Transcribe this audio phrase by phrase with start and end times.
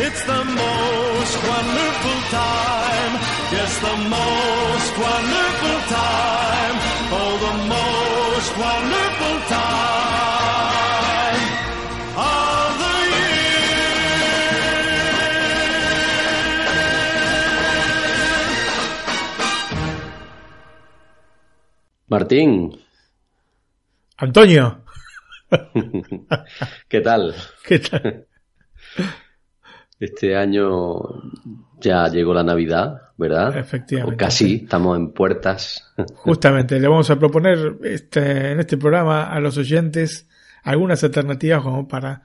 [0.00, 3.12] It's the most wonderful time.
[3.50, 6.76] Yes, the most wonderful time.
[7.18, 11.42] Oh, the most wonderful time
[12.14, 12.94] of the
[22.06, 22.78] Martín,
[24.16, 24.84] Antonio,
[26.88, 27.34] ¿qué tal?
[27.64, 28.27] ¿qué tal?
[30.00, 31.00] Este año
[31.80, 33.56] ya llegó la Navidad, ¿verdad?
[33.56, 34.14] Efectivamente.
[34.14, 35.92] O casi, estamos en puertas.
[36.14, 40.28] Justamente, le vamos a proponer este, en este programa a los oyentes
[40.62, 42.22] algunas alternativas como para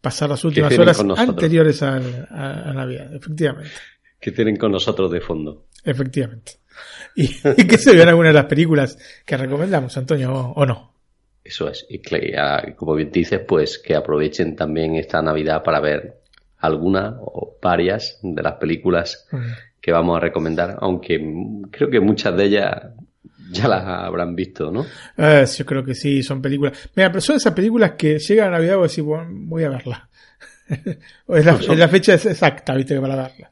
[0.00, 3.14] pasar las últimas horas anteriores a, a Navidad.
[3.14, 3.70] Efectivamente,
[4.18, 5.66] que tienen con nosotros de fondo.
[5.84, 6.52] efectivamente.
[7.14, 7.24] ¿Y,
[7.56, 10.92] y qué se ven algunas de las películas que recomendamos, Antonio, o, o no?
[11.44, 11.86] Eso es.
[11.88, 16.21] Y que, ah, como bien dices, pues que aprovechen también esta Navidad para ver
[16.62, 19.28] alguna o varias de las películas
[19.80, 21.20] que vamos a recomendar, aunque
[21.70, 22.70] creo que muchas de ellas
[23.50, 24.86] ya las habrán visto, ¿no?
[25.18, 26.90] Eh, yo creo que sí, son películas.
[26.96, 30.08] Mira, pero son esas películas que llegan a Navidad y decís, bueno, voy a verla.
[31.26, 33.50] o es la, Pues son- la fecha es exacta, viste, para verla.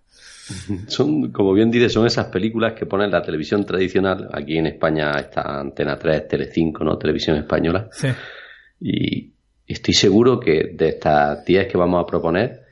[0.88, 4.28] Son, como bien dices, son esas películas que ponen la televisión tradicional.
[4.32, 6.98] Aquí en España está Antena 3, Telecinco, ¿no?
[6.98, 7.88] Televisión española.
[7.92, 8.08] Sí.
[8.80, 9.32] Y
[9.64, 12.62] estoy seguro que de estas 10 que vamos a proponer,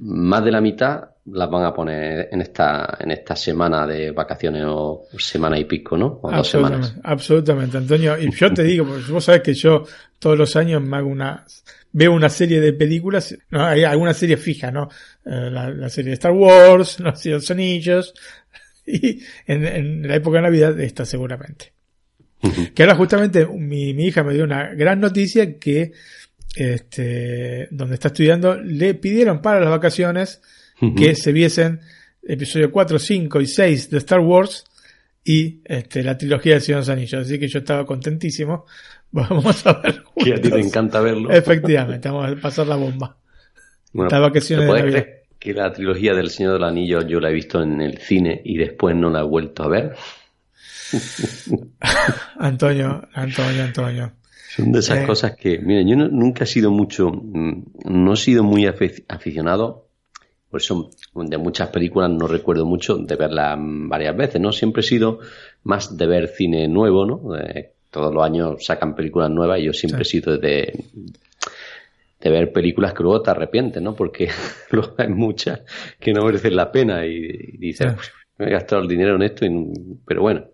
[0.00, 4.64] más de la mitad las van a poner en esta, en esta semana de vacaciones
[4.66, 6.20] o semana y pico, ¿no?
[6.22, 6.94] O dos semanas.
[7.02, 8.16] Absolutamente, Antonio.
[8.18, 9.84] Y yo te digo, porque vos sabés que yo
[10.18, 11.44] todos los años me hago una,
[11.92, 14.88] veo una serie de películas, no, hay alguna serie fija, ¿no?
[15.24, 18.14] Eh, la, la serie de Star Wars, los Cien Anillos,
[18.86, 21.72] y en, en la época de Navidad esta seguramente.
[22.74, 25.92] Que ahora justamente mi, mi hija me dio una gran noticia que
[26.56, 30.40] este, donde está estudiando, le pidieron para las vacaciones
[30.96, 31.80] que se viesen
[32.22, 34.64] episodio 4, 5 y 6 de Star Wars
[35.24, 37.26] y este, la trilogía de Señor de los Anillos.
[37.26, 38.64] Así que yo estaba contentísimo.
[39.10, 40.02] Vamos a ver.
[40.24, 41.30] Que a ti te encanta verlo.
[41.30, 43.16] Efectivamente, vamos a pasar la bomba.
[43.92, 45.02] Bueno, Las vacaciones ¿te de puedes Navidad.
[45.04, 48.42] creer que la trilogía del Señor del Anillo yo la he visto en el cine
[48.44, 49.94] y después no la he vuelto a ver?
[52.38, 54.12] Antonio, Antonio, Antonio.
[54.56, 55.06] Son de esas Eh.
[55.06, 59.04] cosas que, miren, yo no- nunca he sido mucho, mm, no he sido muy afi-
[59.08, 59.86] aficionado,
[60.50, 64.50] por eso de muchas películas no recuerdo mucho de verlas varias veces, ¿no?
[64.52, 65.18] Siempre he sido
[65.64, 67.36] más de ver cine nuevo, ¿no?
[67.36, 70.84] Eh, todos los años sacan películas nuevas y yo siempre he sido de,
[72.20, 73.94] de ver películas que luego te arrepientes, ¿no?
[73.94, 74.28] Porque
[74.70, 75.60] luego hay muchas
[76.00, 77.94] que no merecen la pena y, y dices, Sí.
[77.98, 78.08] "Uf,
[78.38, 79.72] me he gastado el dinero en esto, y-
[80.06, 80.44] pero bueno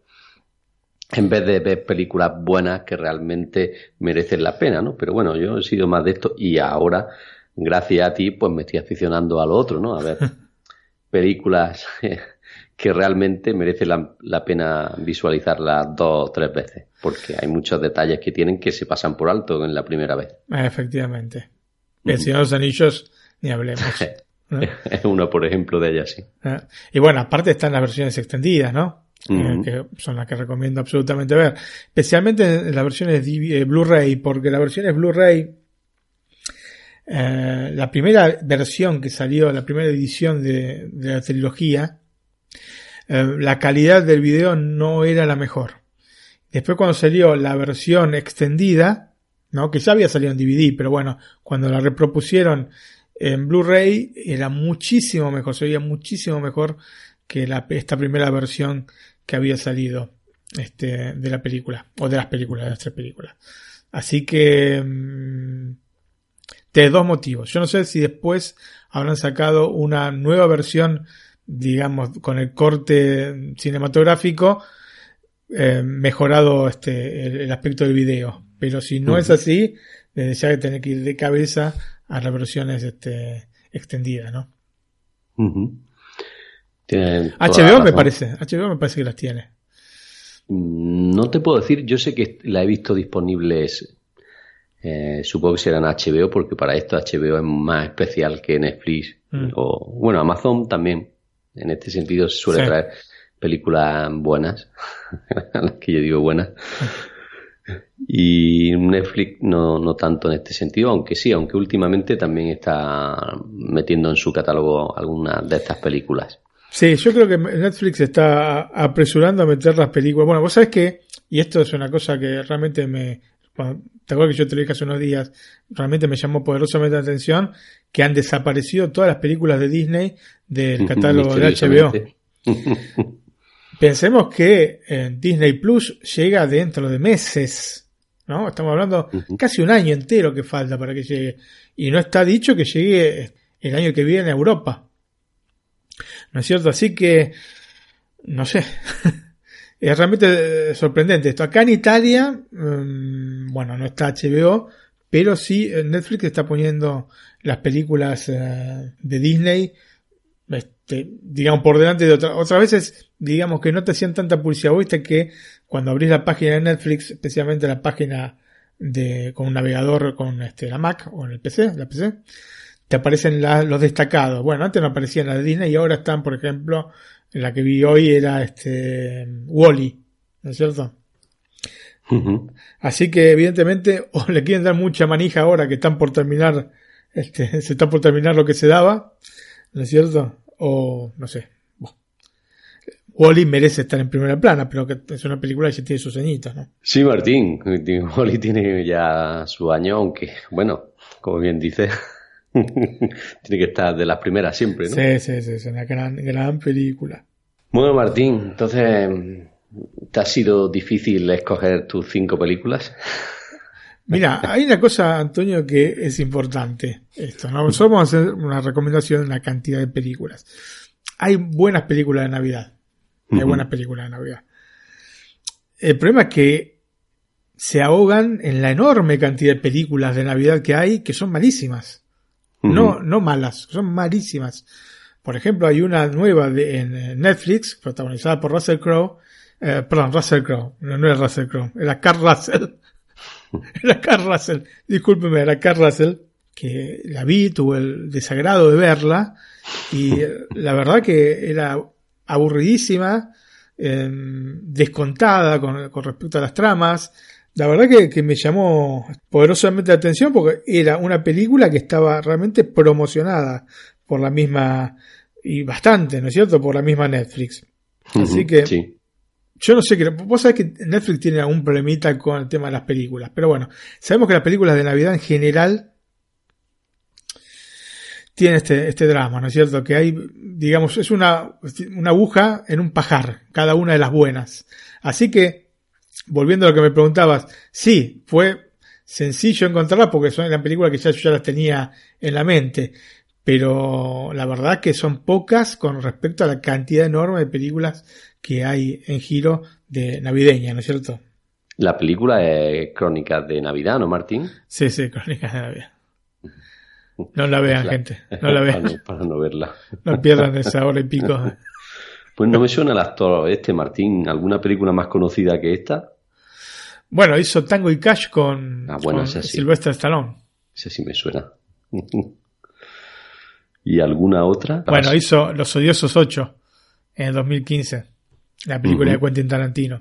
[1.12, 4.96] en vez de ver películas buenas que realmente merecen la pena, ¿no?
[4.96, 7.08] Pero bueno, yo he sido más de esto y ahora,
[7.54, 9.96] gracias a ti, pues me estoy aficionando a lo otro, ¿no?
[9.96, 10.18] A ver
[11.10, 11.86] películas
[12.76, 18.18] que realmente merece la, la pena visualizarlas dos o tres veces, porque hay muchos detalles
[18.18, 20.34] que tienen que se pasan por alto en la primera vez.
[20.50, 21.50] Efectivamente.
[22.04, 23.82] El Señor de los Anillos, ni hablemos.
[24.50, 24.60] ¿no?
[24.60, 26.24] Es uno, por ejemplo, de ellas, sí.
[26.44, 26.58] Eh,
[26.92, 29.03] Y bueno, aparte están las versiones extendidas, ¿no?
[29.26, 31.54] Que son las que recomiendo absolutamente ver.
[31.86, 35.54] Especialmente en las versiones eh, Blu-ray, porque las versiones Blu-ray,
[37.06, 42.00] eh, la primera versión que salió, la primera edición de, de la trilogía,
[43.08, 45.82] eh, la calidad del video no era la mejor.
[46.50, 49.14] Después cuando salió la versión extendida,
[49.50, 49.70] ¿no?
[49.70, 52.70] Que ya había salido en DVD, pero bueno, cuando la repropusieron
[53.16, 56.76] en Blu-ray era muchísimo mejor, se veía muchísimo mejor
[57.26, 58.86] que la, esta primera versión
[59.26, 60.14] que había salido
[60.58, 63.34] este, de la película, o de las películas, de las tres películas.
[63.92, 65.76] Así que, mm,
[66.72, 67.52] de dos motivos.
[67.52, 68.56] Yo no sé si después
[68.90, 71.06] habrán sacado una nueva versión,
[71.46, 74.62] digamos, con el corte cinematográfico,
[75.48, 78.44] eh, mejorado este, el, el aspecto del video.
[78.58, 79.74] Pero si no es así,
[80.14, 81.74] desde ya que tener que ir de cabeza
[82.08, 84.50] a las versiones este, extendidas, ¿no?
[86.88, 89.48] HBO me parece, HBO me parece que las tiene.
[90.48, 93.96] Mm, No te puedo decir, yo sé que la he visto disponibles,
[94.82, 99.48] eh, supongo que serán HBO, porque para esto HBO es más especial que Netflix Mm.
[99.56, 101.08] o, bueno, Amazon también,
[101.56, 102.66] en este sentido suele Sí.
[102.66, 102.90] traer
[103.38, 104.70] películas buenas,
[105.54, 106.50] a las que yo digo buenas,
[108.06, 113.16] y Netflix no, no tanto en este sentido, aunque sí, aunque últimamente también está
[113.50, 116.40] metiendo en su catálogo algunas de estas películas.
[116.74, 120.26] Sí, yo creo que Netflix está apresurando a meter las películas.
[120.26, 123.20] Bueno, vos sabés que, y esto es una cosa que realmente me,
[124.04, 125.30] te acuerdas que yo te lo dije hace unos días,
[125.70, 127.52] realmente me llamó poderosamente la atención
[127.92, 130.16] que han desaparecido todas las películas de Disney
[130.48, 131.92] del catálogo de HBO.
[133.78, 137.88] Pensemos que eh, Disney Plus llega dentro de meses,
[138.26, 138.48] ¿no?
[138.48, 141.36] Estamos hablando casi un año entero que falta para que llegue.
[141.76, 144.90] Y no está dicho que llegue el año que viene a Europa.
[146.34, 146.68] ¿No es cierto?
[146.68, 147.32] Así que,
[148.24, 148.62] no sé.
[149.80, 151.44] es realmente eh, sorprendente esto.
[151.44, 154.68] Acá en Italia, mm, bueno, no está HBO,
[155.08, 157.08] pero sí eh, Netflix está poniendo
[157.42, 159.72] las películas eh, de Disney
[160.84, 162.36] este, digamos, por delante de otra.
[162.36, 164.74] Otras veces, digamos que no te hacían tanta publicidad.
[164.74, 165.32] Viste que
[165.66, 168.36] cuando abrís la página de Netflix, especialmente la página
[168.78, 172.14] de, con un navegador con este, la Mac o en el PC, la PC,
[172.94, 174.40] te aparecen la- los destacados.
[174.44, 176.90] Bueno, antes no aparecían las de Disney y ahora están, por ejemplo,
[177.32, 179.98] en la que vi hoy era este, Wally,
[180.42, 180.94] ¿no es cierto?
[182.78, 186.70] Así que evidentemente o le quieren dar mucha manija ahora que están por terminar,
[187.12, 189.14] este, se está por terminar lo que se daba,
[189.72, 190.36] ¿no es cierto?
[190.58, 191.48] O no sé.
[191.78, 191.96] Bueno.
[193.14, 196.16] Wally merece estar en primera plana, pero que es una película que ya tiene sus
[196.16, 196.68] añitos, ¿no?
[196.80, 197.60] Sí, Martín,
[198.16, 201.88] Wally tiene ya su año, aunque, bueno, como bien dice,
[203.42, 204.94] tiene que estar de las primeras siempre, ¿no?
[204.94, 207.24] Sí, sí, sí, es una gran, gran película.
[207.72, 209.10] Bueno, Martín, entonces,
[210.12, 212.94] ¿te ha sido difícil escoger tus cinco películas?
[214.06, 217.02] Mira, hay una cosa, Antonio, que es importante.
[217.16, 217.64] Esto, ¿no?
[217.64, 220.46] Nosotros vamos a hacer una recomendación de una cantidad de películas.
[221.18, 222.74] Hay buenas películas de Navidad.
[223.30, 224.44] Hay buenas películas de Navidad.
[225.78, 226.82] El problema es que
[227.56, 232.03] se ahogan en la enorme cantidad de películas de Navidad que hay que son malísimas.
[232.72, 234.64] No, no malas, son malísimas.
[235.22, 239.18] Por ejemplo, hay una nueva de, en eh, Netflix, protagonizada por Russell Crowe.
[239.60, 240.74] eh, perdón, Russell Crowe.
[240.80, 242.74] No, no era Russell Crowe, era Carl Russell.
[243.82, 244.62] era Carl Russell.
[244.86, 246.14] Discúlpeme, era Carl Russell.
[246.54, 249.34] Que la vi, tuve el desagrado de verla.
[249.92, 251.78] Y eh, la verdad que era
[252.26, 253.32] aburridísima,
[253.76, 257.12] eh, descontada con, con respecto a las tramas.
[257.56, 262.20] La verdad que, que me llamó poderosamente la atención porque era una película que estaba
[262.20, 263.64] realmente promocionada
[264.06, 264.96] por la misma,
[265.42, 267.64] y bastante, ¿no es cierto?, por la misma Netflix.
[268.14, 268.98] Así que Sí.
[269.54, 270.08] yo no sé qué.
[270.10, 273.30] Vos sabés que Netflix tiene algún problemita con el tema de las películas.
[273.34, 273.68] Pero bueno,
[274.00, 275.92] sabemos que las películas de Navidad en general
[278.34, 279.84] tienen este, este drama, ¿no es cierto?
[279.84, 281.58] Que hay, digamos, es una,
[281.96, 284.66] una aguja en un pajar, cada una de las buenas.
[285.02, 285.63] Así que,
[286.26, 288.72] volviendo a lo que me preguntabas, sí, fue
[289.04, 291.90] sencillo encontrarlas porque son las películas que ya yo ya las tenía
[292.20, 292.92] en la mente.
[293.42, 298.04] Pero la verdad que son pocas con respecto a la cantidad enorme de películas
[298.40, 301.20] que hay en giro de navideña, ¿no es cierto?
[301.76, 304.48] La película es Crónicas de Navidad, ¿no, Martín?
[304.66, 305.92] Sí, sí, Crónicas de Navidad.
[307.34, 308.22] No la vean, gente.
[308.42, 308.82] No la vean.
[308.82, 309.72] para, no, para no verla.
[310.02, 311.40] No pierdan esa hora y pico.
[312.36, 314.28] Pues no me suena el actor este, Martín.
[314.28, 316.13] ¿Alguna película más conocida que esta?
[317.10, 319.48] Bueno, hizo Tango y Cash con, Ah, bueno, con ese sí.
[319.58, 320.36] Sylvester Stallone.
[320.74, 321.46] Ese sí me suena.
[323.84, 324.82] ¿Y alguna otra?
[324.86, 326.54] Bueno, hizo Los Odiosos 8
[327.16, 328.04] en el 2015.
[328.66, 329.20] La película Ujú.
[329.20, 330.00] de Quentin Tarantino.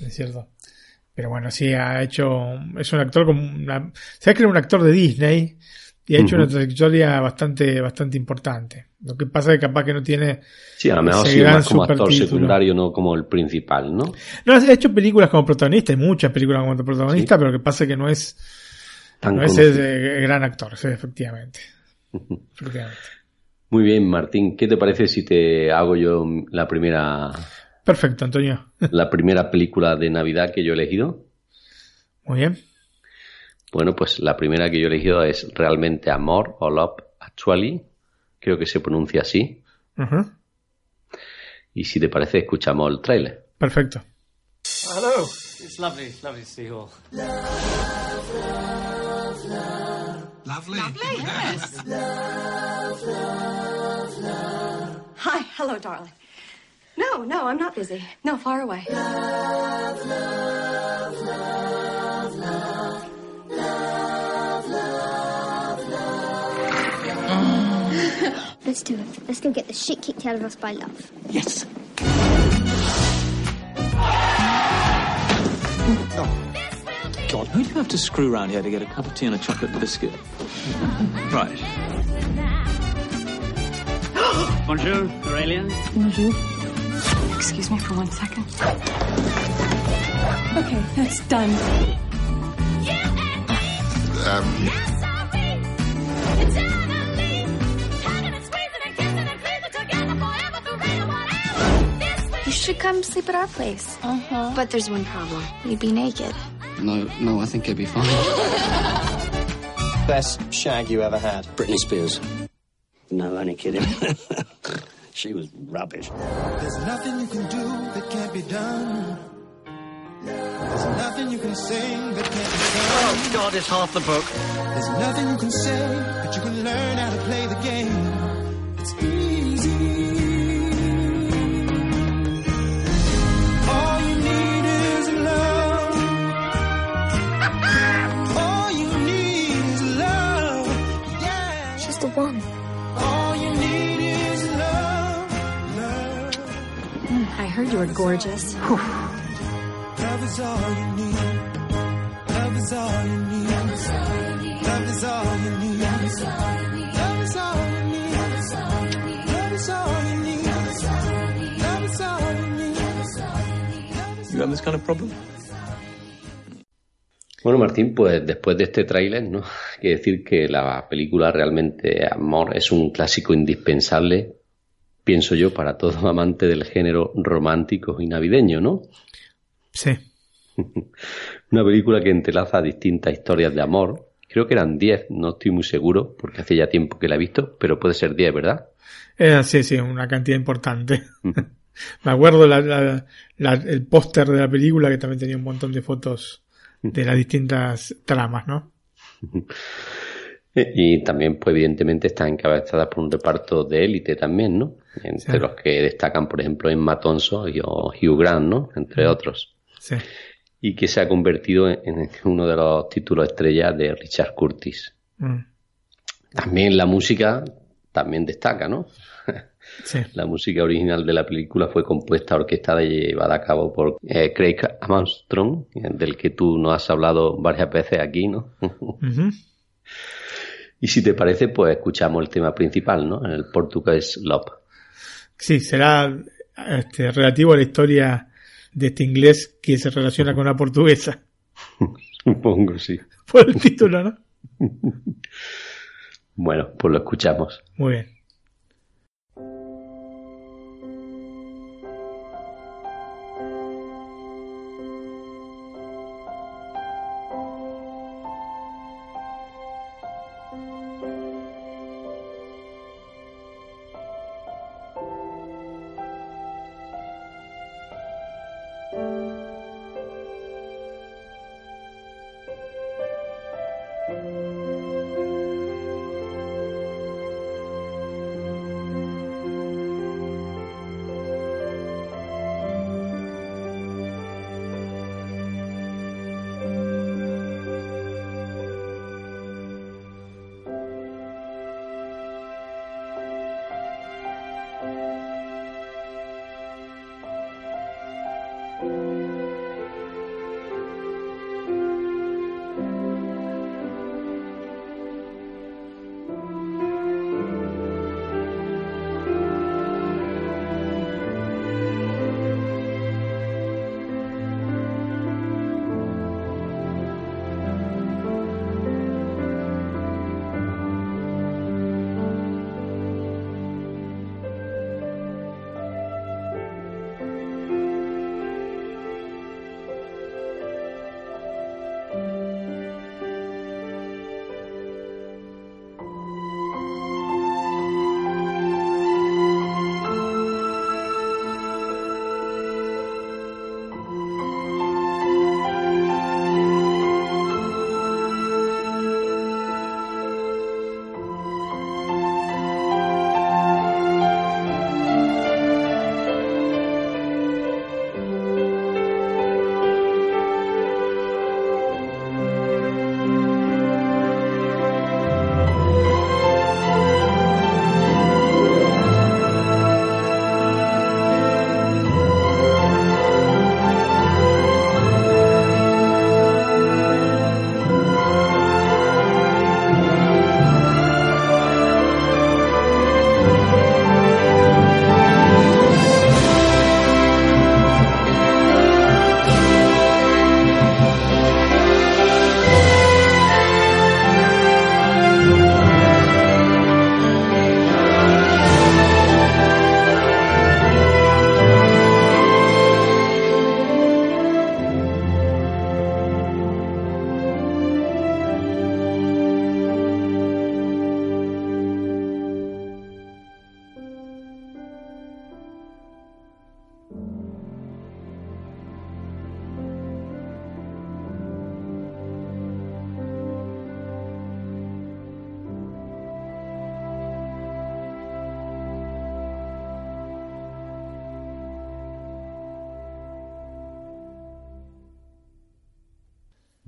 [0.00, 0.48] Es cierto.
[1.14, 2.54] Pero bueno, sí, ha hecho.
[2.78, 3.42] Es un actor como.
[3.42, 5.58] Una, Sabes que era un actor de Disney
[6.06, 8.86] y ha hecho una trayectoria bastante, bastante importante.
[9.04, 10.40] Lo que pasa es que capaz que no tiene.
[10.76, 14.12] Sí, a lo mejor sí, más como actor secundario, no como el principal, ¿no?
[14.44, 17.84] No, ha hecho películas como protagonista, hay muchas películas como protagonista, pero lo que pasa
[17.84, 18.36] es que no es.
[19.20, 21.60] Tan no es el gran actor, sí, efectivamente.
[22.12, 22.98] efectivamente.
[23.70, 24.56] Muy bien, Martín.
[24.56, 27.30] ¿Qué te parece si te hago yo la primera,
[27.82, 28.72] Perfecto, Antonio.
[28.78, 31.24] la primera película de Navidad que yo he elegido?
[32.24, 32.58] Muy bien.
[33.74, 37.84] Bueno, pues la primera que yo he elegido es realmente Amor o Love Actually.
[38.38, 39.64] Creo que se pronuncia así.
[41.74, 43.48] Y si te parece, escuchamos el tráiler.
[43.58, 44.00] Perfecto.
[44.94, 45.24] Hello.
[45.24, 46.90] It's lovely, lovely to see you all.
[50.44, 50.78] Lovely.
[55.16, 56.12] Hi, hello, darling.
[56.96, 58.00] No, no, I'm not busy.
[58.22, 58.86] No, far away.
[68.66, 69.28] Let's do it.
[69.28, 71.12] Let's go get the shit kicked out of us by love.
[71.30, 71.66] Yes.
[76.16, 76.40] Oh.
[77.28, 79.26] God, who do you have to screw around here to get a cup of tea
[79.26, 80.12] and a chocolate biscuit?
[81.32, 81.58] Right.
[84.66, 85.68] Bonjour, Aurelian.
[85.94, 86.32] Bonjour.
[87.36, 88.44] Excuse me for one second.
[90.56, 91.50] Okay, that's done.
[96.44, 96.83] You
[102.64, 103.98] should come sleep at our place.
[104.02, 104.50] Uh-huh.
[104.56, 105.44] But there's one problem.
[105.66, 106.34] You'd be naked.
[106.80, 108.06] No, no, I think it'd be fine.
[110.08, 111.44] Best shag you ever had?
[111.56, 112.18] Britney Spears.
[113.10, 113.82] No, only kidding.
[115.12, 116.08] she was rubbish.
[116.08, 119.18] There's nothing you can do that can't be done.
[120.24, 122.88] There's nothing you can sing that can't be done.
[122.90, 124.24] Oh, God, it's half the book.
[124.24, 127.92] There's nothing you can say, but you can learn how to play the game.
[128.78, 128.94] It's
[150.74, 151.44] you need.
[164.32, 165.10] You have this kind of problem?
[167.44, 169.38] Bueno, Martín, pues después de este tráiler, ¿no?
[169.40, 174.34] Hay que decir que la película realmente Amor es un clásico indispensable,
[175.04, 178.82] pienso yo, para todo amante del género romántico y navideño, ¿no?
[179.72, 179.98] Sí.
[181.52, 184.10] Una película que entrelaza distintas historias de amor.
[184.28, 187.18] Creo que eran 10, no estoy muy seguro, porque hace ya tiempo que la he
[187.18, 188.68] visto, pero puede ser 10, ¿verdad?
[189.16, 191.04] Eh, sí, sí, una cantidad importante.
[192.04, 193.06] Me acuerdo la, la-
[193.38, 196.44] la- el póster de la película que también tenía un montón de fotos
[196.82, 198.72] de las distintas tramas, ¿no?
[200.54, 204.76] Eh, Y también, pues evidentemente, está encabezada por un reparto de élite también, ¿no?
[205.02, 205.38] Entre Sí.
[205.38, 208.68] los que destacan, por ejemplo, Emma Thompson y o Hugh Grant, ¿no?
[208.76, 209.56] Entre otros.
[209.80, 209.96] Sí.
[210.60, 214.94] Y que se ha convertido en, en uno de los títulos estrella de Richard Curtis.
[215.18, 215.38] Mm,
[216.34, 217.44] También la música
[217.92, 218.86] también destaca, ¿no?
[219.84, 220.00] sí.
[220.14, 224.32] La música original de la película fue compuesta, orquestada y llevada a cabo por eh,
[224.32, 228.54] Craig Armstrong, del que tú nos has hablado varias veces aquí, ¿no?
[228.60, 229.30] Ujú.
[230.80, 233.24] y si te parece, pues escuchamos el tema principal, ¿no?
[233.24, 234.50] El portugués Love.
[235.36, 236.16] Sí, será
[236.56, 238.28] este, relativo a la historia
[238.72, 241.22] de este inglés que se relaciona con la portuguesa.
[242.24, 242.98] Supongo, sí.
[243.30, 244.18] Por el título, ¿no?
[246.34, 247.62] bueno, pues lo escuchamos.
[247.76, 248.13] Muy bien.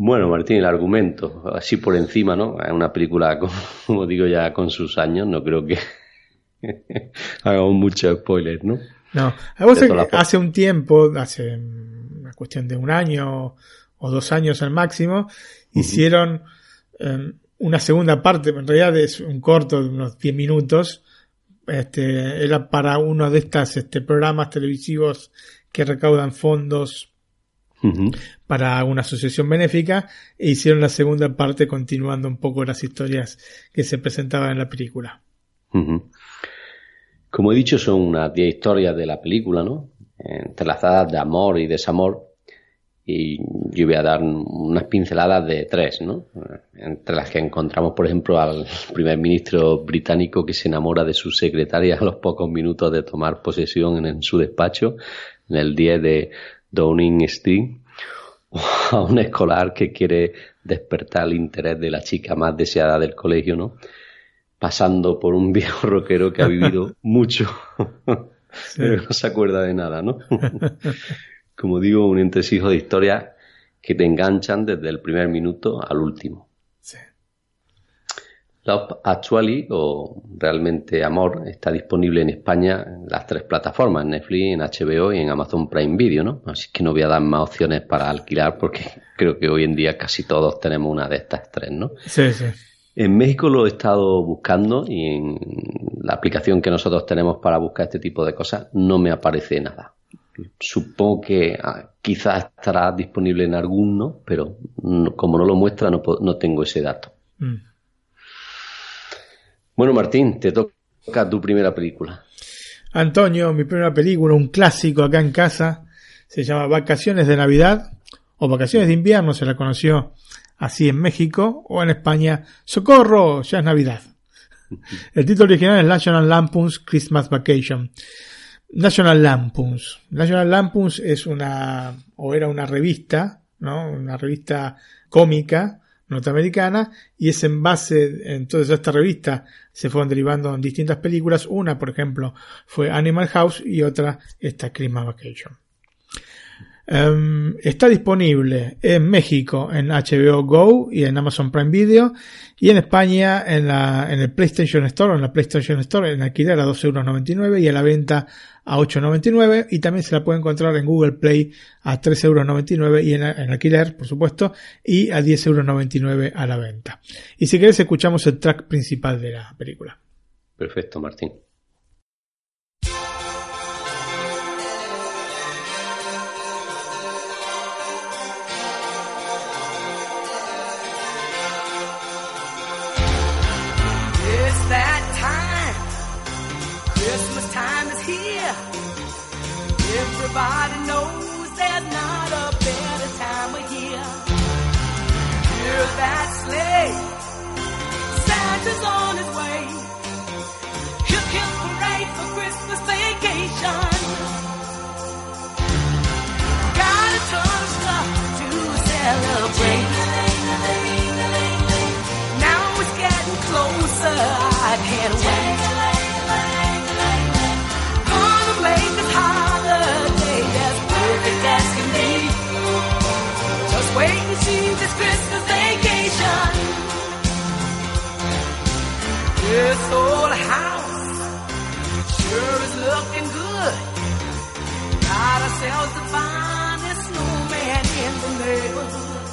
[0.07, 2.63] Bueno, Martín, el argumento, así por encima, ¿no?
[2.63, 3.41] Es una película,
[3.87, 5.79] como digo ya, con sus años, no creo que
[7.43, 8.79] hagamos mucho spoiler, ¿no?
[9.15, 9.35] No,
[10.13, 13.57] hace un tiempo, hace una cuestión de un año
[13.99, 15.29] o dos años al máximo,
[15.73, 16.45] hicieron
[17.01, 21.03] em, una segunda parte, en realidad es un corto de unos 10 minutos,
[21.67, 25.33] este, era para uno de estos este, programas televisivos
[25.73, 27.13] que recaudan fondos
[28.47, 30.09] para una asociación benéfica
[30.39, 33.39] e hicieron la segunda parte continuando un poco las historias
[33.73, 35.23] que se presentaban en la película.
[37.31, 39.91] Como he dicho, son unas 10 historias de la película, ¿no?
[40.19, 42.23] Entrelazadas de amor y desamor.
[43.05, 43.39] Y
[43.71, 46.27] yo voy a dar unas pinceladas de tres, ¿no?
[46.75, 51.31] Entre las que encontramos, por ejemplo, al primer ministro británico que se enamora de su
[51.31, 54.97] secretaria a los pocos minutos de tomar posesión en, en su despacho,
[55.49, 56.31] en el 10 de
[56.71, 57.79] Downing Street
[58.51, 58.61] o
[58.93, 63.57] a un escolar que quiere despertar el interés de la chica más deseada del colegio,
[63.57, 63.77] ¿no?
[64.59, 67.51] Pasando por un viejo rockero que ha vivido mucho,
[68.77, 70.19] pero no se acuerda de nada, ¿no?
[71.57, 73.25] Como digo, un entresijo de historias
[73.81, 76.46] que te enganchan desde el primer minuto al último.
[78.67, 84.45] Love Actually o Realmente Amor está disponible en España en las tres plataformas, en Netflix,
[84.45, 86.43] en HBO y en Amazon Prime Video, ¿no?
[86.47, 88.83] Así que no voy a dar más opciones para alquilar porque
[89.17, 91.93] creo que hoy en día casi todos tenemos una de estas tres, ¿no?
[92.05, 92.47] Sí, sí.
[92.97, 95.39] En México lo he estado buscando y en
[96.01, 99.93] la aplicación que nosotros tenemos para buscar este tipo de cosas no me aparece nada.
[100.59, 104.57] Supongo que ah, quizás estará disponible en alguno, pero
[105.15, 107.13] como no lo muestra, no, no tengo ese dato.
[107.39, 107.55] Mm.
[109.77, 112.25] Bueno, Martín, te toca tu primera película.
[112.93, 115.85] Antonio, mi primera película, un clásico acá en casa,
[116.27, 117.93] se llama Vacaciones de Navidad
[118.39, 120.15] o Vacaciones de Invierno, se la conoció
[120.57, 122.45] así en México o en España.
[122.65, 123.43] ¡Socorro!
[123.43, 124.01] Ya es Navidad.
[125.13, 127.91] El título original es National Lampoon's Christmas Vacation.
[128.71, 129.99] National Lampoon's.
[130.09, 133.91] National Lampoon's es una, o era una revista, ¿no?
[133.91, 134.77] Una revista
[135.11, 140.99] cómica norteamericana y es en base, entonces a esta revista se fueron derivando en distintas
[140.99, 141.47] películas.
[141.47, 142.35] Una, por ejemplo,
[142.67, 145.57] fue Animal House y otra esta Christmas Vacation.
[146.89, 152.13] Em, está disponible en México en HBO Go y en Amazon Prime Video
[152.61, 156.61] y en España en, la, en el PlayStation Store en la PlayStation Store en alquiler
[156.61, 158.29] a 2,99€ y a la venta
[158.67, 161.53] a 8,99€ y también se la puede encontrar en Google Play
[161.83, 164.53] a 3,99€ y en, en alquiler por supuesto
[164.85, 167.01] y a 10,99€ a la venta.
[167.39, 169.99] Y si querés escuchamos el track principal de la película.
[170.57, 171.46] Perfecto, Martín.
[224.99, 226.51] Christmas vacation.
[229.47, 231.19] This old house
[232.19, 233.75] sure is looking good.
[235.07, 239.27] Got ourselves the finest snowman in the neighborhood.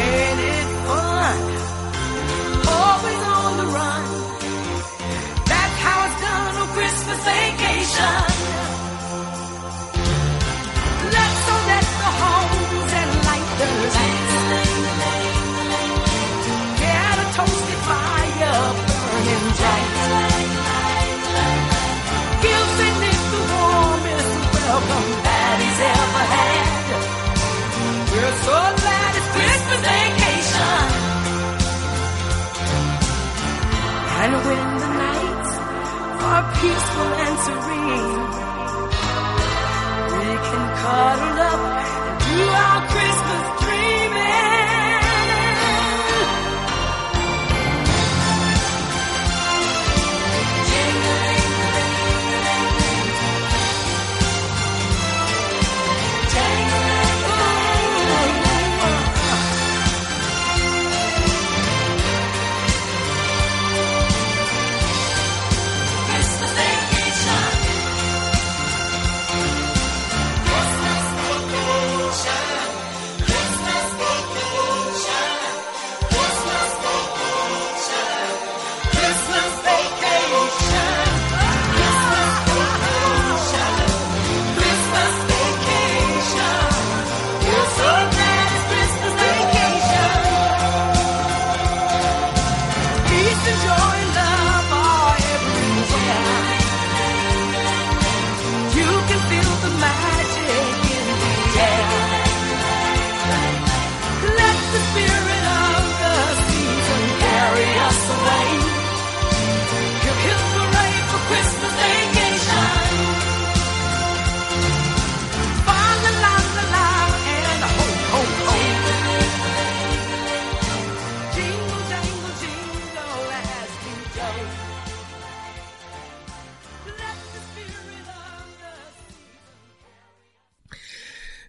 [0.00, 1.38] Ain't it fun?
[2.80, 4.04] Always on the run.
[5.50, 8.39] That's how it's done on Christmas vacation.
[36.60, 38.22] Peaceful and serene,
[40.12, 41.60] we can cuddle up
[42.04, 43.59] and do our Christmas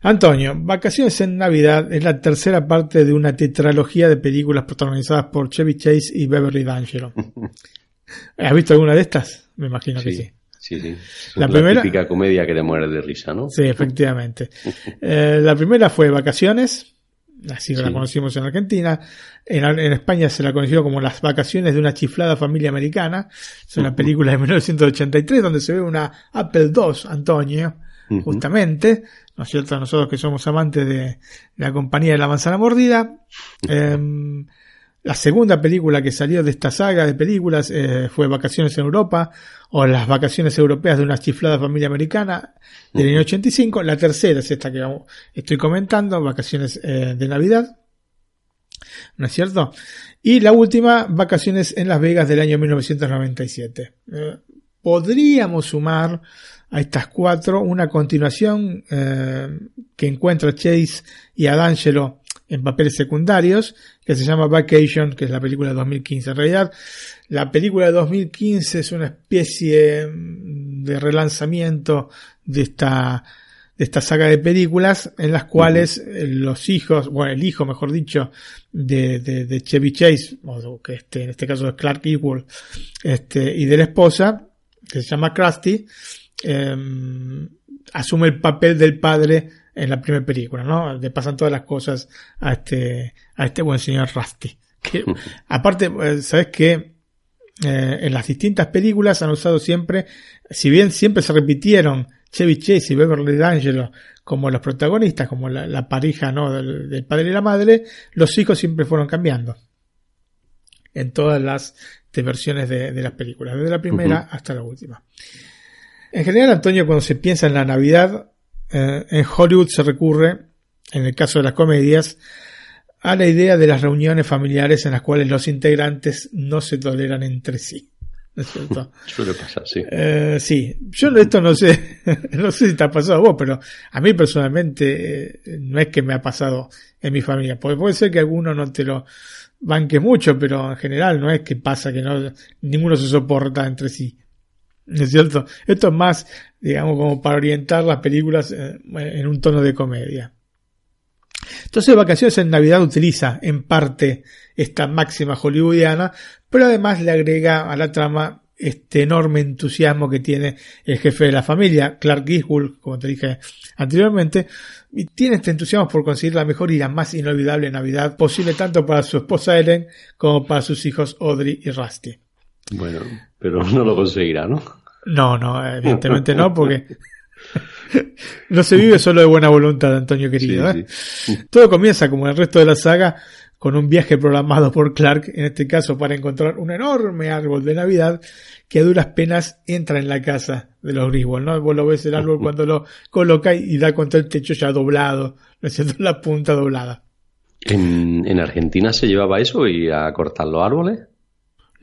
[0.04, 5.50] Antonio, Vacaciones en Navidad es la tercera parte de una tetralogía de películas protagonizadas por
[5.50, 7.14] Chevy Chase y Beverly D'Angelo.
[8.38, 9.50] ¿Has visto alguna de estas?
[9.58, 10.32] Me imagino que sí.
[10.60, 10.90] Sí, sí.
[10.90, 13.50] Es La la primera- típica comedia que te mueres de risa, ¿no?
[13.50, 14.50] Sí, efectivamente.
[15.02, 16.94] Eh, la primera fue Vacaciones,
[17.52, 19.00] así la conocimos en Argentina.
[19.46, 23.28] En, en España se la conoció como Las vacaciones de una chiflada familia americana.
[23.68, 27.76] Es una película de 1983 donde se ve una Apple II, Antonio,
[28.24, 29.04] justamente,
[29.38, 29.80] ¿no es cierto?
[29.80, 31.20] Nosotros que somos amantes de
[31.58, 33.20] la compañía de la manzana mordida.
[33.68, 34.46] Em,
[35.04, 39.32] la segunda película que salió de esta saga de películas eh, fue Vacaciones en Europa
[39.72, 42.54] o Las Vacaciones Europeas de una chiflada familia americana
[42.94, 43.82] del año 85.
[43.82, 44.86] La tercera es esta que
[45.34, 47.80] estoy comentando, Vacaciones eh, de Navidad.
[49.18, 49.74] ¿No es cierto?
[50.22, 53.94] Y la última, Vacaciones en Las Vegas del año 1997.
[54.12, 54.38] Eh,
[54.82, 56.22] podríamos sumar
[56.72, 58.84] a estas cuatro una continuación
[59.96, 61.04] que encuentra Chase
[61.36, 65.76] y a D'Angelo en papeles secundarios, que se llama Vacation, que es la película de
[65.76, 66.32] 2015.
[66.32, 66.72] En realidad,
[67.30, 72.10] la película de 2015 es una especie mm, de relanzamiento
[72.44, 73.24] de esta,
[73.78, 77.90] de esta saga de películas en las cuales eh, los hijos, bueno, el hijo, mejor
[77.94, 78.32] dicho,
[78.74, 82.46] de, de, Chevy Chase, o que este, en este caso es Clark Equal,
[83.02, 84.46] este, y de la esposa,
[84.90, 85.86] que se llama Krusty,
[86.44, 87.48] em,
[87.94, 90.94] asume el papel del padre en la primera película, ¿no?
[90.98, 94.58] Le pasan todas las cosas a este, a este buen señor Rusty.
[94.82, 95.04] Que,
[95.48, 96.96] aparte, eh, ¿sabes qué?
[97.64, 100.08] Eh, en las distintas películas han usado siempre,
[100.50, 103.92] si bien siempre se repitieron Chevy Chase y Beverly D'Angelo
[104.24, 106.52] como los protagonistas, como la, pareja ¿no?
[106.52, 109.58] Del, padre y la madre, los hijos siempre fueron cambiando.
[110.94, 111.76] En todas las
[112.14, 115.04] versiones de, las películas, desde la primera hasta la última.
[116.12, 118.32] En general, Antonio, cuando se piensa en la Navidad,
[118.72, 120.40] eh, en Hollywood se recurre,
[120.92, 122.18] en el caso de las comedias,
[123.02, 127.24] a la idea de las reuniones familiares en las cuales los integrantes no se toleran
[127.24, 127.90] entre sí.
[128.34, 128.92] ¿No es cierto?
[129.08, 129.84] Suele pasar, sí.
[129.90, 132.00] Eh, sí, yo esto no sé,
[132.32, 133.60] no sé si te ha pasado a vos, pero
[133.92, 136.70] a mí personalmente eh, no es que me ha pasado
[137.02, 137.60] en mi familia.
[137.60, 139.06] Puede, puede ser que alguno no te lo
[139.60, 143.90] banque mucho, pero en general no es que pasa que no, ninguno se soporta entre
[143.90, 144.18] sí.
[144.92, 145.46] ¿No es cierto?
[145.66, 146.28] Esto es más,
[146.60, 150.34] digamos, como para orientar las películas eh, en un tono de comedia.
[151.64, 154.24] Entonces, Vacaciones en Navidad utiliza en parte
[154.56, 156.12] esta máxima hollywoodiana,
[156.50, 161.32] pero además le agrega a la trama este enorme entusiasmo que tiene el jefe de
[161.32, 163.40] la familia, Clark Griswold, como te dije
[163.78, 164.46] anteriormente,
[164.92, 168.86] y tiene este entusiasmo por conseguir la mejor y la más inolvidable Navidad posible tanto
[168.86, 172.20] para su esposa Ellen como para sus hijos Audrey y Rusty.
[172.74, 173.00] Bueno,
[173.40, 174.81] pero no lo conseguirá, ¿no?
[175.06, 176.86] No, no, evidentemente no, porque
[178.50, 180.70] no se vive solo de buena voluntad, Antonio querido.
[180.70, 180.86] ¿eh?
[181.50, 183.16] Todo comienza, como el resto de la saga,
[183.58, 187.76] con un viaje programado por Clark, en este caso para encontrar un enorme árbol de
[187.76, 188.22] Navidad
[188.68, 191.62] que a duras penas entra en la casa de los Griswold, ¿no?
[191.62, 195.36] Vos lo ves el árbol cuando lo coloca y da contra el techo ya doblado,
[195.62, 197.04] ¿no es La punta doblada.
[197.62, 201.11] ¿En, ¿En Argentina se llevaba eso y a cortar los árboles?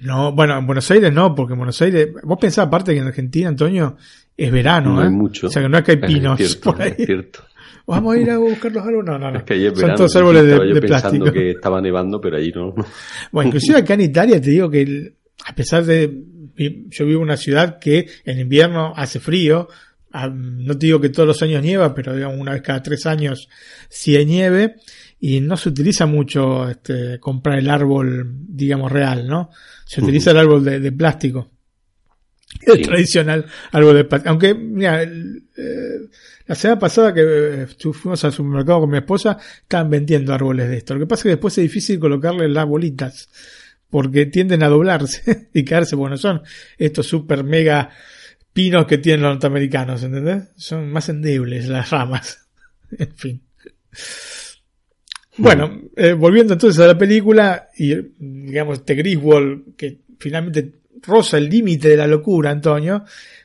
[0.01, 3.07] No, bueno, en Buenos Aires no, porque en Buenos Aires, vos pensás aparte que en
[3.07, 3.97] Argentina, Antonio,
[4.37, 5.05] es verano, no ¿eh?
[5.07, 5.49] Hay mucho.
[5.49, 6.95] O sea que no es que hay pinos es por ahí.
[6.97, 7.45] Es cierto.
[7.87, 9.07] Vamos a ir a buscar los árboles.
[9.07, 9.39] No, no, no.
[9.39, 11.33] Es que ayer Son verano, todos árboles de, yo plástico.
[11.33, 12.75] que estaba nevando, pero allí no.
[13.33, 15.15] Bueno, inclusive acá en Italia te digo que el-
[15.47, 16.13] a pesar de
[16.57, 19.69] yo vivo en una ciudad que en invierno hace frío,
[20.13, 23.07] ah, no te digo que todos los años nieva, pero digamos una vez cada tres
[23.07, 23.49] años
[23.89, 24.75] sí hay nieve
[25.21, 29.51] y no se utiliza mucho este, comprar el árbol, digamos, real, ¿no?
[29.85, 31.51] Se utiliza el árbol de, de plástico.
[32.63, 32.83] El Sí.
[32.83, 34.31] tradicional árbol de plástico.
[34.31, 36.09] Aunque, mira, el, eh,
[36.47, 40.69] la semana pasada que eh, fu- fuimos al supermercado con mi esposa, estaban vendiendo árboles
[40.69, 40.95] de esto.
[40.95, 43.29] Lo que pasa es que después es difícil colocarle las bolitas,
[43.91, 46.43] porque tienden a doblarse y caerse, porque no son
[46.79, 47.91] estos super mega
[48.53, 50.45] pinos que tienen los norteamericanos, ¿entendés?
[50.57, 52.49] Son más endebles las ramas.
[52.99, 53.43] en fin.
[55.39, 61.49] Bueno, eh, volviendo entonces a la película, y digamos, este Griswold, que finalmente roza el
[61.49, 63.05] límite de la locura, Antonio,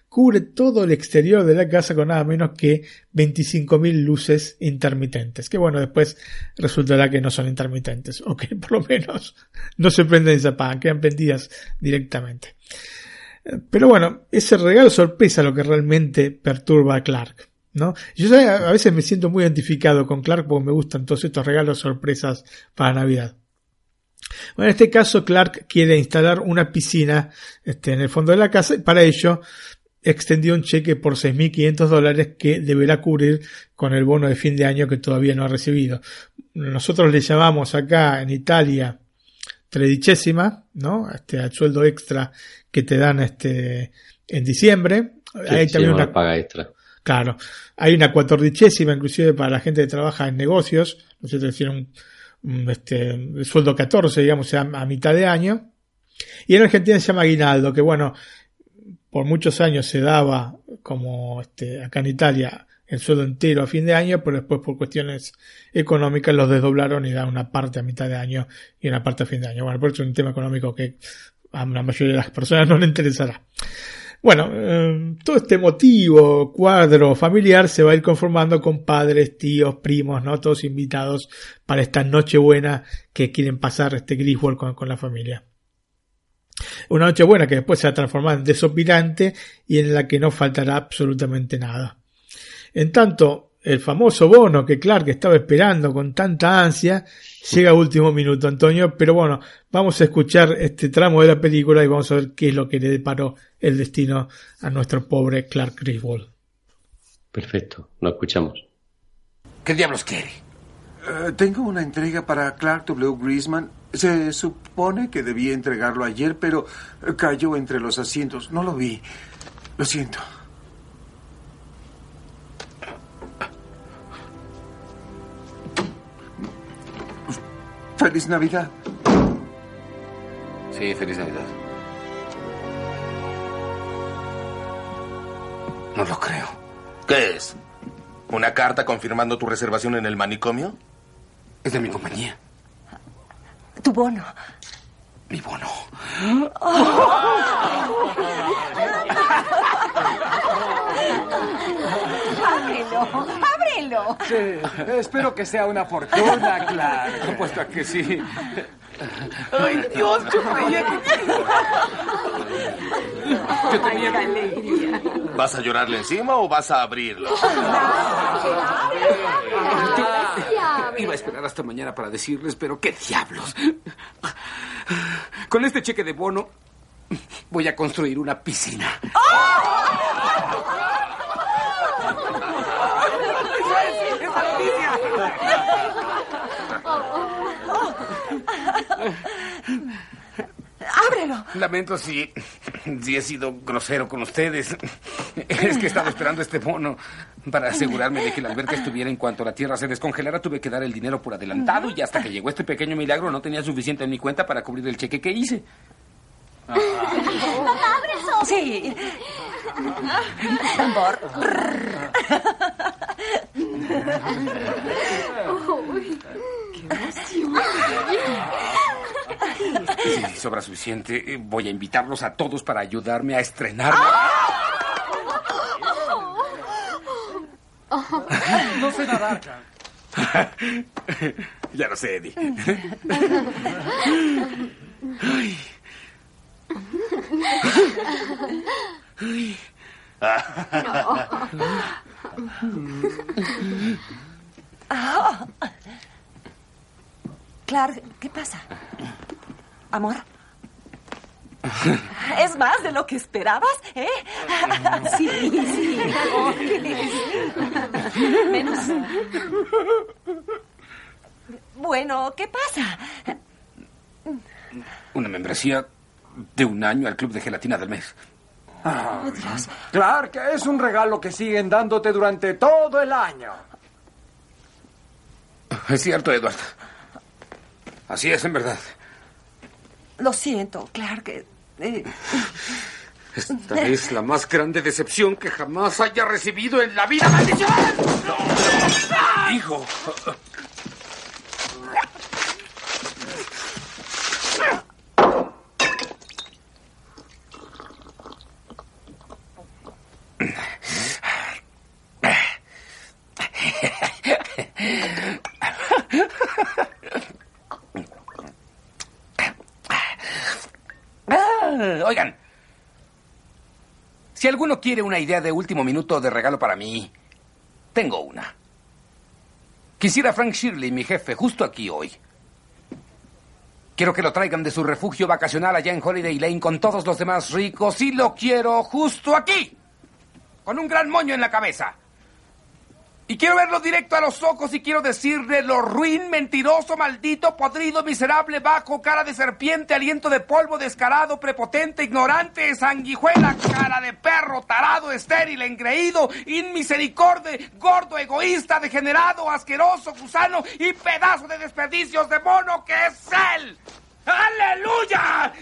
[0.09, 2.83] cubre todo el exterior de la casa con nada menos que
[3.15, 6.17] 25.000 luces intermitentes, que bueno, después
[6.57, 9.35] resultará que no son intermitentes, o que por lo menos
[9.77, 12.55] no se prenden y se apagan, quedan prendidas directamente.
[13.45, 17.52] Eh, Pero bueno, ese regalo sorpresa es lo que realmente perturba a Clark.
[17.73, 17.93] ¿No?
[18.15, 21.79] Yo a veces me siento muy identificado con Clark porque me gustan todos estos regalos
[21.79, 22.43] sorpresas
[22.75, 23.35] para Navidad.
[24.55, 27.29] Bueno, en este caso Clark quiere instalar una piscina
[27.63, 29.41] este, en el fondo de la casa y para ello
[30.01, 33.41] extendió un cheque por 6.500 dólares que deberá cubrir
[33.75, 36.01] con el bono de fin de año que todavía no ha recibido.
[36.53, 38.99] Nosotros le llamamos acá en Italia
[39.69, 41.09] tredicésima, ¿no?
[41.09, 42.31] Este, al sueldo extra
[42.69, 43.91] que te dan este,
[44.27, 45.13] en diciembre.
[45.33, 46.69] Sí, Hay se también una, paga extra.
[47.03, 47.35] Claro,
[47.75, 51.93] hay una cuatordicésima inclusive para la gente que trabaja en negocios, no sé, tiene un,
[52.43, 55.69] un, este, el sueldo 14, digamos, sea, a mitad de año.
[56.47, 58.13] Y en Argentina se llama aguinaldo, que bueno,
[59.09, 63.85] por muchos años se daba como este, acá en Italia el sueldo entero a fin
[63.85, 65.33] de año, pero después por cuestiones
[65.73, 68.47] económicas los desdoblaron y dan una parte a mitad de año
[68.79, 69.63] y una parte a fin de año.
[69.63, 70.97] Bueno, por eso es un tema económico que
[71.51, 73.41] a la mayoría de las personas no le interesará.
[74.23, 79.75] Bueno, eh, todo este motivo, cuadro familiar se va a ir conformando con padres, tíos,
[79.83, 80.39] primos, ¿no?
[80.39, 81.27] Todos invitados
[81.65, 85.43] para esta noche buena que quieren pasar este Griswold con, la familia.
[86.87, 89.33] Una noche buena que después se va a transformar en desopilante
[89.67, 91.99] y en la que no faltará absolutamente nada.
[92.73, 97.03] En tanto, el famoso bono que Clark estaba esperando con tanta ansia,
[97.51, 101.83] llega a último minuto, Antonio, pero bueno, vamos a escuchar este tramo de la película
[101.83, 104.27] y vamos a ver qué es lo que le deparó el destino
[104.61, 106.29] a nuestro pobre Clark Griswold.
[107.31, 108.53] Perfecto, lo escuchamos.
[109.63, 110.29] ¿Qué diablos quiere?
[111.07, 113.17] Eh, tengo una entrega para Clark W.
[113.19, 113.71] Grisman.
[113.93, 116.65] Se supone que debía entregarlo ayer, pero
[117.17, 118.51] cayó entre los asientos.
[118.51, 119.01] No lo vi.
[119.77, 120.19] Lo siento.
[127.97, 128.69] Feliz Navidad.
[130.77, 131.62] Sí, feliz Navidad.
[135.95, 136.47] No lo creo.
[137.07, 137.55] ¿Qué es?
[138.29, 140.75] ¿Una carta confirmando tu reservación en el manicomio?
[141.63, 142.35] Es de mi compañía.
[143.81, 144.23] Tu bono.
[145.29, 145.67] Mi bono.
[152.43, 153.01] ¡Ábrelo!
[153.01, 153.62] ¡Ábrelo!
[154.27, 154.59] Sí,
[154.97, 157.29] espero que sea una fortuna, Clark.
[157.33, 158.21] Apuesto a que sí.
[159.51, 160.23] ¡Ay, Dios!
[160.31, 160.99] Yo creía que...
[163.71, 164.11] Yo tenía...
[164.11, 165.01] ¡Qué alegría!
[165.35, 167.29] ¿Vas a llorarle encima o vas a abrirlo?
[170.97, 173.55] Iba a esperar hasta mañana para decirles, pero qué diablos.
[175.49, 176.49] Con este cheque de bono
[177.49, 178.99] voy a construir una piscina.
[191.07, 191.45] ¡Ábrelo!
[191.55, 192.31] Lamento si,
[193.01, 194.75] si he sido grosero con ustedes.
[195.47, 196.97] Es que estaba esperando este bono
[197.49, 200.41] para asegurarme de que la alberca estuviera en cuanto la tierra se descongelara.
[200.41, 203.41] Tuve que dar el dinero por adelantado y hasta que llegó este pequeño milagro no
[203.41, 205.63] tenía suficiente en mi cuenta para cubrir el cheque que hice.
[208.45, 208.95] Sí.
[210.75, 211.19] Tambor.
[220.03, 223.93] Si sobra suficiente, eh, voy a invitarlos a todos para ayudarme a estrenar.
[228.79, 229.39] No sé nadar,
[231.73, 232.33] ya lo sé, Eddie.
[244.89, 245.47] Ah.
[247.65, 248.59] Clark, ¿qué pasa?
[249.91, 250.15] Amor.
[252.39, 254.07] ¿Es más de lo que esperabas, eh?
[255.17, 255.97] Sí, sí.
[258.51, 258.79] Menos.
[261.75, 262.97] Bueno, ¿qué pasa?
[265.13, 265.85] Una membresía
[266.55, 268.13] de un año al club de gelatina del mes.
[268.83, 269.69] Oh, Dios.
[269.91, 273.53] Clark, es un regalo que siguen dándote durante todo el año.
[275.87, 276.55] Es cierto, Edward.
[278.07, 278.77] Así es, en verdad.
[280.19, 281.45] Lo siento, Clark.
[281.79, 282.03] eh,
[283.35, 287.27] Esta es la más grande decepción que jamás haya recibido en la vida.
[287.29, 287.69] ¡Maldición!
[289.53, 289.85] Hijo.
[312.05, 312.35] Oigan,
[314.33, 317.11] si alguno quiere una idea de último minuto de regalo para mí,
[317.91, 318.55] tengo una.
[319.97, 322.11] Quisiera Frank Shirley, mi jefe, justo aquí hoy.
[323.95, 327.17] Quiero que lo traigan de su refugio vacacional allá en Holiday Lane con todos los
[327.17, 329.77] demás ricos y lo quiero justo aquí,
[330.63, 331.95] con un gran moño en la cabeza.
[333.25, 338.03] Y quiero verlo directo a los ojos y quiero decirle lo ruin, mentiroso, maldito, podrido,
[338.03, 344.61] miserable, bajo, cara de serpiente, aliento de polvo, descarado, prepotente, ignorante, sanguijuela, cara de perro,
[344.63, 352.83] tarado, estéril, engreído, inmisericorde, gordo, egoísta, degenerado, asqueroso, gusano y pedazo de desperdicios de mono
[352.83, 353.77] que es él.
[354.25, 355.53] ¡Aleluya!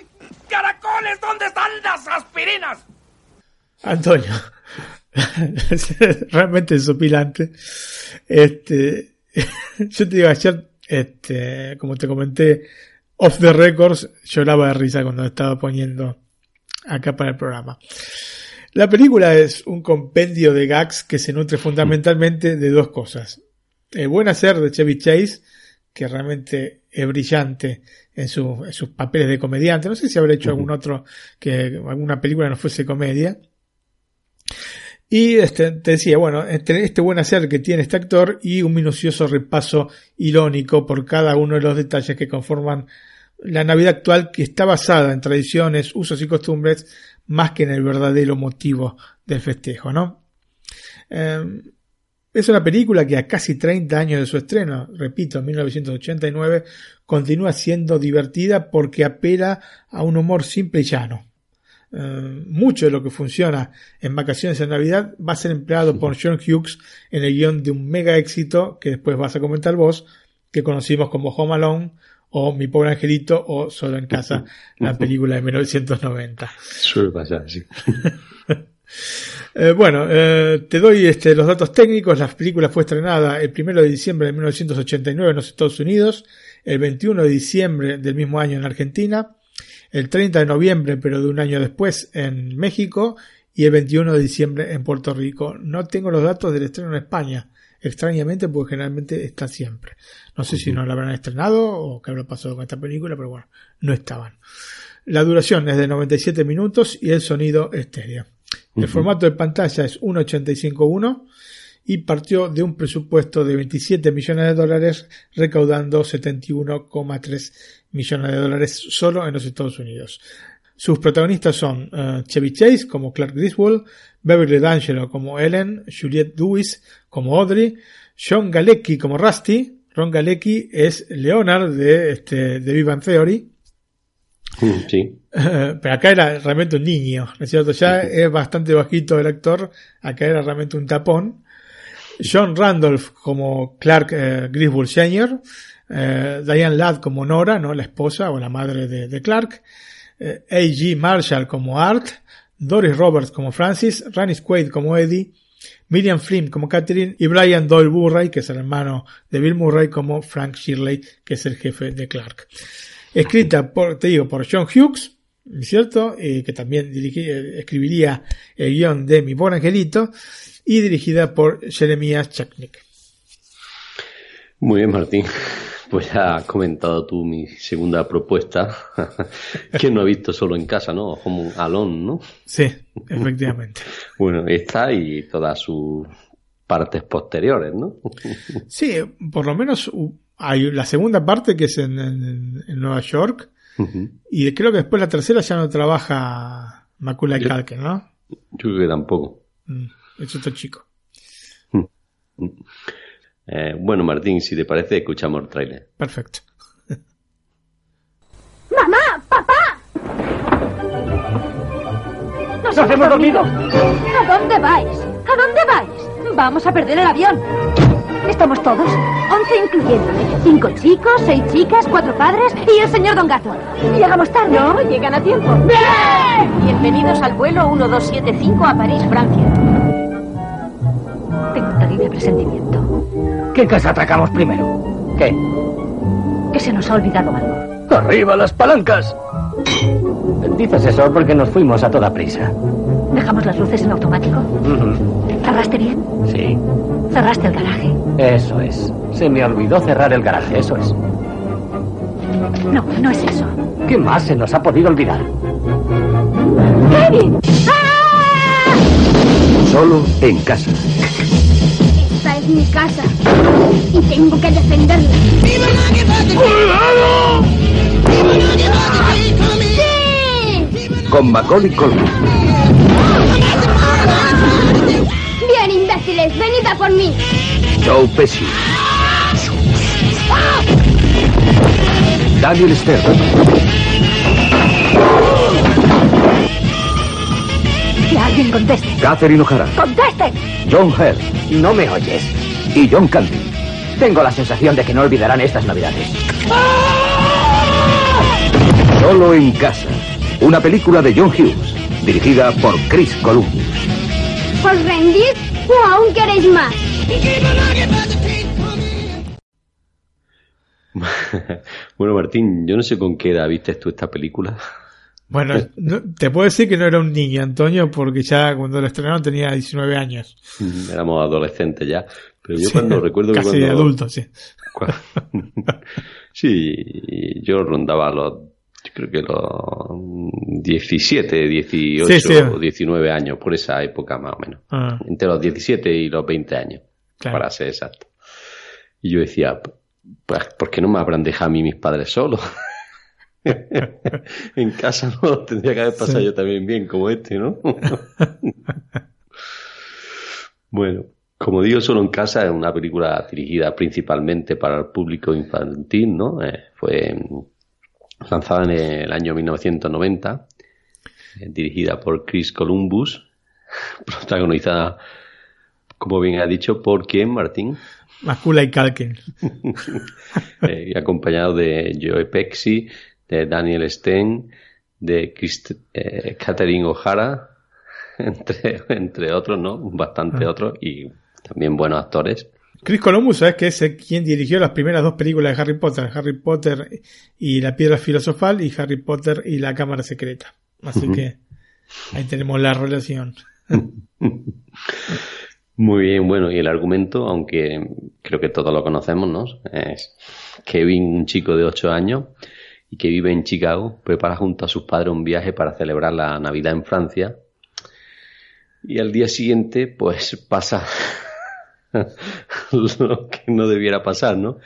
[0.50, 2.80] ¡Caracoles, ¿dónde están las aspirinas?
[3.84, 4.34] Antonio,
[6.32, 7.52] Realmente desopilante.
[8.28, 9.12] Este,
[9.80, 12.64] yo te digo, ayer, este, como te comenté,
[13.18, 16.18] off the records, lloraba de risa cuando estaba poniendo
[16.86, 17.78] acá para el programa.
[18.74, 23.42] La película es un compendio de gags que se nutre fundamentalmente de dos cosas.
[23.92, 25.42] El buen hacer de Chevy Chase,
[25.94, 27.82] que realmente es brillante
[28.16, 29.90] en, en sus papeles de comediante.
[29.90, 31.04] No sé si habrá hecho algún otro
[31.38, 33.38] que alguna película no fuese comedia.
[35.14, 38.74] Y este, te decía, bueno, este, este buen hacer que tiene este actor y un
[38.74, 42.88] minucioso repaso irónico por cada uno de los detalles que conforman
[43.40, 46.88] la Navidad actual que está basada en tradiciones, usos y costumbres
[47.26, 48.96] más que en el verdadero motivo
[49.26, 50.24] del festejo, ¿no?
[51.10, 51.62] Em,
[52.34, 56.64] es una película que a casi 30 años de su estreno, repito, en 1989,
[57.06, 59.60] continúa siendo divertida porque apela
[59.90, 61.31] a un humor simple y llano.
[61.94, 66.16] Eh, mucho de lo que funciona en vacaciones en Navidad va a ser empleado por
[66.22, 66.78] John Hughes
[67.10, 70.06] en el guion de un mega éxito que después vas a comentar vos,
[70.52, 71.92] que conocimos como Home Alone
[72.30, 74.46] o Mi pobre angelito o Solo en casa,
[74.78, 76.52] la película de 1990.
[76.60, 77.64] Suele pasar, sí.
[79.54, 82.20] Eh, bueno, eh, te doy este, los datos técnicos.
[82.20, 86.26] La película fue estrenada el 1 de diciembre de 1989 en los Estados Unidos,
[86.66, 89.38] el 21 de diciembre del mismo año en Argentina,
[89.92, 93.18] el 30 de noviembre, pero de un año después, en México
[93.54, 95.56] y el 21 de diciembre en Puerto Rico.
[95.60, 97.50] No tengo los datos del estreno en España,
[97.82, 99.94] extrañamente, porque generalmente está siempre.
[100.38, 103.30] No sé si no la habrán estrenado o qué habrá pasado con esta película, pero
[103.30, 103.48] bueno,
[103.82, 104.38] no estaban.
[105.06, 108.26] La duración es de 97 minutos y el sonido estéreo.
[108.76, 111.26] El formato de pantalla es 1.85.1
[111.84, 117.54] y partió de un presupuesto de 27 millones de dólares recaudando 71,3
[117.92, 120.20] millones de dólares solo en los Estados Unidos.
[120.76, 123.86] Sus protagonistas son uh, Chevy Chase como Clark Griswold,
[124.24, 127.76] Beverly D'Angelo como Ellen, Juliette Lewis como Audrey,
[128.18, 133.52] John Galecki como Rusty, Ron Galecki es Leonard de, este, de Vivan Theory,
[134.88, 135.20] Sí.
[135.32, 137.72] Pero acá era realmente un niño, ¿no es cierto?
[137.72, 139.72] Ya es bastante bajito el actor,
[140.02, 141.44] acá era realmente un tapón.
[142.24, 145.42] John Randolph como Clark eh, Griswold Sr.,
[145.92, 147.74] eh, Diane Ladd como Nora, ¿no?
[147.74, 149.62] La esposa o la madre de, Clark,
[150.20, 150.96] eh, A.G.
[150.96, 152.08] Marshall como Art,
[152.58, 155.32] Doris Roberts como Francis, Rannis Quaid como Eddie,
[155.90, 159.90] Miriam Flynn como Catherine y Brian Doyle Murray, que es el hermano de Bill Murray,
[159.90, 162.48] como Frank Shirley, que es el jefe de Clark.
[163.14, 165.18] Escrita por, te digo, por John Hughes,
[165.62, 166.16] ¿cierto?
[166.18, 168.24] Que también escribiría
[168.56, 170.12] el guion de Mi Buen Angelito,
[170.66, 172.80] y dirigida por Jeremiah Chaknik.
[174.60, 175.26] Muy bien, Martín.
[175.92, 178.74] Pues ya has comentado tú mi segunda propuesta,
[179.78, 181.18] que no he visto solo en casa, ¿no?
[181.22, 182.22] Como Alone, ¿no?
[182.46, 182.64] Sí,
[183.10, 183.82] efectivamente.
[184.18, 186.08] bueno, esta y todas sus
[186.66, 187.98] partes posteriores, ¿no?
[188.70, 189.00] sí,
[189.34, 189.92] por lo menos
[190.38, 194.12] hay la segunda parte que es en, en, en Nueva York, uh -huh.
[194.32, 198.10] y creo que después la tercera ya no trabaja Macaulay Culkin, ¿no?
[198.30, 199.44] Yo creo que tampoco.
[199.66, 199.88] Mm,
[200.20, 200.88] es otro chico.
[203.48, 205.90] Eh, bueno, Martín, si te parece, escuchamos el trailer.
[205.98, 206.40] Perfecto.
[208.76, 209.24] ¡Mamá!
[209.28, 209.78] ¡Papá!
[212.64, 213.42] ¡Nos, ¡Nos hemos dormido!
[213.42, 215.00] ¿A dónde vais?
[215.00, 216.36] ¿A dónde vais?
[216.36, 217.40] Vamos a perder el avión.
[218.30, 220.20] Estamos todos, once incluyéndome.
[220.44, 223.54] Cinco chicos, seis chicas, cuatro padres y el señor Don Gato.
[223.94, 224.58] Llegamos tarde.
[224.58, 225.54] No, llegan a tiempo.
[225.66, 226.64] ¡Bien!
[226.64, 229.91] Bienvenidos al vuelo 1275 a París, Francia.
[231.92, 233.04] Terrible presentimiento.
[233.54, 234.82] ¿Qué casa atracamos primero?
[235.18, 235.36] ¿Qué?
[236.54, 237.96] Que se nos ha olvidado algo.
[237.98, 239.14] ¡Arriba las palancas!
[240.58, 242.50] Dices eso porque nos fuimos a toda prisa.
[243.14, 244.38] ¿Dejamos las luces en automático?
[244.40, 245.44] Uh -huh.
[245.44, 246.02] ¿Cerraste bien?
[246.28, 246.58] Sí.
[247.12, 247.94] ¿Cerraste el garaje?
[248.18, 248.94] Eso es.
[249.12, 250.96] Se me olvidó cerrar el garaje, eso es.
[252.72, 253.46] No, no es eso.
[253.88, 255.20] ¿Qué más se nos ha podido olvidar?
[256.90, 257.38] ¡Kevin!
[257.68, 258.76] ¡Ah!
[259.72, 260.72] Solo en casa.
[262.42, 263.04] Es mi casa.
[263.94, 265.10] Y tengo que defenderla.
[266.34, 267.44] ¡Cuidado!
[271.10, 272.04] Con Macaulay Culkin.
[275.48, 277.14] Bien, imbéciles, venid a por mí.
[277.86, 278.48] Joe Pesci.
[282.42, 283.71] Daniel Stern.
[288.12, 288.90] Que alguien conteste.
[289.02, 289.66] Catherine O'Hara.
[289.74, 290.34] ¡Conteste!
[290.70, 291.18] John Hurt.
[291.50, 292.22] No me oyes.
[292.76, 293.40] Y John Candy.
[294.00, 296.10] Tengo la sensación de que no olvidarán estas navidades.
[299.00, 299.88] Solo en casa.
[300.42, 301.74] Una película de John Hughes,
[302.06, 303.64] dirigida por Chris Columbus.
[304.62, 305.34] ¿Os rendís
[305.70, 306.76] o aún queréis más?
[311.98, 314.58] bueno, Martín, yo no sé con qué edad viste tú esta película.
[315.32, 318.88] Bueno, no- te puedo decir que no era un niño, Antonio, porque ya cuando lo
[318.88, 320.36] estrenaron tenía 19 años.
[320.92, 322.06] Éramos adolescentes ya.
[322.44, 324.26] Pero yo Sí, cuando recuerdo que casi cuando- adultos, sí.
[326.34, 326.76] sí,
[327.44, 328.34] yo rondaba los,
[328.84, 332.34] yo creo que los 17, 18, Sí, sí.
[332.60, 334.62] 19 años, por esa época más o menos.
[334.70, 335.00] Ah.
[335.08, 336.82] Entre los 17 y los 20 años,
[337.20, 337.38] Claro.
[337.38, 338.08] para ser exacto.
[339.02, 339.62] Y yo decía,
[340.26, 342.42] pues, ¿por qué no me habrán dejado a mí mis padres solos?
[344.56, 346.26] en casa no tendría que haber pasado Sí.
[346.26, 347.58] yo también bien como este, ¿no?
[350.70, 351.06] bueno,
[351.38, 356.42] como digo, Solo en casa es una película dirigida principalmente para el público infantil, ¿no?
[356.44, 357.40] Eh, fue mm,
[358.30, 360.48] lanzada en el año 1990,
[361.40, 363.28] eh, dirigida por Chris Columbus,
[364.06, 364.98] protagonizada,
[365.98, 367.76] como bien ha dicho, por quién, Martín?
[368.22, 369.18] Macula y Calken.
[370.62, 372.88] Eh, y acompañado de Joe Pesci,
[373.32, 374.52] de Daniel Stein,
[375.00, 377.50] de Christ eh, Catherine O'Hara,
[378.18, 379.78] entre, entre otros, ¿no?
[379.90, 380.50] Bastante Ah.
[380.52, 381.08] otros y
[381.42, 382.48] también buenos actores.
[382.84, 386.10] Chris Columbus, ¿sabes que es quien dirigió las primeras dos películas de Harry Potter?
[386.14, 387.02] Harry Potter
[387.38, 390.54] y la piedra filosofal y Harry Potter y la cámara secreta.
[390.84, 391.38] Así que
[392.14, 393.36] ahí tenemos la relación.
[395.78, 397.88] Muy bien, bueno, y el argumento, aunque
[398.22, 399.46] creo que todos lo conocemos, ¿no?
[399.72, 400.16] Es
[400.66, 402.26] Kevin, un chico de 8 años
[402.92, 406.38] y que vive en Chicago, prepara junto a sus padres un viaje para celebrar la
[406.40, 407.38] Navidad en Francia.
[408.84, 410.86] Y al día siguiente, pues pasa
[412.72, 414.58] lo que no debiera pasar, ¿no?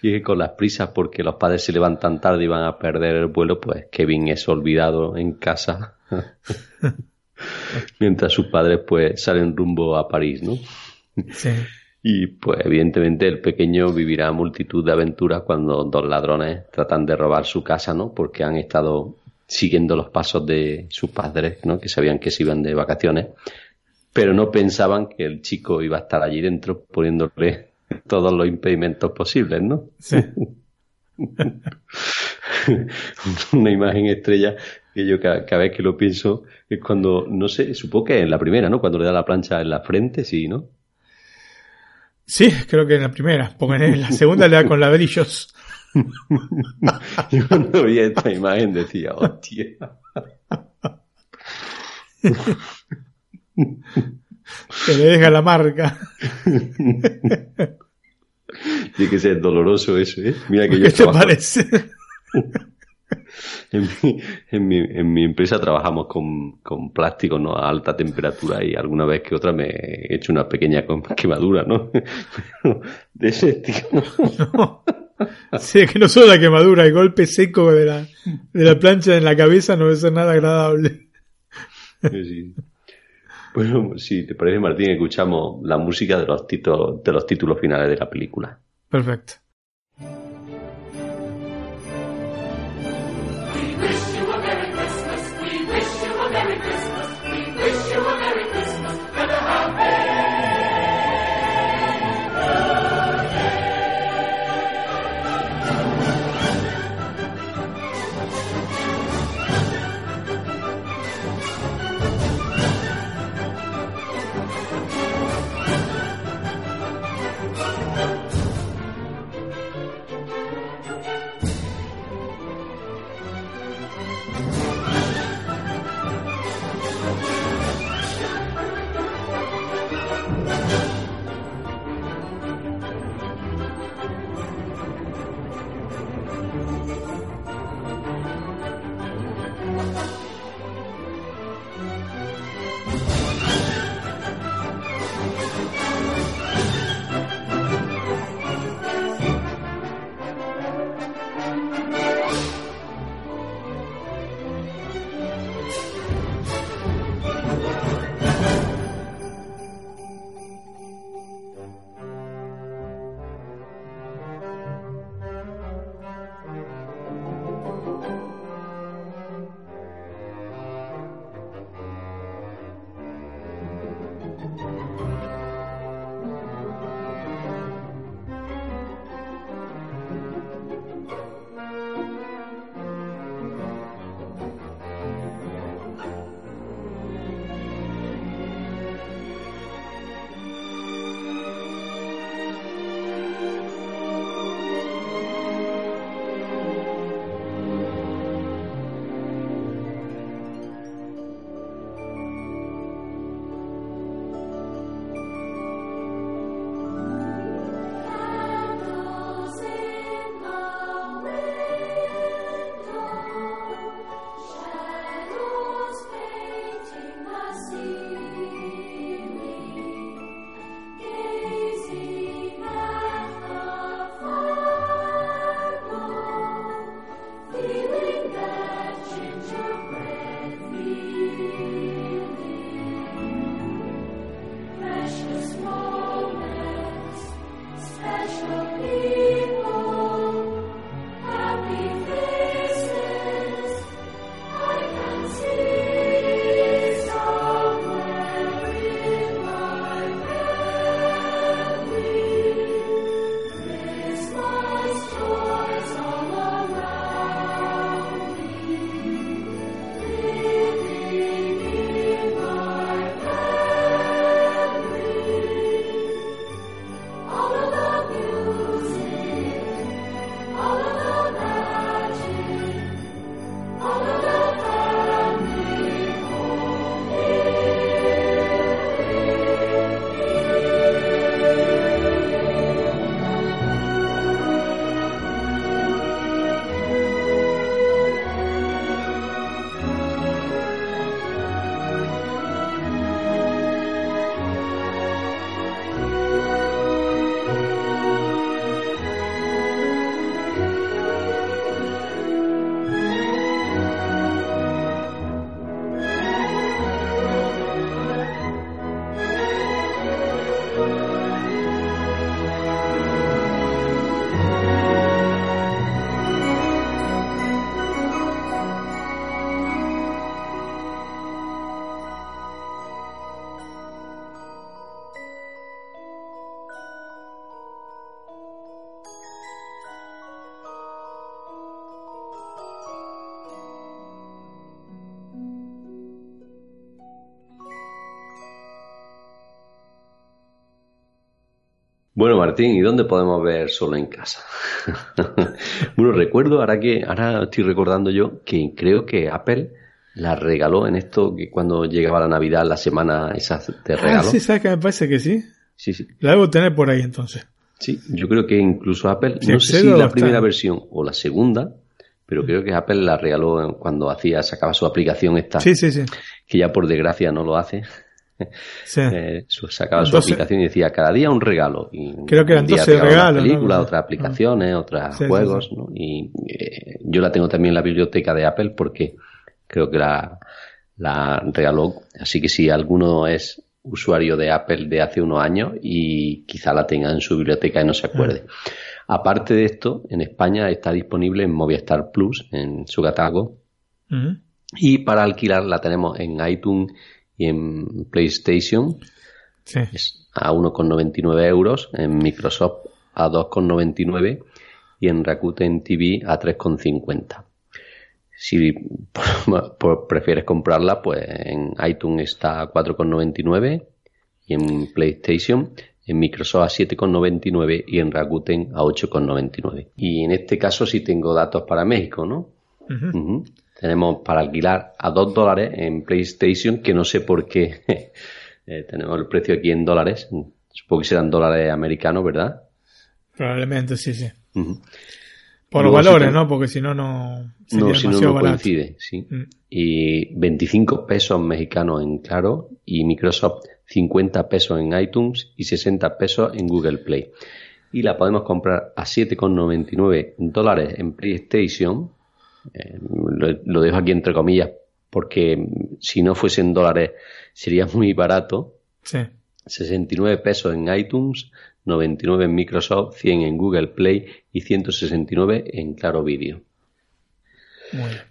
[0.00, 2.78] Y es que con las prisas, porque los padres se levantan tarde y van a
[2.78, 5.96] perder el vuelo, pues Kevin es olvidado en casa.
[7.98, 10.56] Mientras sus padres, pues, salen rumbo a París, ¿no?
[11.32, 11.50] Sí.
[12.02, 17.44] Y pues evidentemente el pequeño vivirá multitud de aventuras cuando dos ladrones tratan de robar
[17.44, 18.12] su casa, ¿no?
[18.12, 21.78] Porque han estado siguiendo los pasos de sus padres, ¿no?
[21.78, 23.28] Que sabían que se iban de vacaciones,
[24.12, 27.68] pero no pensaban que el chico iba a estar allí dentro poniéndole
[28.08, 29.84] todos los impedimentos posibles, ¿no?
[29.98, 30.16] Sí.
[33.52, 34.56] Una imagen estrella
[34.92, 38.30] que yo cada, cada vez que lo pienso es cuando, no sé, supongo que en
[38.30, 38.80] la primera, ¿no?
[38.80, 40.68] Cuando le da la plancha en la frente, sí, ¿no?
[42.34, 45.54] Sí, creo que en la primera, porque en la segunda le da con ladrillos.
[47.30, 49.66] Yo cuando vi esta imagen decía, hostia.
[54.86, 55.98] Que le deja la marca.
[58.96, 60.34] Tiene que ser doloroso eso, ¿eh?
[60.48, 61.66] Mira que yo ¿Qué te trabajo- parece?
[63.72, 67.56] En mi, en mi, en mi empresa trabajamos con, con plástico ¿no?
[67.56, 70.84] a alta temperatura y alguna vez que otra me he hecho una pequeña
[71.16, 71.90] quemadura, ¿no?
[71.90, 72.80] Pero
[73.14, 74.84] de ese estilo.
[75.60, 78.06] Sí, es que no solo la quemadura, el golpe seco de la,
[78.52, 81.10] de la plancha en la cabeza no debe ser nada agradable.
[82.10, 82.52] Sí.
[83.54, 87.88] Bueno, si te parece, Martín, escuchamos la música de los títulos, de los títulos finales
[87.88, 88.58] de la película.
[88.88, 89.34] Perfecto.
[342.52, 344.40] Martín, ¿y dónde podemos ver solo en casa?
[345.96, 349.72] bueno, recuerdo, ahora que ahora estoy recordando yo que creo que Apple
[350.16, 354.28] la regaló en esto que cuando llegaba la Navidad, la semana esa de regalo.
[354.28, 355.42] Ah, sí, ¿sabes que me parece que sí?
[355.76, 356.06] Sí, sí.
[356.20, 357.46] La debo tener por ahí entonces.
[357.78, 361.14] Sí, yo creo que incluso Apple, Sí, no sé si la primera versión o la
[361.14, 361.74] segunda,
[362.26, 366.02] pero creo que Apple la regaló cuando hacía, sacaba su aplicación esta, Sí, sí, sí.
[366.46, 367.82] que ya por desgracia no lo hace.
[368.84, 369.00] Sí.
[369.12, 371.88] Eh, sacaba su aplicación y decía cada día un regalo.
[371.92, 373.42] Y Creo que eran un día 12 regalo una regalos, ¿no?
[373.48, 373.80] película, Ah.
[373.80, 375.66] otras aplicaciones, otros Sí, juegos.
[375.68, 375.76] sí.
[375.76, 375.88] ¿no?
[375.94, 379.14] Y eh, yo la tengo también en la biblioteca de Apple porque
[379.66, 380.38] creo que la,
[380.96, 381.94] la regaló.
[382.20, 386.86] Así que si alguno es usuario de Apple de hace unos años y quizá la
[386.86, 388.44] tenga en su biblioteca y no se acuerde.
[389.08, 393.58] Aparte de esto, en España está disponible en Movistar Plus, en su catálogo,
[394.76, 396.92] y para alquilar la tenemos en iTunes
[397.42, 398.98] y en PlayStation
[399.64, 399.80] Sí.
[399.92, 404.42] es a 1,99 euros, en Microsoft a 2,99
[405.00, 407.44] y en Rakuten TV a 3,50.
[408.36, 408.72] Si
[409.12, 413.82] por- por- prefieres comprarla, pues en iTunes está a 4,99
[414.46, 415.70] y en PlayStation,
[416.06, 419.88] en Microsoft a 7,99 y en Rakuten a 8,99.
[419.96, 422.48] Y en este caso sí tengo datos para México, ¿no?
[422.90, 423.44] Ujú.
[423.82, 427.82] Tenemos para alquilar a 2 dólares en PlayStation, que no sé por qué
[428.66, 430.28] eh, tenemos el precio aquí en dólares.
[430.70, 432.62] Supongo que serán dólares americanos, ¿verdad?
[433.36, 434.30] Probablemente sí, sí.
[434.52, 436.46] Por Luego valores, ¿no?
[436.46, 437.40] Porque si no, no
[437.72, 439.26] No, si no, no coincide, sí.
[439.28, 439.42] Mm.
[439.68, 446.52] Y 25 pesos mexicanos en Claro y Microsoft 50 pesos en iTunes y 60 pesos
[446.54, 447.32] en Google Play.
[447.90, 452.12] Y la podemos comprar a 7,99 dólares en PlayStation.
[452.74, 454.70] Eh, lo, lo dejo aquí entre comillas
[455.12, 455.68] porque
[456.00, 457.10] si no fuesen dólares
[457.52, 458.76] sería muy barato.
[459.02, 459.18] Sí.
[459.66, 461.50] 69 pesos en iTunes,
[461.84, 466.62] 99 en Microsoft, 100 en Google Play y 169 en Claro Video.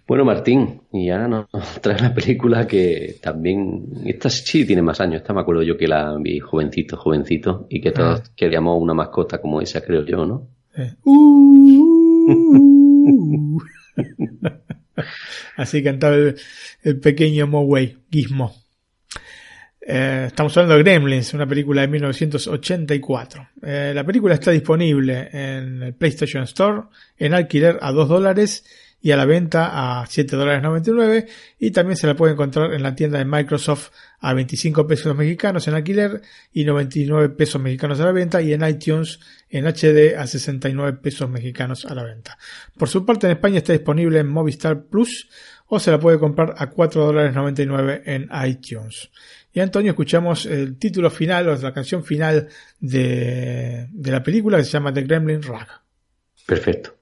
[0.08, 1.48] Bueno, Martín, y ahora nos
[1.80, 5.86] trae una película que también, esta sí tiene más años, esta me acuerdo yo que
[5.86, 10.48] la vi jovencito, jovencito, y que todos queríamos una mascota como esa, creo yo, ¿no?
[10.76, 10.94] Eh.
[11.04, 12.22] Uh.
[15.56, 16.36] Así cantaba el,
[16.82, 18.54] el pequeño Moway, Gizmo.
[19.84, 23.48] Eh, estamos hablando de Gremlins, una película de 1984.
[23.62, 26.82] Eh, la película está disponible en el PlayStation Store,
[27.18, 28.64] en alquiler a 2 dólares
[29.02, 31.26] y a la venta a 7 dólares 99
[31.58, 33.90] y también se la puede encontrar en la tienda de Microsoft
[34.20, 36.22] a 25 pesos mexicanos en alquiler
[36.52, 39.18] y 99 pesos mexicanos a la venta y en iTunes
[39.50, 42.38] en HD a 69 pesos mexicanos a la venta.
[42.78, 45.28] Por su parte en España está disponible en Movistar Plus
[45.66, 49.10] o se la puede comprar a 4 dólares 99 en iTunes.
[49.52, 52.48] Y Antonio, escuchamos el título final o la canción final
[52.78, 55.68] de, de la película que se llama The Gremlin Rag.
[56.46, 57.01] Perfecto.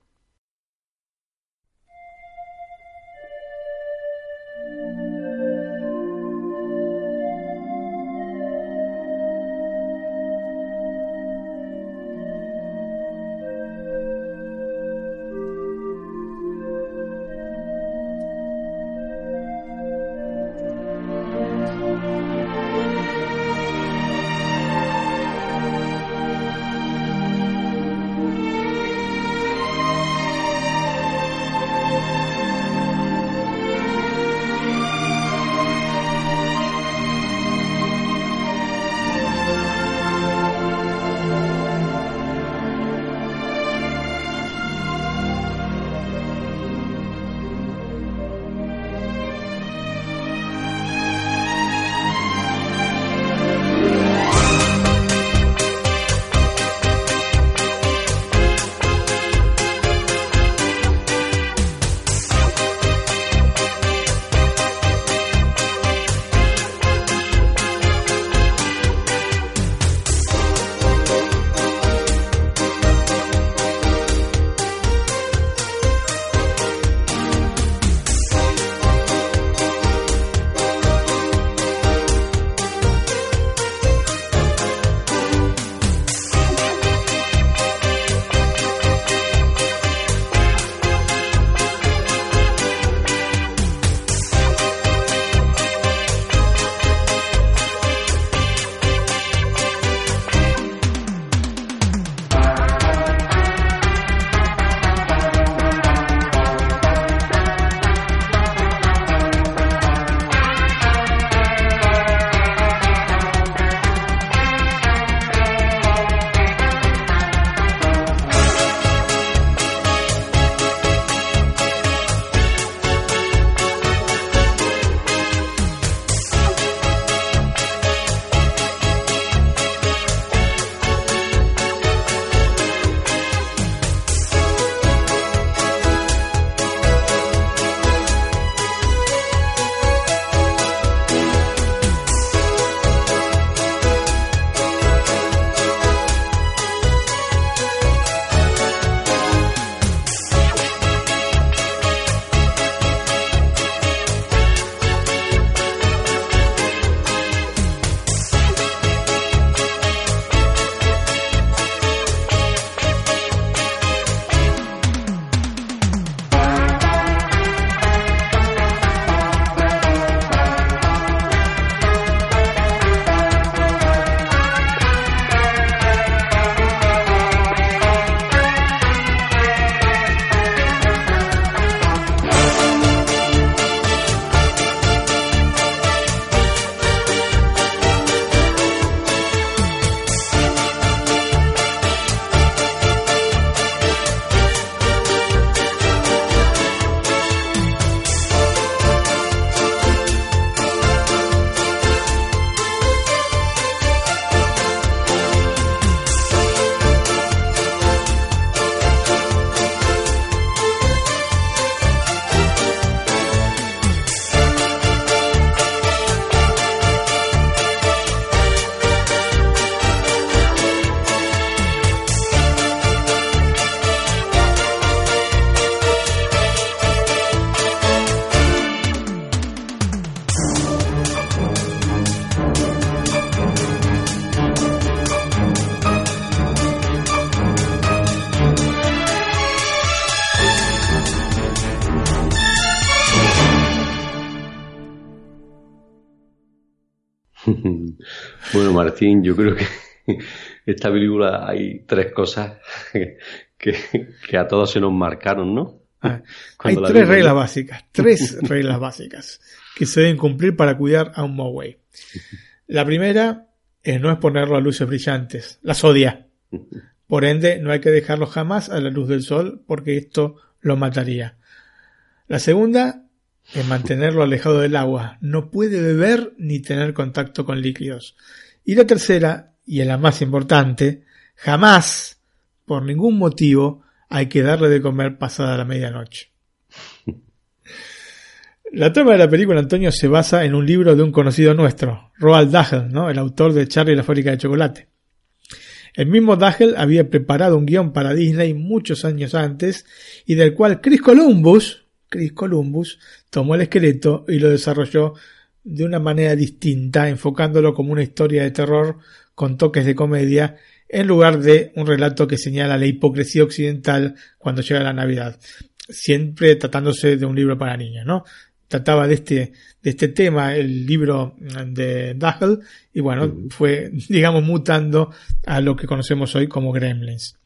[248.91, 249.66] Martín, yo creo que
[250.66, 252.59] esta película hay tres cosas
[252.93, 253.18] que,
[253.57, 255.80] que a todos se nos marcaron, ¿no?
[256.03, 256.22] Ah,
[256.59, 259.41] hay tres reglas básicas, tres reglas básicas
[259.76, 261.78] que se deben cumplir para cuidar a un Moway.
[262.66, 263.47] La primera
[263.82, 266.26] es no exponerlo a luces brillantes, las odia.
[267.07, 270.76] Por ende, no hay que dejarlo jamás a la luz del sol porque esto lo
[270.76, 271.36] mataría.
[272.28, 273.05] La segunda
[273.55, 275.18] es mantenerlo alejado del agua.
[275.20, 278.16] No puede beber ni tener contacto con líquidos.
[278.70, 281.02] Y la tercera, y es la más importante,
[281.34, 282.20] jamás,
[282.64, 286.30] por ningún motivo, hay que darle de comer pasada la medianoche.
[288.72, 292.12] La trama de la película, Antonio, se basa en un libro de un conocido nuestro,
[292.18, 294.86] Roald Dahl, el autor de Charlie y la fábrica de chocolate.
[295.92, 299.84] El mismo Dahl había preparado un guion para Disney muchos años antes
[300.26, 303.00] y del cual Chris Columbus, Chris Columbus
[303.30, 305.14] tomó el esqueleto y lo desarrolló
[305.62, 308.98] de una manera distinta, enfocándolo como una historia de terror
[309.34, 310.56] con toques de comedia
[310.88, 315.38] en lugar de un relato que señala la hipocresía occidental cuando llega la Navidad,
[315.88, 318.24] siempre tratándose de un libro para niños, ¿no?
[318.66, 319.52] Trataba de este,
[319.82, 321.36] de este tema el libro
[321.66, 322.61] de Dahl
[322.92, 325.11] y bueno, fue, digamos, mutando
[325.46, 327.36] a lo que conocemos hoy como Gremlins.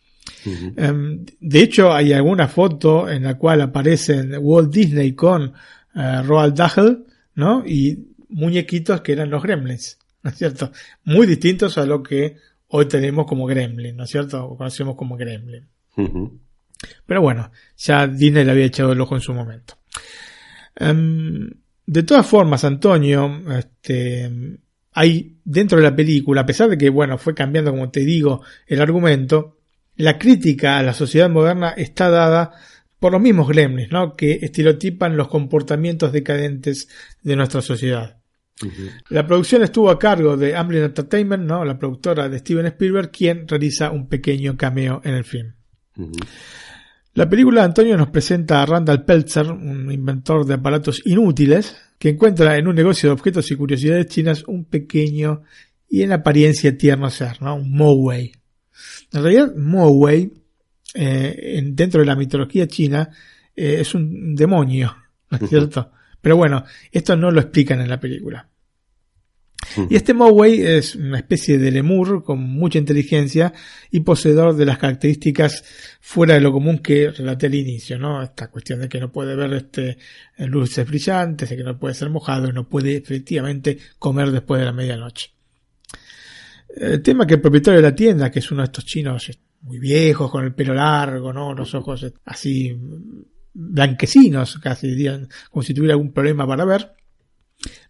[0.77, 5.53] Um, de hecho, hay alguna foto en la cual aparecen Walt Disney con
[5.95, 7.05] uh, Roald Dahl,
[7.35, 7.64] ¿no?
[7.66, 10.72] Y muñequitos que eran los Gremlins, ¿no es cierto?
[11.05, 12.37] Muy distintos a lo que
[12.68, 14.45] hoy tenemos como Gremlin, ¿no es cierto?
[14.45, 15.68] O conocemos como Gremlin.
[17.07, 19.78] Pero bueno, ya Disney le había echado el ojo en su momento.
[20.80, 21.49] Um,
[21.87, 24.59] de todas formas, Antonio, este,
[24.93, 28.43] hay dentro de la película, a pesar de que, bueno, fue cambiando, como te digo,
[28.66, 29.59] el argumento,
[29.97, 32.53] la crítica a la sociedad moderna está dada
[32.99, 34.15] por los mismos gremlins, ¿no?
[34.15, 36.89] Que estereotipan los comportamientos decadentes
[37.23, 38.19] de nuestra sociedad.
[39.11, 41.65] La producción estuvo a cargo de Amblin Entertainment, ¿no?
[41.65, 45.55] La productora de Steven Spielberg, quien realiza un pequeño cameo en el film.
[47.15, 52.11] La película de Antonio nos presenta a Randall Peltzer, un inventor de aparatos inútiles, que
[52.11, 55.43] encuentra en un negocio de objetos y curiosidades chinas un pequeño
[55.89, 57.57] y en apariencia tierno ser, ¿no?
[57.57, 58.33] Un Moway.
[59.13, 60.33] En realidad, Moway,
[60.95, 63.11] eh, en- dentro de la mitología china,
[63.55, 64.97] eh, es un demonio,
[65.31, 65.91] ¿no es cierto?
[66.21, 68.49] Pero bueno, esto no lo explican en la película.
[69.89, 73.53] Y este Moway es una especie de lemur con mucha inteligencia
[73.91, 75.65] y poseedor de las características
[76.01, 78.23] fuera de lo común que relaté al inicio, ¿no?
[78.23, 79.97] Esta cuestión de que no puede ver este
[80.39, 84.67] luces brillantes, de que no puede ser mojado y no puede efectivamente comer después de
[84.67, 85.31] la medianoche.
[86.77, 89.31] El tema que el propietario de la tienda, que es uno de estos chinos
[89.65, 91.55] muy viejos, con el pelo largo, ¿no?
[91.55, 92.79] Los ojos así
[93.53, 96.95] blanquecinos, casi dirían, como si tuviera algún problema para ver,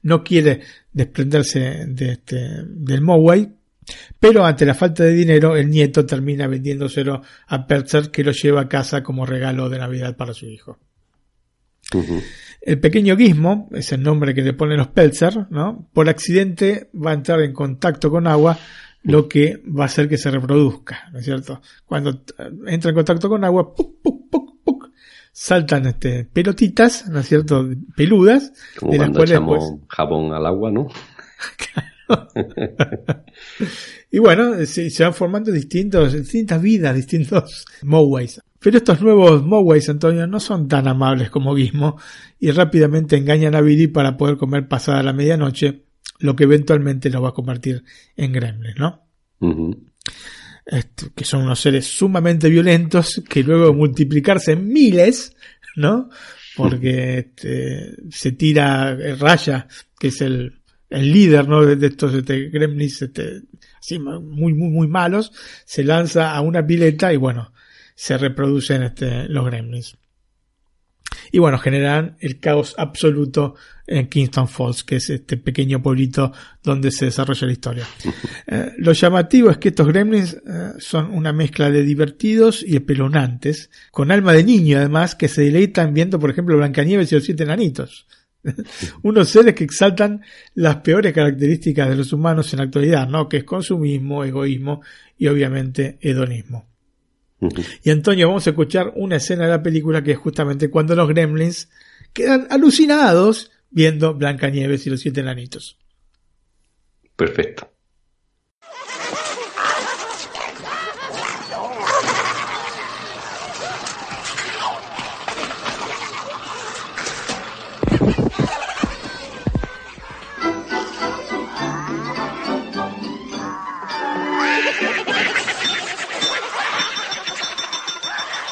[0.03, 0.61] no quiere
[0.93, 3.53] desprenderse de este, del Moway,
[4.19, 8.63] pero ante la falta de dinero, el nieto termina vendiéndoselo a Perzer, que lo lleva
[8.63, 10.79] a casa como regalo de Navidad para su hijo.
[12.61, 15.89] El pequeño Gizmo, es el nombre que le ponen los Pelzer, ¿no?
[15.93, 18.59] Por accidente va a entrar en contacto con agua,
[19.05, 21.61] lo que va a hacer que se reproduzca, ¿no es cierto?
[21.87, 22.23] Cuando
[22.67, 24.91] entra en contacto con agua, ¡puc, puc, puc, puc!
[25.33, 27.69] saltan este, pelotitas, ¿no es cierto?
[27.97, 30.89] Peludas, Como de las cuales echamos pues, jabón al agua, ¿no?
[34.11, 38.41] Y bueno, se, se van formando distintos, distintas vidas, distintos Moways.
[38.61, 41.99] Pero estos nuevos Moways, Antonio, no son tan amables como Gizmo
[42.39, 45.83] y rápidamente engañan a Billy para poder comer pasada la medianoche,
[46.19, 47.85] lo que eventualmente lo va a convertir
[48.17, 49.03] en gremlins, ¿no?
[50.67, 55.37] Este, que son unos seres sumamente violentos que luego de multiplicarse en miles,
[55.77, 56.09] ¿no?
[56.57, 59.67] Porque este, se tira eh, Raya,
[59.99, 61.65] que es el, el líder, ¿no?
[61.65, 63.43] De, estos este, gremlins, este,
[63.79, 65.33] así muy, muy, muy malos,
[65.65, 67.53] se lanza a una pileta y bueno,
[67.95, 69.99] se reproducen este, los gremlins.
[71.35, 73.57] Y bueno, generan el caos absoluto
[73.89, 76.31] en Kingston Falls, que es este pequeño pueblito
[76.63, 77.87] donde se desarrolla la historia.
[78.47, 83.71] Eh, lo llamativo es que estos gremlins eh, son una mezcla de divertidos y espeluznantes,
[83.91, 87.45] con alma de niño además, que se deleitan viendo, por ejemplo, Blancanieves y los siete
[87.45, 88.07] enanitos.
[89.03, 90.21] Unos seres que exaltan
[90.55, 93.29] las peores características de los humanos en la actualidad, ¿no?
[93.31, 94.83] Que es consumismo, egoísmo
[95.17, 96.74] y obviamente hedonismo.
[97.83, 101.09] Y Antonio, vamos a escuchar una escena de la película que es justamente cuando los
[101.09, 101.69] gremlins
[102.13, 105.79] quedan alucinados viendo Blancanieves y los siete enanitos.
[107.17, 107.74] Perfecto.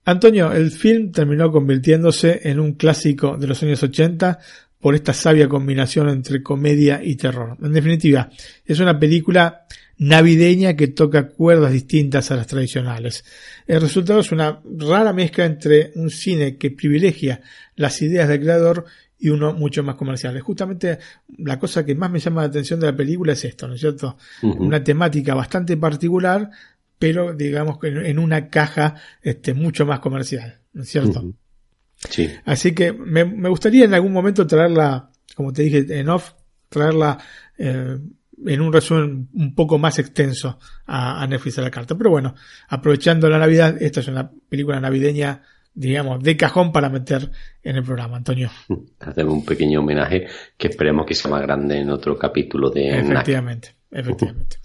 [0.09, 4.39] Antonio, el film terminó convirtiéndose en un clásico de los años 80
[4.79, 7.57] por esta sabia combinación entre comedia y terror.
[7.61, 8.29] En definitiva,
[8.65, 9.67] es una película
[9.99, 13.23] navideña que toca cuerdas distintas a las tradicionales.
[13.67, 17.41] El resultado es una rara mezcla entre un cine que privilegia
[17.75, 18.85] las ideas del creador
[19.19, 20.39] y uno mucho más comercial.
[20.39, 20.97] Justamente
[21.37, 23.81] la cosa que más me llama la atención de la película es esto, ¿no es
[23.81, 24.17] cierto?
[24.41, 26.49] Una temática bastante particular,
[26.99, 31.23] pero digamos que en- una caja este, mucho más comercial, ¿no es cierto?
[32.09, 32.29] Sí.
[32.45, 36.33] Así que me, me gustaría en algún momento traerla, como te dije en off,
[36.69, 37.17] traerla
[37.57, 37.97] eh,
[38.45, 41.97] en un resumen un poco más extenso a, a Netflix a la carta.
[41.97, 42.35] Pero bueno,
[42.69, 45.41] aprovechando la Navidad, esta es una película navideña,
[45.73, 47.29] digamos, de cajón para meter
[47.63, 48.49] en el programa, Antonio.
[48.99, 50.27] Hacer un pequeño homenaje
[50.57, 52.99] que esperemos que sea más grande en otro capítulo de.
[52.99, 54.57] Efectivamente, efectivamente.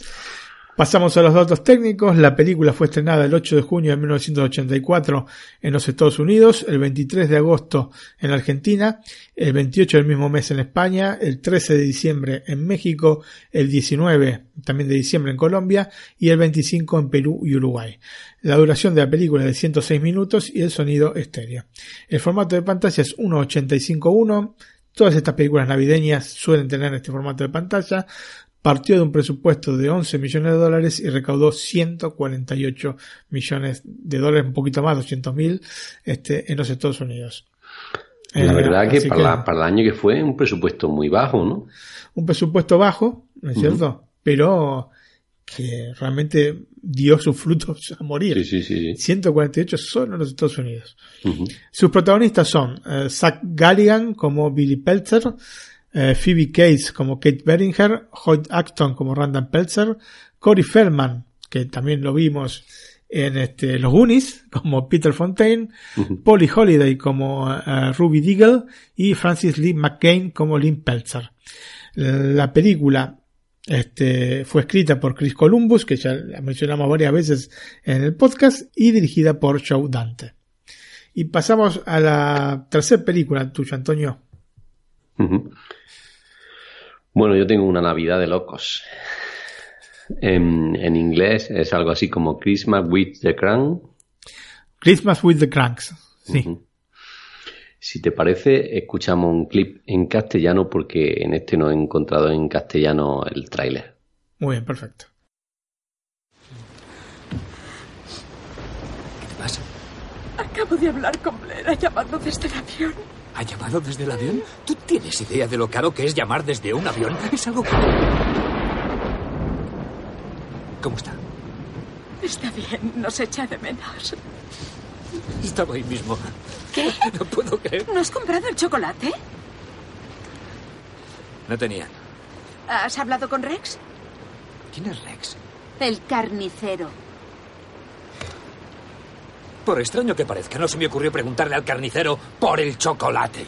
[0.77, 2.17] Pasamos a los datos técnicos.
[2.17, 5.27] La película fue estrenada el 8 de junio de 1984
[5.63, 9.01] en los Estados Unidos, el 23 de agosto en Argentina,
[9.37, 13.23] el 28 del mismo mes en España, el 13 de diciembre en México,
[13.53, 17.97] el 19 también de diciembre en Colombia y el 25 en Perú y Uruguay.
[18.43, 21.67] La duración de la película es de 106 minutos y el sonido estéreo.
[22.09, 24.55] El formato de pantalla es 1.85.1.
[24.93, 28.07] Todas estas películas navideñas suelen tener este formato de pantalla
[28.65, 32.97] partió de un presupuesto de 11 millones de dólares y recaudó 148
[33.29, 35.61] millones de dólares, un poquito más, 200 mil,
[36.03, 37.45] este, en los Estados Unidos.
[38.33, 41.45] La Eh, verdad que para, la- para el año que fue un presupuesto muy bajo,
[41.45, 41.67] ¿no?
[42.15, 44.05] un presupuesto bajo, ¿no es cierto?
[44.23, 44.89] Pero
[45.45, 48.43] que realmente dio sus frutos a morir.
[48.47, 48.97] Sí, sí, sí.
[48.97, 50.97] 148 solo en los Estados Unidos.
[51.71, 55.23] Sus protagonistas son eh, Zach Galligan como Billy Peltzer,
[55.95, 59.97] eh, Phoebe Cates como Kate Beringer, Hoyt Acton como Randall Peltzer,
[60.39, 62.65] Corey Feldman, que también lo vimos
[63.09, 65.69] en este, Los Goonies, como Peter Fontaine,
[66.25, 68.65] Polly Holiday como eh, Ruby Deagle
[68.97, 71.31] y Francis Lee McCain como Lynn Peltzer.
[71.97, 73.21] La película
[73.67, 77.51] este, fue escrita por Chris Columbus, que ya la mencionamos varias veces
[77.85, 80.35] en el podcast, y dirigida por Joe Dante.
[81.15, 84.24] Y pasamos a la tercera película tuya, Antonio.
[87.13, 88.83] Bueno, yo tengo una Navidad de locos.
[90.21, 93.81] En, en inglés es algo así como Christmas with the Crown.
[94.81, 95.95] Christmas with the Cranks.
[96.25, 96.45] Sí.
[97.79, 102.49] Si te parece, escuchamos un clip en castellano porque en este no he encontrado en
[102.49, 103.97] castellano el tráiler.
[104.39, 105.07] Muy bien, perfecto.
[109.21, 109.61] ¿Qué te pasa?
[110.39, 112.95] Acabo de hablar con Blair, ha llamado desde el avión.
[113.37, 114.43] ¿Ha llamado desde el avión?
[114.65, 117.17] ¿Tú tienes idea de lo caro que es llamar desde un avión?
[117.33, 117.71] Es algo que...
[120.83, 121.13] ¿Cómo está?
[122.23, 124.15] Está bien, nos echa de menos.
[125.43, 126.17] Estaba ahí mismo.
[126.73, 126.93] ¿Qué?
[127.19, 127.87] No puedo creer.
[127.93, 129.13] ¿No has comprado el chocolate?
[131.49, 131.87] No tenía.
[132.69, 133.79] ¿Has hablado con Rex?
[134.73, 135.37] ¿Quién es Rex?
[135.81, 136.89] El carnicero.
[139.65, 143.47] Por extraño que parezca, no se me ocurrió preguntarle al carnicero por el chocolate.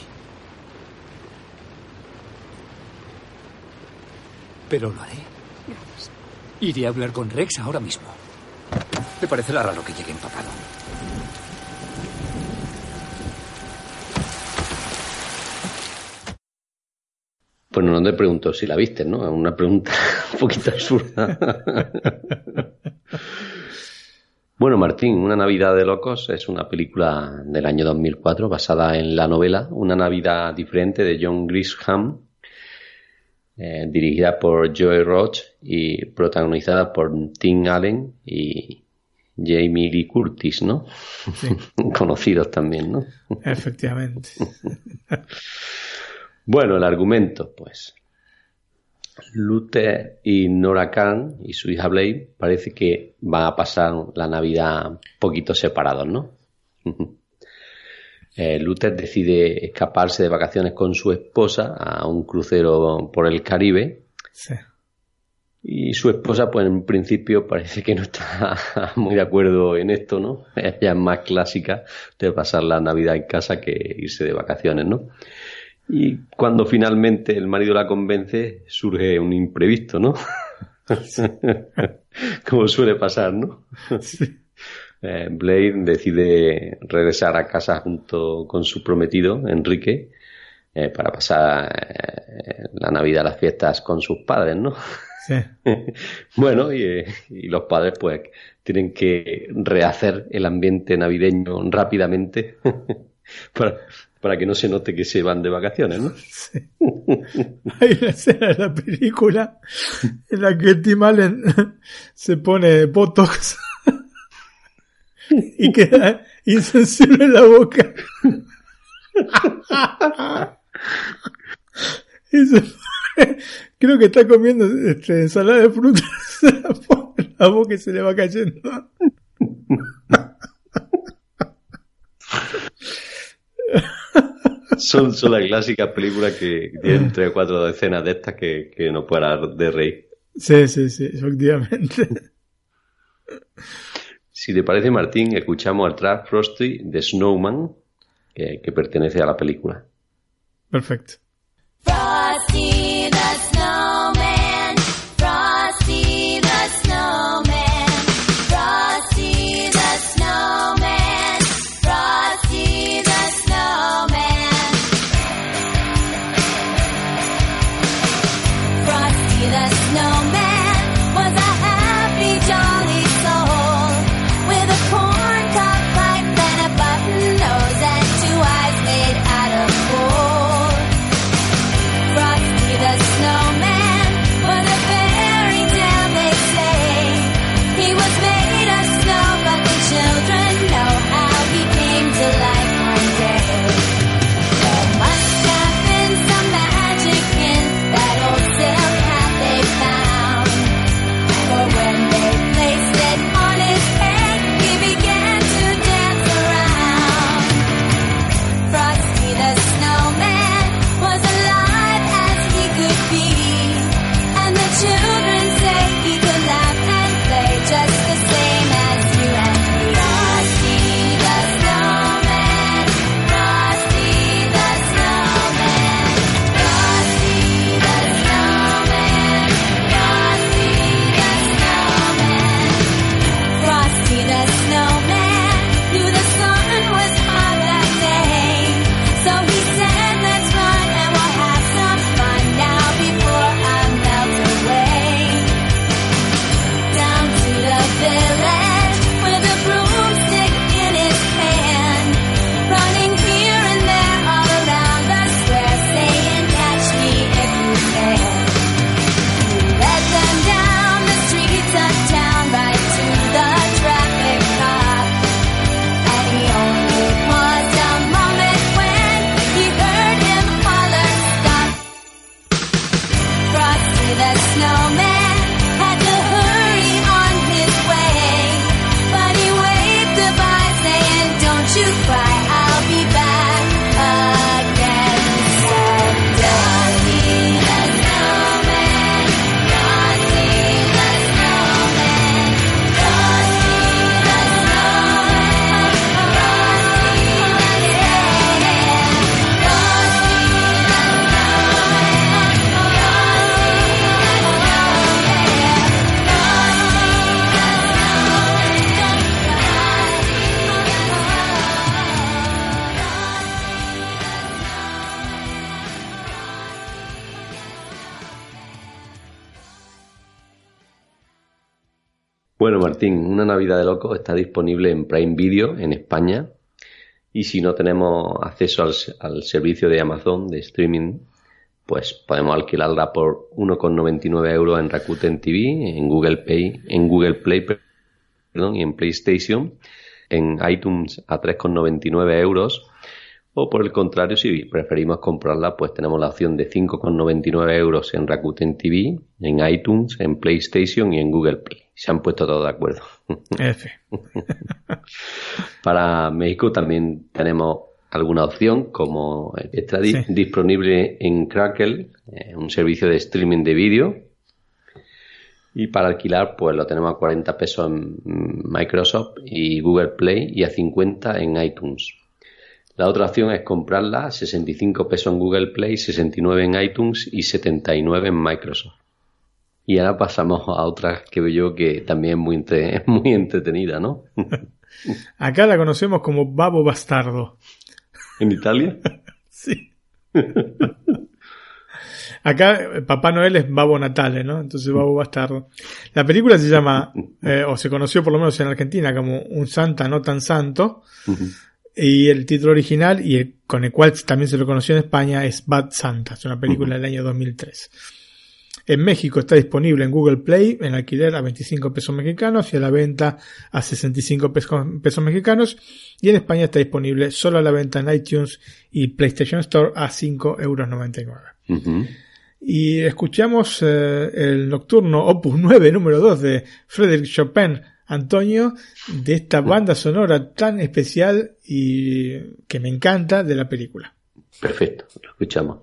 [4.68, 5.18] Pero lo haré.
[6.60, 8.06] Iré a hablar con Rex ahora mismo.
[9.20, 10.48] Me parecerá raro que llegue empapado.
[17.70, 19.22] Bueno, no te pregunto si la viste, ¿no?
[19.22, 19.92] Es una pregunta
[20.32, 21.38] un poquito absurda.
[24.58, 29.28] bueno, Martín, Una Navidad de Locos es una película del año 2004 basada en la
[29.28, 32.20] novela Una Navidad Diferente de John Grisham,
[33.56, 38.82] eh, dirigida por Joey Roach y protagonizada por Tim Allen y
[39.36, 40.86] Jamie Lee Curtis, ¿no?
[41.34, 41.48] Sí.
[41.94, 43.04] Conocidos también, ¿no?
[43.44, 44.30] Efectivamente.
[46.48, 47.92] Bueno, el argumento, pues.
[49.32, 54.90] Luther y Nora Khan y su hija Blake parece que van a pasar la Navidad
[54.90, 56.32] un poquito separados, ¿no?
[58.36, 64.04] eh, Luther decide escaparse de vacaciones con su esposa a un crucero por el Caribe.
[64.32, 64.54] Sí.
[65.68, 70.20] Y su esposa, pues en principio parece que no está muy de acuerdo en esto,
[70.20, 70.44] ¿no?
[70.56, 71.84] Ella es más clásica
[72.18, 75.08] de pasar la Navidad en casa que irse de vacaciones, ¿no?
[75.88, 80.14] Y cuando finalmente el marido la convence, surge un imprevisto, ¿no?
[82.48, 83.66] Como suele pasar, ¿no?
[85.02, 90.10] Eh, Blade decide regresar a casa junto con su prometido, Enrique,
[90.74, 94.74] eh, para pasar eh, la Navidad, las fiestas con sus padres, ¿no?
[95.26, 95.34] Sí.
[96.36, 98.20] bueno, y, eh, y los padres pues
[98.62, 102.58] tienen que rehacer el ambiente navideño rápidamente
[103.54, 103.78] para,
[104.26, 106.12] para que no se note que se van de vacaciones, ¿no?
[107.78, 109.60] Hay una escena de la película
[110.28, 111.44] en la que Tim Allen
[112.14, 113.56] se pone botox
[115.30, 117.94] y queda insensible en la boca.
[122.28, 122.64] Se
[123.78, 126.02] creo que está comiendo este, ensalada de frutas,
[127.38, 128.60] la boca y se le va cayendo.
[134.78, 138.90] Son, son las clásicas películas que tienen tres o cuatro decenas de estas que, que
[138.90, 140.08] no parar de reír.
[140.34, 142.08] Sí, sí, sí, efectivamente.
[144.30, 147.72] Si te parece, Martín, escuchamos al track Frosty de Snowman,
[148.34, 149.84] que, que pertenece a la película.
[150.70, 151.14] Perfecto.
[323.56, 326.50] Una Navidad de Locos está disponible en Prime Video en España.
[327.32, 331.20] Y si no tenemos acceso al, servicio de Amazon de streaming,
[331.86, 337.64] pues podemos alquilarla por 1,99 euros en Rakuten TV, en Google Play, en Google Play
[338.52, 339.72] perdón, y en PlayStation,
[340.28, 342.90] en iTunes a 3,99 euros.
[343.54, 348.26] O por el contrario, si preferimos comprarla, pues tenemos la opción de 5,99 euros en
[348.26, 351.85] Rakuten TV, en iTunes, en PlayStation y en Google Play.
[351.98, 353.00] Se han puesto todos de acuerdo.
[353.58, 353.90] F.
[355.82, 357.78] Para México también tenemos
[358.10, 360.14] alguna opción, como está Sí.
[360.28, 364.16] disponible en Crackle, eh, un servicio de streaming de vídeo.
[365.74, 370.64] Y para alquilar, pues lo tenemos a 40 pesos en Microsoft y Google Play y
[370.64, 372.14] a 50 en iTunes.
[372.96, 377.42] La otra opción es comprarla a 65 pesos en Google Play, 69 en iTunes y
[377.42, 378.94] 79 en Microsoft.
[379.86, 383.32] Y ahora pasamos a otra que veo yo que también es muy, entre- es muy
[383.32, 384.24] entretenida, ¿no?
[385.38, 387.58] Acá la conocemos como Babo Bastardo.
[388.40, 388.98] ¿En Italia?
[389.48, 389.90] Sí.
[392.42, 394.60] Acá eh, Papá Noel es Babo Natale, ¿no?
[394.60, 395.68] Entonces Babo Bastardo.
[396.14, 399.66] La película se llama, eh, o se conoció por lo menos en Argentina como Un
[399.66, 401.02] Santa no tan santo.
[401.96, 405.44] Y el título original, y el- con el cual también se lo conoció en España,
[405.44, 406.34] es Bad Santa.
[406.34, 407.90] Es una película del año 2003.
[408.86, 412.80] En México está disponible en Google Play en alquiler a 25 pesos mexicanos y a
[412.80, 413.36] la venta
[413.72, 415.76] a 65 pesos, mexicanos.
[416.20, 418.60] Y en España está disponible solo a la venta en iTunes
[418.92, 422.08] y PlayStation Store a 5,99 euros.
[422.60, 428.74] Y escuchamos eh, el nocturno Opus 9, número 2 de Frédéric Chopin Antonio,
[429.08, 434.14] de esta banda sonora tan especial y que me encanta de la película.
[434.60, 435.78] Perfecto, lo escuchamos.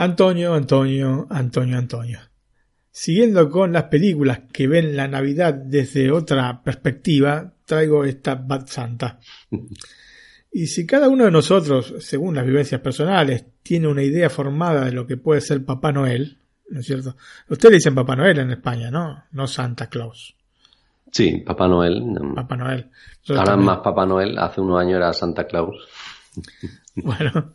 [0.00, 2.20] Antonio, Antonio, Antonio, Antonio.
[2.88, 9.18] Siguiendo con las películas que ven la Navidad desde otra perspectiva, traigo esta Bad Santa.
[10.52, 14.92] Y si cada uno de nosotros, según las vivencias personales, tiene una idea formada de
[14.92, 16.38] lo que puede ser Papá Noel,
[16.70, 17.16] ¿no es cierto?
[17.48, 19.24] Ustedes dicen Papá Noel en España, ¿no?
[19.32, 20.36] No Santa Claus.
[21.10, 22.04] Sí, Papá Noel.
[22.36, 22.88] Papá Noel.
[23.22, 23.66] Nosotros Ahora también.
[23.66, 25.74] más Papá Noel, hace unos años era Santa Claus.
[26.94, 27.54] Bueno,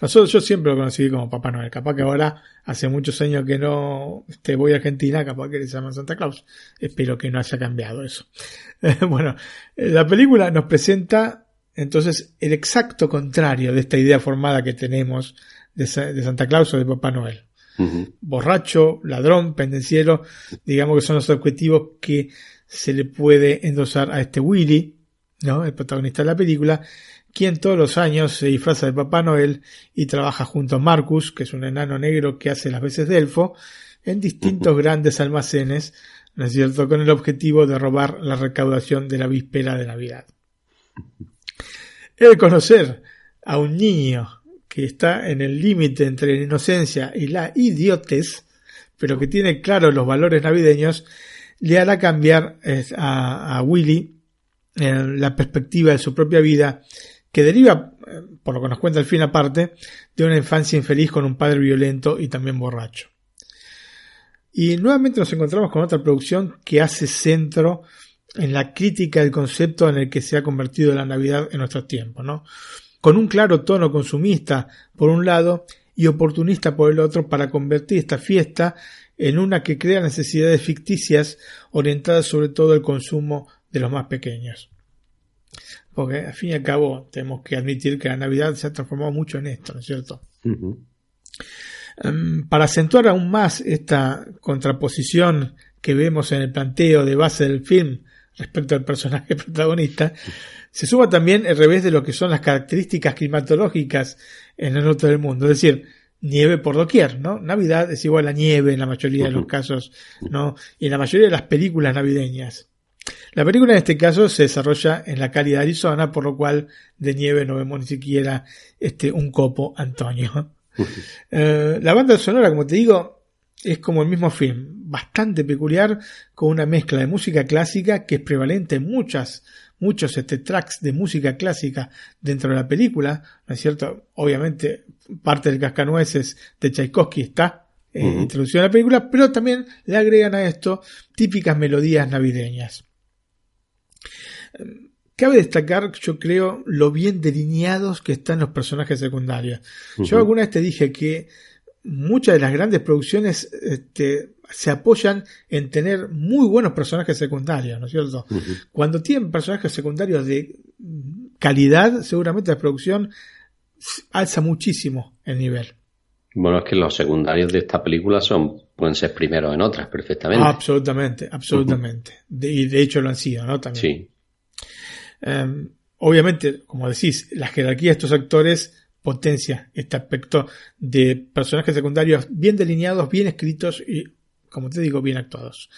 [0.00, 1.70] nosotros yo siempre lo conocí como Papá Noel.
[1.70, 5.66] Capaz que ahora hace muchos años que no este, voy a Argentina, capaz que le
[5.66, 6.44] llaman Santa Claus.
[6.78, 8.26] Espero que no haya cambiado eso.
[9.08, 9.36] bueno,
[9.76, 15.34] la película nos presenta entonces el exacto contrario de esta idea formada que tenemos
[15.74, 17.44] de, de Santa Claus o de Papá Noel.
[17.78, 18.12] Uh -huh.
[18.20, 20.22] Borracho, ladrón, pendenciero,
[20.64, 22.28] digamos que son los objetivos que
[22.66, 24.96] se le puede endosar a este Willy,
[25.42, 25.64] ¿no?
[25.64, 26.80] El protagonista de la película,
[27.32, 29.62] quien todos los años se disfraza de Papá Noel
[29.94, 33.18] y trabaja junto a Marcus, que es un enano negro que hace las veces de
[33.18, 33.54] elfo,
[34.04, 35.94] en distintos grandes almacenes,
[36.34, 40.26] ¿no es cierto?, con el objetivo de robar la recaudación de la víspera de Navidad.
[42.16, 43.02] El conocer
[43.44, 48.44] a un niño que está en el límite entre la inocencia y la idiotez,
[48.98, 51.04] pero que tiene claros los valores navideños,
[51.60, 52.58] le hará cambiar
[52.96, 54.22] a, a Willy
[54.76, 56.82] eh, la perspectiva de su propia vida,
[57.32, 59.72] que deriva, eh, por lo que nos cuenta el fin aparte,
[60.14, 63.08] de una infancia infeliz con un padre violento y también borracho.
[64.52, 67.82] Y nuevamente nos encontramos con otra producción que hace centro
[68.34, 71.88] en la crítica del concepto en el que se ha convertido la Navidad en nuestros
[71.88, 72.44] tiempos, ¿no?
[73.00, 77.98] Con un claro tono consumista por un lado y oportunista por el otro para convertir
[77.98, 78.74] esta fiesta
[79.16, 81.38] en una que crea necesidades ficticias
[81.70, 84.70] orientadas sobre todo al consumo de los más pequeños.
[85.94, 89.12] Porque al fin y al cabo tenemos que admitir que la Navidad se ha transformado
[89.12, 90.22] mucho en esto, ¿no es cierto?
[90.44, 90.78] Uh -huh.
[92.04, 97.64] um, para acentuar aún más esta contraposición que vemos en el planteo de base del
[97.64, 98.00] film
[98.36, 100.14] respecto al personaje protagonista,
[100.70, 104.16] se suma también el revés de lo que son las características climatológicas
[104.56, 105.44] en el norte del mundo.
[105.46, 105.86] Es decir,
[106.22, 107.38] nieve por doquier, ¿no?
[107.38, 109.92] Navidad es igual a nieve en la mayoría de los casos,
[110.22, 110.54] ¿no?
[110.78, 112.70] Y en la mayoría de las películas navideñas.
[113.34, 116.68] La película en este caso se desarrolla en la cálida Arizona, por lo cual
[116.98, 118.44] de nieve no vemos ni siquiera
[118.78, 120.50] este, un copo Antonio.
[121.30, 123.22] eh, la banda sonora, como te digo,
[123.64, 125.98] es como el mismo film, bastante peculiar,
[126.34, 129.44] con una mezcla de música clásica que es prevalente en muchas,
[129.78, 134.08] muchos este, tracks de música clásica dentro de la película, ¿no es cierto?
[134.14, 134.84] Obviamente,
[135.22, 138.22] parte del cascanueces de Tchaikovsky está eh, uh -huh.
[138.22, 140.82] introducido en la película, pero también le agregan a esto
[141.14, 142.84] típicas melodías navideñas.
[145.16, 149.60] Cabe destacar, yo creo, lo bien delineados que están los personajes secundarios.
[149.96, 150.06] Uh -huh.
[150.06, 151.28] Yo alguna vez te dije que
[151.84, 157.86] muchas de las grandes producciones este, se apoyan en tener muy buenos personajes secundarios, ¿no
[157.86, 158.26] es cierto?
[158.30, 158.66] Uh -huh.
[158.72, 160.56] Cuando tienen personajes secundarios de
[161.38, 163.10] calidad, seguramente la producción
[164.12, 165.74] alza muchísimo el nivel.
[166.34, 170.44] Bueno, es que los secundarios de esta película son pueden ser primeros en otras perfectamente.
[170.44, 172.10] Absolutamente, absolutamente.
[172.10, 172.38] Uh -huh.
[172.40, 173.60] de, y de hecho lo han sido, ¿no?
[173.60, 173.80] También.
[173.80, 174.10] Sí.
[175.24, 175.68] Um,
[175.98, 180.48] obviamente, como decís, la jerarquía de estos actores potencia este aspecto
[180.80, 184.02] de personajes secundarios bien delineados, bien escritos y,
[184.52, 185.70] como te digo, bien actuados.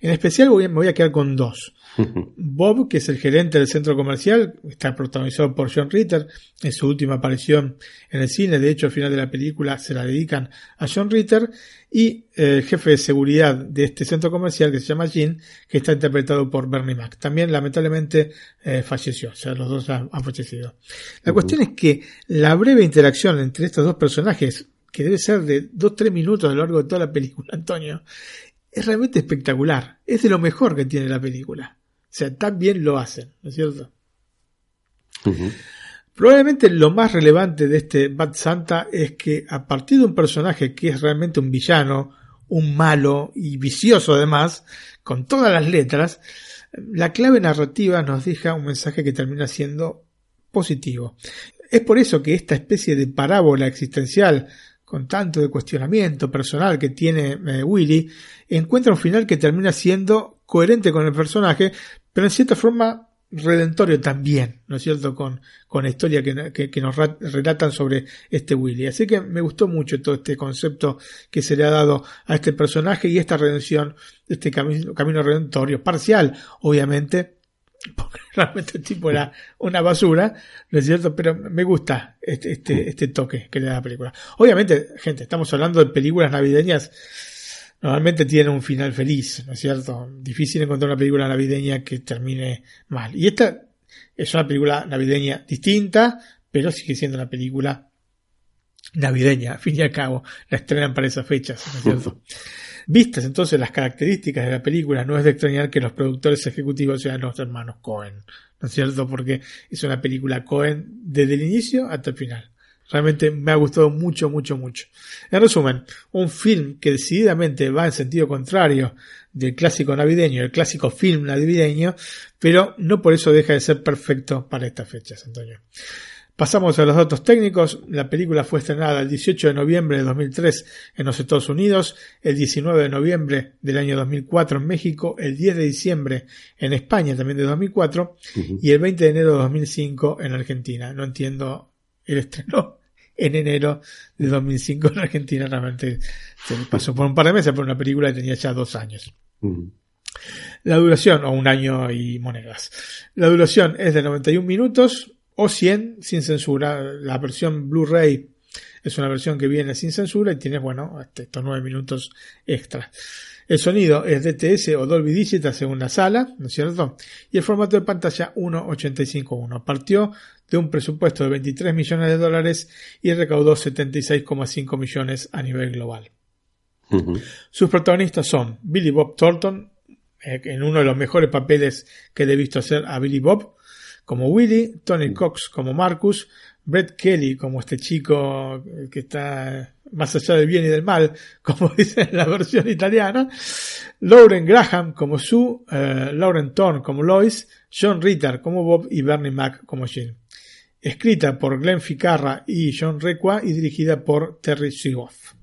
[0.00, 1.74] En especial voy, me voy a quedar con dos.
[2.36, 6.28] Bob, que es el gerente del centro comercial, está protagonizado por John Ritter,
[6.62, 7.78] en su última aparición
[8.10, 11.10] en el cine, de hecho al final de la película se la dedican a John
[11.10, 11.50] Ritter,
[11.90, 15.92] y el jefe de seguridad de este centro comercial que se llama Jean, que está
[15.92, 17.16] interpretado por Bernie Mac.
[17.18, 18.32] También lamentablemente
[18.62, 20.74] eh, falleció, o sea, los dos han, han fallecido.
[21.24, 21.34] La uh -huh.
[21.34, 24.66] cuestión es que la breve interacción entre estos dos personajes,
[24.98, 28.02] que debe ser de 2-3 minutos a lo largo de toda la película, Antonio,
[28.68, 30.00] es realmente espectacular.
[30.04, 31.78] Es de lo mejor que tiene la película.
[31.78, 33.92] O sea, tan bien lo hacen, ¿no es cierto?
[35.24, 35.52] Uh -huh.
[36.16, 40.74] Probablemente lo más relevante de este Bad Santa es que a partir de un personaje
[40.74, 42.10] que es realmente un villano,
[42.48, 44.64] un malo y vicioso además,
[45.04, 46.20] con todas las letras,
[46.72, 50.06] la clave narrativa nos deja un mensaje que termina siendo
[50.50, 51.16] positivo.
[51.70, 54.48] Es por eso que esta especie de parábola existencial
[54.88, 58.10] con tanto de cuestionamiento personal que tiene eh, Willy,
[58.48, 61.72] encuentra un final que termina siendo coherente con el personaje,
[62.10, 66.80] pero en cierta forma redentorio también, ¿no es cierto?, con, con la historia que, que,
[66.80, 68.86] nos relatan sobre este Willy.
[68.86, 70.96] Así que me gustó mucho todo este concepto
[71.30, 73.94] que se le ha dado a este personaje y esta redención,
[74.26, 77.37] este camino redentorio, parcial, obviamente,
[77.96, 80.34] porque realmente el tipo era una basura,
[80.70, 81.14] ¿no es cierto?
[81.14, 84.12] Pero me gusta este, este, este toque que le da la película.
[84.38, 86.90] Obviamente, gente, estamos hablando de películas navideñas,
[87.80, 90.08] normalmente tienen un final feliz, ¿no es cierto?
[90.20, 93.14] Difícil encontrar una película navideña que termine mal.
[93.14, 93.62] Y esta
[94.16, 97.88] es una película navideña distinta, pero sigue siendo una película
[98.94, 102.20] navideña, al fin y al cabo, la estrenan para esas fechas, ¿no es cierto?
[102.90, 107.02] Vistas entonces las características de la película, no es de extrañar que los productores ejecutivos
[107.02, 108.14] sean los hermanos Cohen,
[108.62, 109.06] ¿no es cierto?
[109.06, 112.50] Porque es una película Cohen desde el inicio hasta el final.
[112.90, 114.86] Realmente me ha gustado mucho, mucho, mucho.
[115.30, 118.94] En resumen, un film que decididamente va en sentido contrario
[119.34, 121.94] del clásico navideño, el clásico film navideño,
[122.38, 125.60] pero no por eso deja de ser perfecto para estas fechas, Antonio.
[126.38, 127.80] Pasamos a los datos técnicos.
[127.88, 132.36] La película fue estrenada el 18 de noviembre de 2003 en los Estados Unidos, el
[132.36, 137.38] 19 de noviembre del año 2004 en México, el 10 de diciembre en España también
[137.38, 138.16] de 2004
[138.62, 140.92] y el 20 de enero de 2005 en Argentina.
[140.92, 141.72] No entiendo
[142.04, 142.78] el estreno
[143.16, 143.80] en enero
[144.16, 145.46] de 2005 en Argentina.
[145.48, 145.98] Realmente
[146.46, 149.12] se pasó por un par de meses por una película que tenía ya dos años.
[150.62, 152.70] La duración, o un año y monedas.
[153.16, 156.82] La duración es de 91 minutos o 100 sin censura.
[156.82, 158.28] La versión Blu-ray
[158.82, 162.10] es una versión que viene sin censura y tiene, bueno, hasta estos 9 minutos
[162.44, 162.90] extra.
[163.46, 166.96] El sonido es DTS o Dolby Digital según la sala, ¿no es cierto?
[167.30, 169.64] Y el formato de pantalla 1.85.1.
[169.64, 170.12] Partió
[170.50, 172.68] de un presupuesto de 23 millones de dólares
[173.00, 176.10] y recaudó 76,5 millones a nivel global.
[177.50, 179.70] Sus protagonistas son Billy Bob Thornton,
[180.24, 183.57] eh, en uno de los mejores papeles que he visto hacer a Billy Bob,
[184.08, 186.30] como Willy, Tony Cox como Marcus,
[186.64, 191.12] Brett Kelly como este chico que está más allá del bien y del mal,
[191.42, 193.28] como dice en la versión italiana,
[194.00, 199.30] Lauren Graham como Sue, eh, Lauren Thorne como Lois, John Ritter como Bob y Bernie
[199.30, 200.16] Mac como Jean.
[200.80, 205.34] Escrita por Glenn Ficarra y John Requa y dirigida por Terry Seagoff.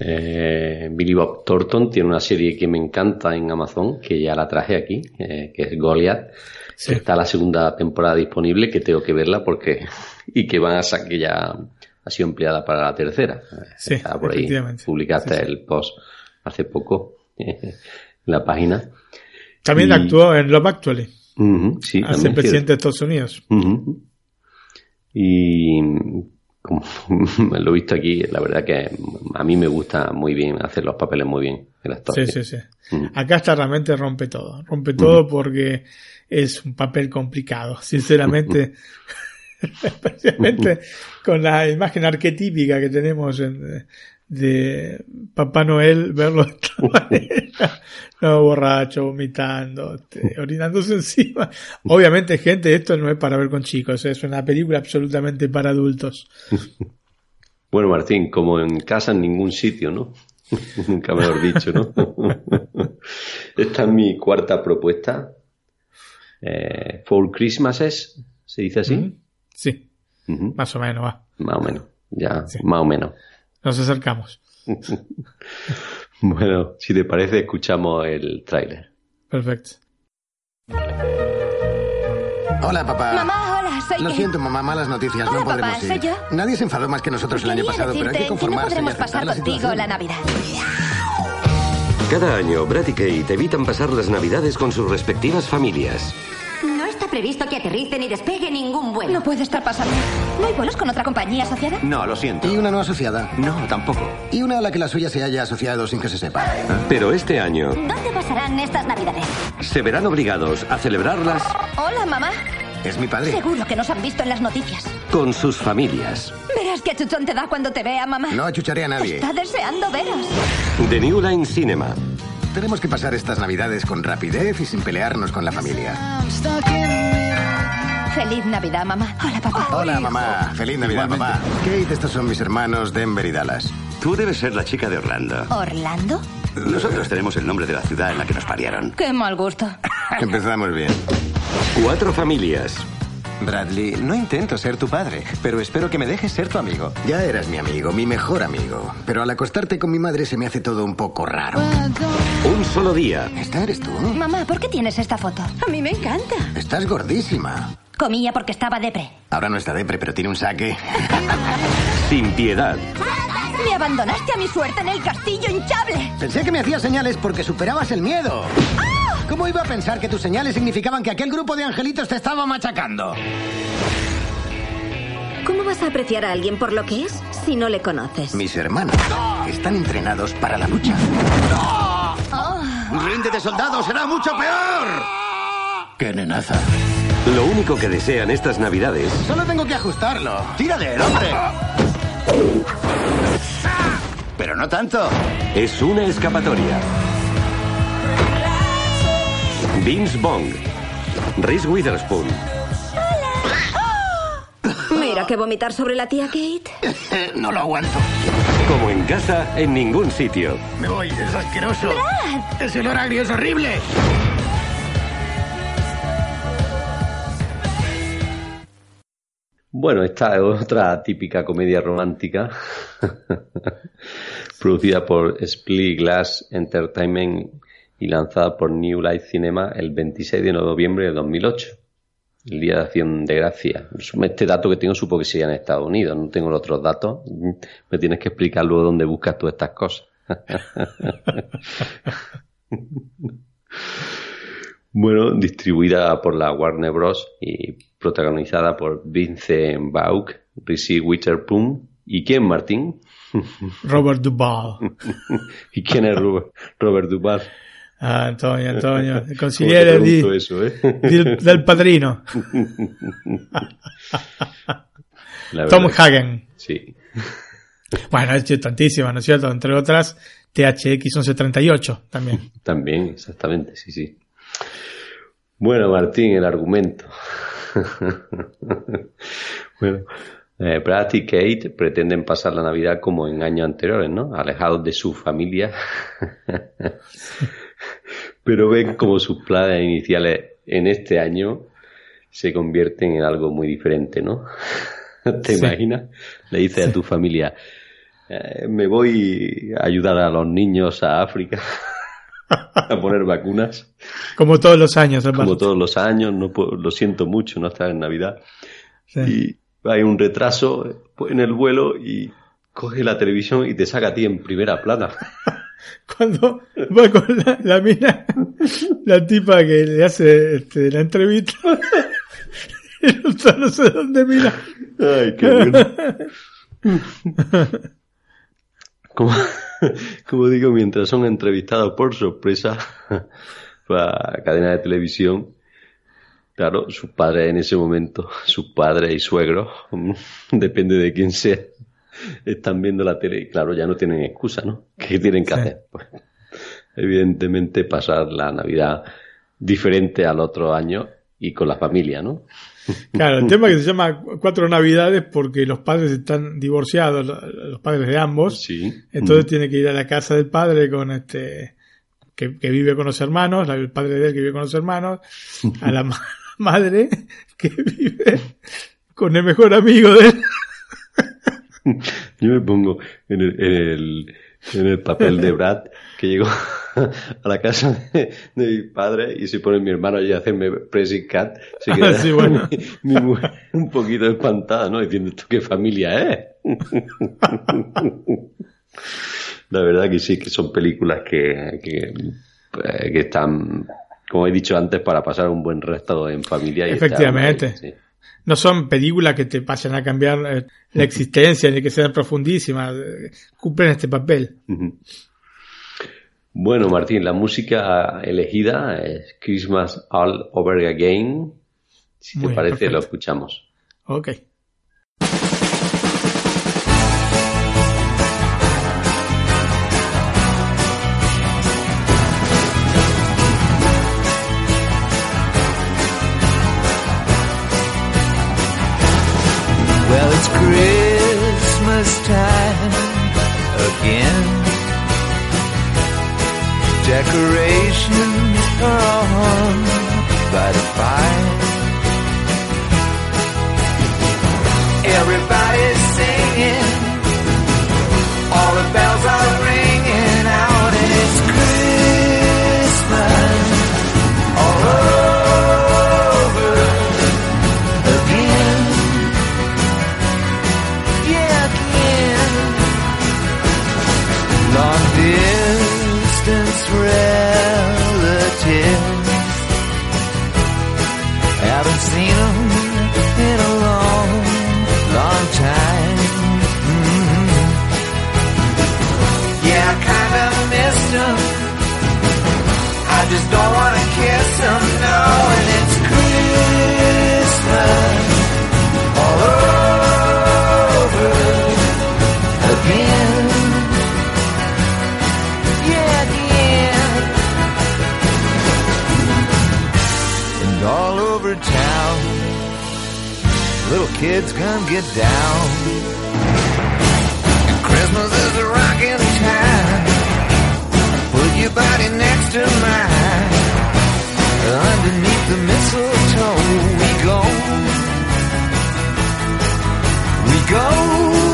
[0.00, 4.48] eh, Billy Bob Thornton tiene una serie que me encanta en Amazon, que ya la
[4.48, 6.30] traje aquí, eh, que es Goliath.
[6.80, 6.92] Sí.
[6.94, 9.84] Está la segunda temporada disponible, que tengo que verla porque.
[10.28, 11.56] y que van a sacar que ya
[12.04, 13.42] ha sido empleada para la tercera.
[13.76, 14.48] Sí, Está por ahí.
[14.86, 15.46] Publicaste Sí, sí.
[15.50, 15.98] el post
[16.44, 17.74] hace poco en
[18.26, 18.90] la página.
[19.64, 22.74] También Y- actuó en Love Actually, Ujú, sí, hace presidente de.
[22.74, 23.42] Estados Unidos.
[25.12, 25.80] Y
[26.68, 26.84] como
[27.58, 28.90] lo he visto aquí, la verdad que
[29.34, 32.14] a mí me gusta muy bien hacer los papeles muy bien el actor.
[32.14, 32.56] Sí, sí, sí.
[33.14, 34.62] Acá está realmente rompe todo.
[34.62, 35.84] Rompe todo porque
[36.28, 37.78] es un papel complicado.
[37.82, 38.74] Sinceramente,
[39.82, 40.80] especialmente
[41.24, 43.86] con la imagen arquetípica que tenemos en-
[44.28, 47.80] de Papá Noel, verlo de esta manera.
[48.20, 51.50] No, borracho, vomitando, este, orinándose encima.
[51.84, 56.28] Obviamente, gente, esto no es para ver con chicos, es una película absolutamente para adultos.
[57.70, 60.14] Bueno, Martín, como en casa en ningún sitio, ¿no?
[60.88, 61.92] Nunca mejor dicho, ¿no?
[63.54, 65.32] Esta es mi cuarta propuesta.
[66.40, 69.18] Eh, Four Christmases, ¿se dice así?
[69.54, 69.90] Sí,
[70.26, 71.26] más o menos, va.
[71.36, 73.12] Más o menos, ya, más o menos.
[73.62, 74.40] Nos acercamos.
[76.20, 78.90] Bueno, si te parece, escuchamos el tráiler.
[79.30, 79.70] Perfecto.
[82.60, 83.12] Hola, papá.
[83.12, 85.28] Mamá, hola, soy Lo siento, mamá, malas noticias.
[85.28, 85.88] Hola, no podremos papá, ir.
[85.92, 86.16] soy yo.
[86.32, 88.28] Nadie se enfadó más que nosotros el año Quería pasado, pero hay que que no
[88.30, 89.78] conformarse y podremos aceptar pasar la contigo situación.
[89.78, 90.16] la Navidad.
[92.10, 96.12] Cada año, Brad y Kate evitan pasar las Navidades con sus respectivas familias.
[96.64, 99.12] No está previsto que aterrice ni despegue ningún vuelo.
[99.12, 99.94] No puede estar pasando.
[100.40, 101.78] ¿No hay vuelos con otra compañía asociada?
[101.82, 102.46] No, lo siento.
[102.52, 103.30] ¿Y una no asociada?
[103.38, 104.08] No, tampoco.
[104.30, 106.44] ¿Y una a la que la suya se haya asociado sin que se sepa?
[106.88, 109.24] Pero este año ¿Dónde pasarán estas Navidades?
[109.60, 111.42] se verán obligados a celebrarlas
[111.76, 112.30] Hola, mamá.
[112.84, 113.32] Es mi padre.
[113.32, 114.84] Seguro que nos han visto en las noticias.
[115.10, 116.32] con sus familias.
[116.56, 118.28] Verás qué chuchón te da cuando te vea, mamá.
[118.32, 119.16] No achucharé a nadie.
[119.16, 120.26] Está deseando veros.
[120.88, 121.88] The New Line Cinema.
[122.54, 125.94] Tenemos que pasar estas navidades con rapidez y sin pelearnos con la familia.
[128.18, 129.16] Feliz Navidad, mamá.
[129.24, 129.68] Hola, papá.
[129.70, 130.52] Hola, mamá.
[130.56, 131.38] Feliz Navidad, papá.
[131.60, 133.72] Kate, estos son mis hermanos Denver y Dallas.
[134.02, 135.46] Tú debes ser la chica de Orlando.
[135.50, 136.20] ¿Orlando?
[136.56, 138.90] Nosotros tenemos el nombre de la ciudad en la que nos parieron.
[138.90, 139.70] Qué mal gusto.
[140.20, 140.92] Empezamos bien.
[141.80, 142.74] Cuatro familias.
[143.40, 146.92] Bradley, no intento ser tu padre, pero espero que me dejes ser tu amigo.
[147.06, 148.96] Ya eras mi amigo, mi mejor amigo.
[149.06, 151.60] Pero al acostarte con mi madre se me hace todo un poco raro.
[152.44, 153.30] Un solo día.
[153.36, 153.92] ¿Esta eres tú?
[153.92, 155.40] Mamá, ¿por qué tienes esta foto?
[155.64, 156.34] A mí me encanta.
[156.56, 157.78] Estás gordísima.
[157.98, 159.10] Comía porque estaba depre.
[159.30, 160.76] Ahora no está depre, pero tiene un saque.
[162.08, 162.76] Sin piedad.
[163.64, 166.12] Me abandonaste a mi suerte en el castillo hinchable.
[166.20, 168.44] Pensé que me hacías señales porque superabas el miedo.
[168.78, 169.16] ¡Ah!
[169.28, 172.46] ¿Cómo iba a pensar que tus señales significaban que aquel grupo de angelitos te estaba
[172.46, 173.14] machacando?
[175.44, 178.32] ¿Cómo vas a apreciar a alguien por lo que es si no le conoces?
[178.32, 178.94] Mis hermanos
[179.48, 180.94] están entrenados para la lucha.
[181.52, 182.16] Oh.
[183.04, 185.02] ¡Rinde de soldado será mucho peor!
[185.98, 186.54] ¡Qué nenaza!
[187.26, 190.40] Lo único que desean estas navidades Solo tengo que ajustarlo.
[190.56, 191.28] ¡Tírale, el hombre!
[194.36, 195.08] Pero no tanto.
[195.54, 196.80] es una escapatoria.
[199.84, 200.46] Vince Bong,
[201.38, 202.26] Reese Witherspoon,
[205.00, 207.32] Mira que vomitar sobre la tía Kate.
[207.36, 207.98] no lo aguanto.
[208.68, 210.58] como en casa en ningún sitio.
[210.80, 211.92] Me voy, es asqueroso.
[212.60, 213.78] Ese olor agrio es horrible.
[219.80, 222.50] Bueno, esta es otra típica comedia romántica
[224.60, 227.62] producida por Split Glass Entertainment
[228.00, 231.68] y lanzada por New Light Cinema el 26 de noviembre de 2008,
[232.46, 233.88] el Día de Acción de Gracia.
[234.20, 237.20] Este dato que tengo supongo que sería en Estados Unidos, no tengo los otros datos.
[237.88, 240.08] Me tienes que explicar luego dónde buscas tú estas cosas.
[244.90, 247.28] Bueno, distribuida por la Warner Bros.
[247.40, 250.26] y protagonizada por Vincent Vaughn,
[250.64, 253.00] Reese Witherspoon y quién, Martín?
[253.84, 254.96] Robert Duvall.
[255.72, 256.46] ¿Y quién es Robert,
[256.78, 257.42] Robert Duvall?
[258.00, 259.14] Ah, Antonio, Antonio.
[259.16, 260.72] El ¿Cómo te consigliere di- pregunto eso, eh?
[261.02, 262.22] del, del padrino.
[265.68, 266.46] Tom Hagen.
[266.56, 266.94] Sí.
[268.10, 269.50] Bueno, ha hecho tantísimas, ¿no es cierto?
[269.50, 270.16] Entre otras,
[270.52, 272.50] THX 1138 también.
[272.62, 274.16] También, exactamente, sí, sí.
[275.58, 277.06] Bueno, Martín, el argumento.
[279.80, 280.04] bueno,
[280.58, 284.34] eh, Brad y Kate pretenden pasar la Navidad como en años anteriores, ¿no?
[284.34, 285.72] Alejados de su familia.
[288.44, 291.66] Pero ven como sus planes iniciales en este año
[292.30, 294.44] se convierten en algo muy diferente, ¿no?
[295.42, 295.58] ¿Te Sí.
[295.58, 296.04] imaginas?
[296.50, 297.54] Le dices a tu familia,
[298.28, 301.58] eh, me voy a ayudar a los niños a África
[302.74, 303.92] a poner vacunas.
[304.36, 305.44] Como todos los años, aparte.
[305.44, 308.36] Como todos los años, no puedo- lo siento mucho no estar en Navidad.
[309.06, 309.20] Sí.
[309.20, 309.58] Y
[309.88, 312.30] hay un retraso en el vuelo y
[312.72, 315.10] coge la televisión y te saca a ti en primera plana.
[316.16, 316.62] Cuando
[316.96, 318.26] va con la, la mina,
[319.04, 321.56] la tipa que le hace este, la entrevista,
[323.02, 324.52] y no, sé dónde mira.
[324.98, 326.28] Ay, qué.
[329.18, 329.32] Como,
[330.30, 332.78] como digo, mientras son entrevistados por sorpresa
[333.88, 335.56] la cadena de televisión,
[336.54, 339.72] claro, sus padres en ese momento, sus padres y suegros,
[340.52, 341.58] depende de quién sea,
[342.44, 344.84] están viendo la tele y claro, ya no tienen excusa, ¿no?
[344.96, 345.60] ¿Qué tienen que Sí.
[345.60, 345.86] hacer?
[345.90, 346.06] Pues,
[346.94, 349.02] evidentemente pasar la Navidad
[349.58, 351.08] diferente al otro año
[351.40, 352.42] y con la familia, ¿no?
[353.12, 357.40] Claro, el tema que se llama Cuatro Navidades porque los padres están divorciados, lo-
[357.70, 358.62] los padres de ambos.
[358.62, 358.92] Sí.
[359.12, 361.74] Entonces tiene que ir a la casa del padre con este
[362.34, 365.20] que, que vive con los hermanos, el padre de él que vive con los hermanos,
[365.80, 366.22] a la ma-
[366.58, 367.08] madre
[367.56, 368.40] que vive
[369.14, 370.40] con el mejor amigo de él.
[372.40, 372.98] Yo me pongo
[373.28, 374.34] en el, en el,
[374.74, 375.84] en el papel de Brad,
[376.18, 376.46] que llegó
[376.96, 380.70] a la casa de, de mi padre y se pone mi hermano allí a hacerme
[380.72, 381.56] pressing cat.
[381.80, 382.68] Se queda Sí, bueno.
[383.02, 385.00] mi, mi mujer un poquito espantada, ¿no?
[385.00, 386.38] Diciendo, ¿esto qué familia es?
[389.70, 393.86] La verdad que sí, que son películas que, que, eh, que están,
[394.30, 396.88] como he dicho antes, para pasar un buen resto en familia.
[396.88, 397.76] Y Efectivamente.
[397.76, 397.92] sí.
[398.46, 402.94] No son películas que te pasen a cambiar eh, la existencia ni que sean profundísimas.
[402.94, 404.56] eh, Cumplen este papel.
[404.66, 404.98] Ujú.
[406.60, 411.52] Bueno, Martín, la música elegida es Christmas All Over Again.
[412.18, 413.72] Si te Muy parece, lo escuchamos.
[414.06, 414.30] Ok.
[437.18, 439.76] Decorations are on
[440.54, 441.50] by the fire.
[445.18, 445.67] Everybody's
[483.30, 487.60] just don't wanna kiss him now, and it's Christmas
[489.22, 489.40] all
[491.08, 491.32] over
[492.72, 493.44] again.
[495.92, 497.12] Yeah, again.
[500.64, 502.18] And all over town,
[503.90, 505.68] little kids come get down.
[507.68, 510.17] And Christmas is a rockin' time.
[511.68, 513.52] Your body next to mine.
[514.88, 516.56] Underneath the mistletoe
[516.98, 517.38] we go.
[520.48, 521.47] We go.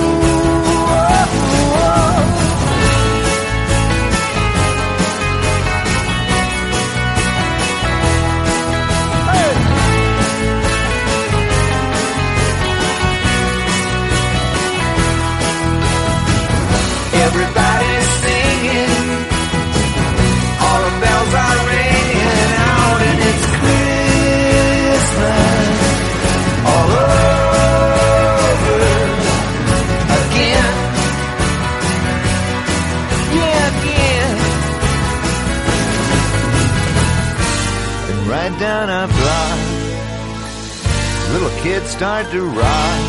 [41.65, 43.01] Kids start to rock.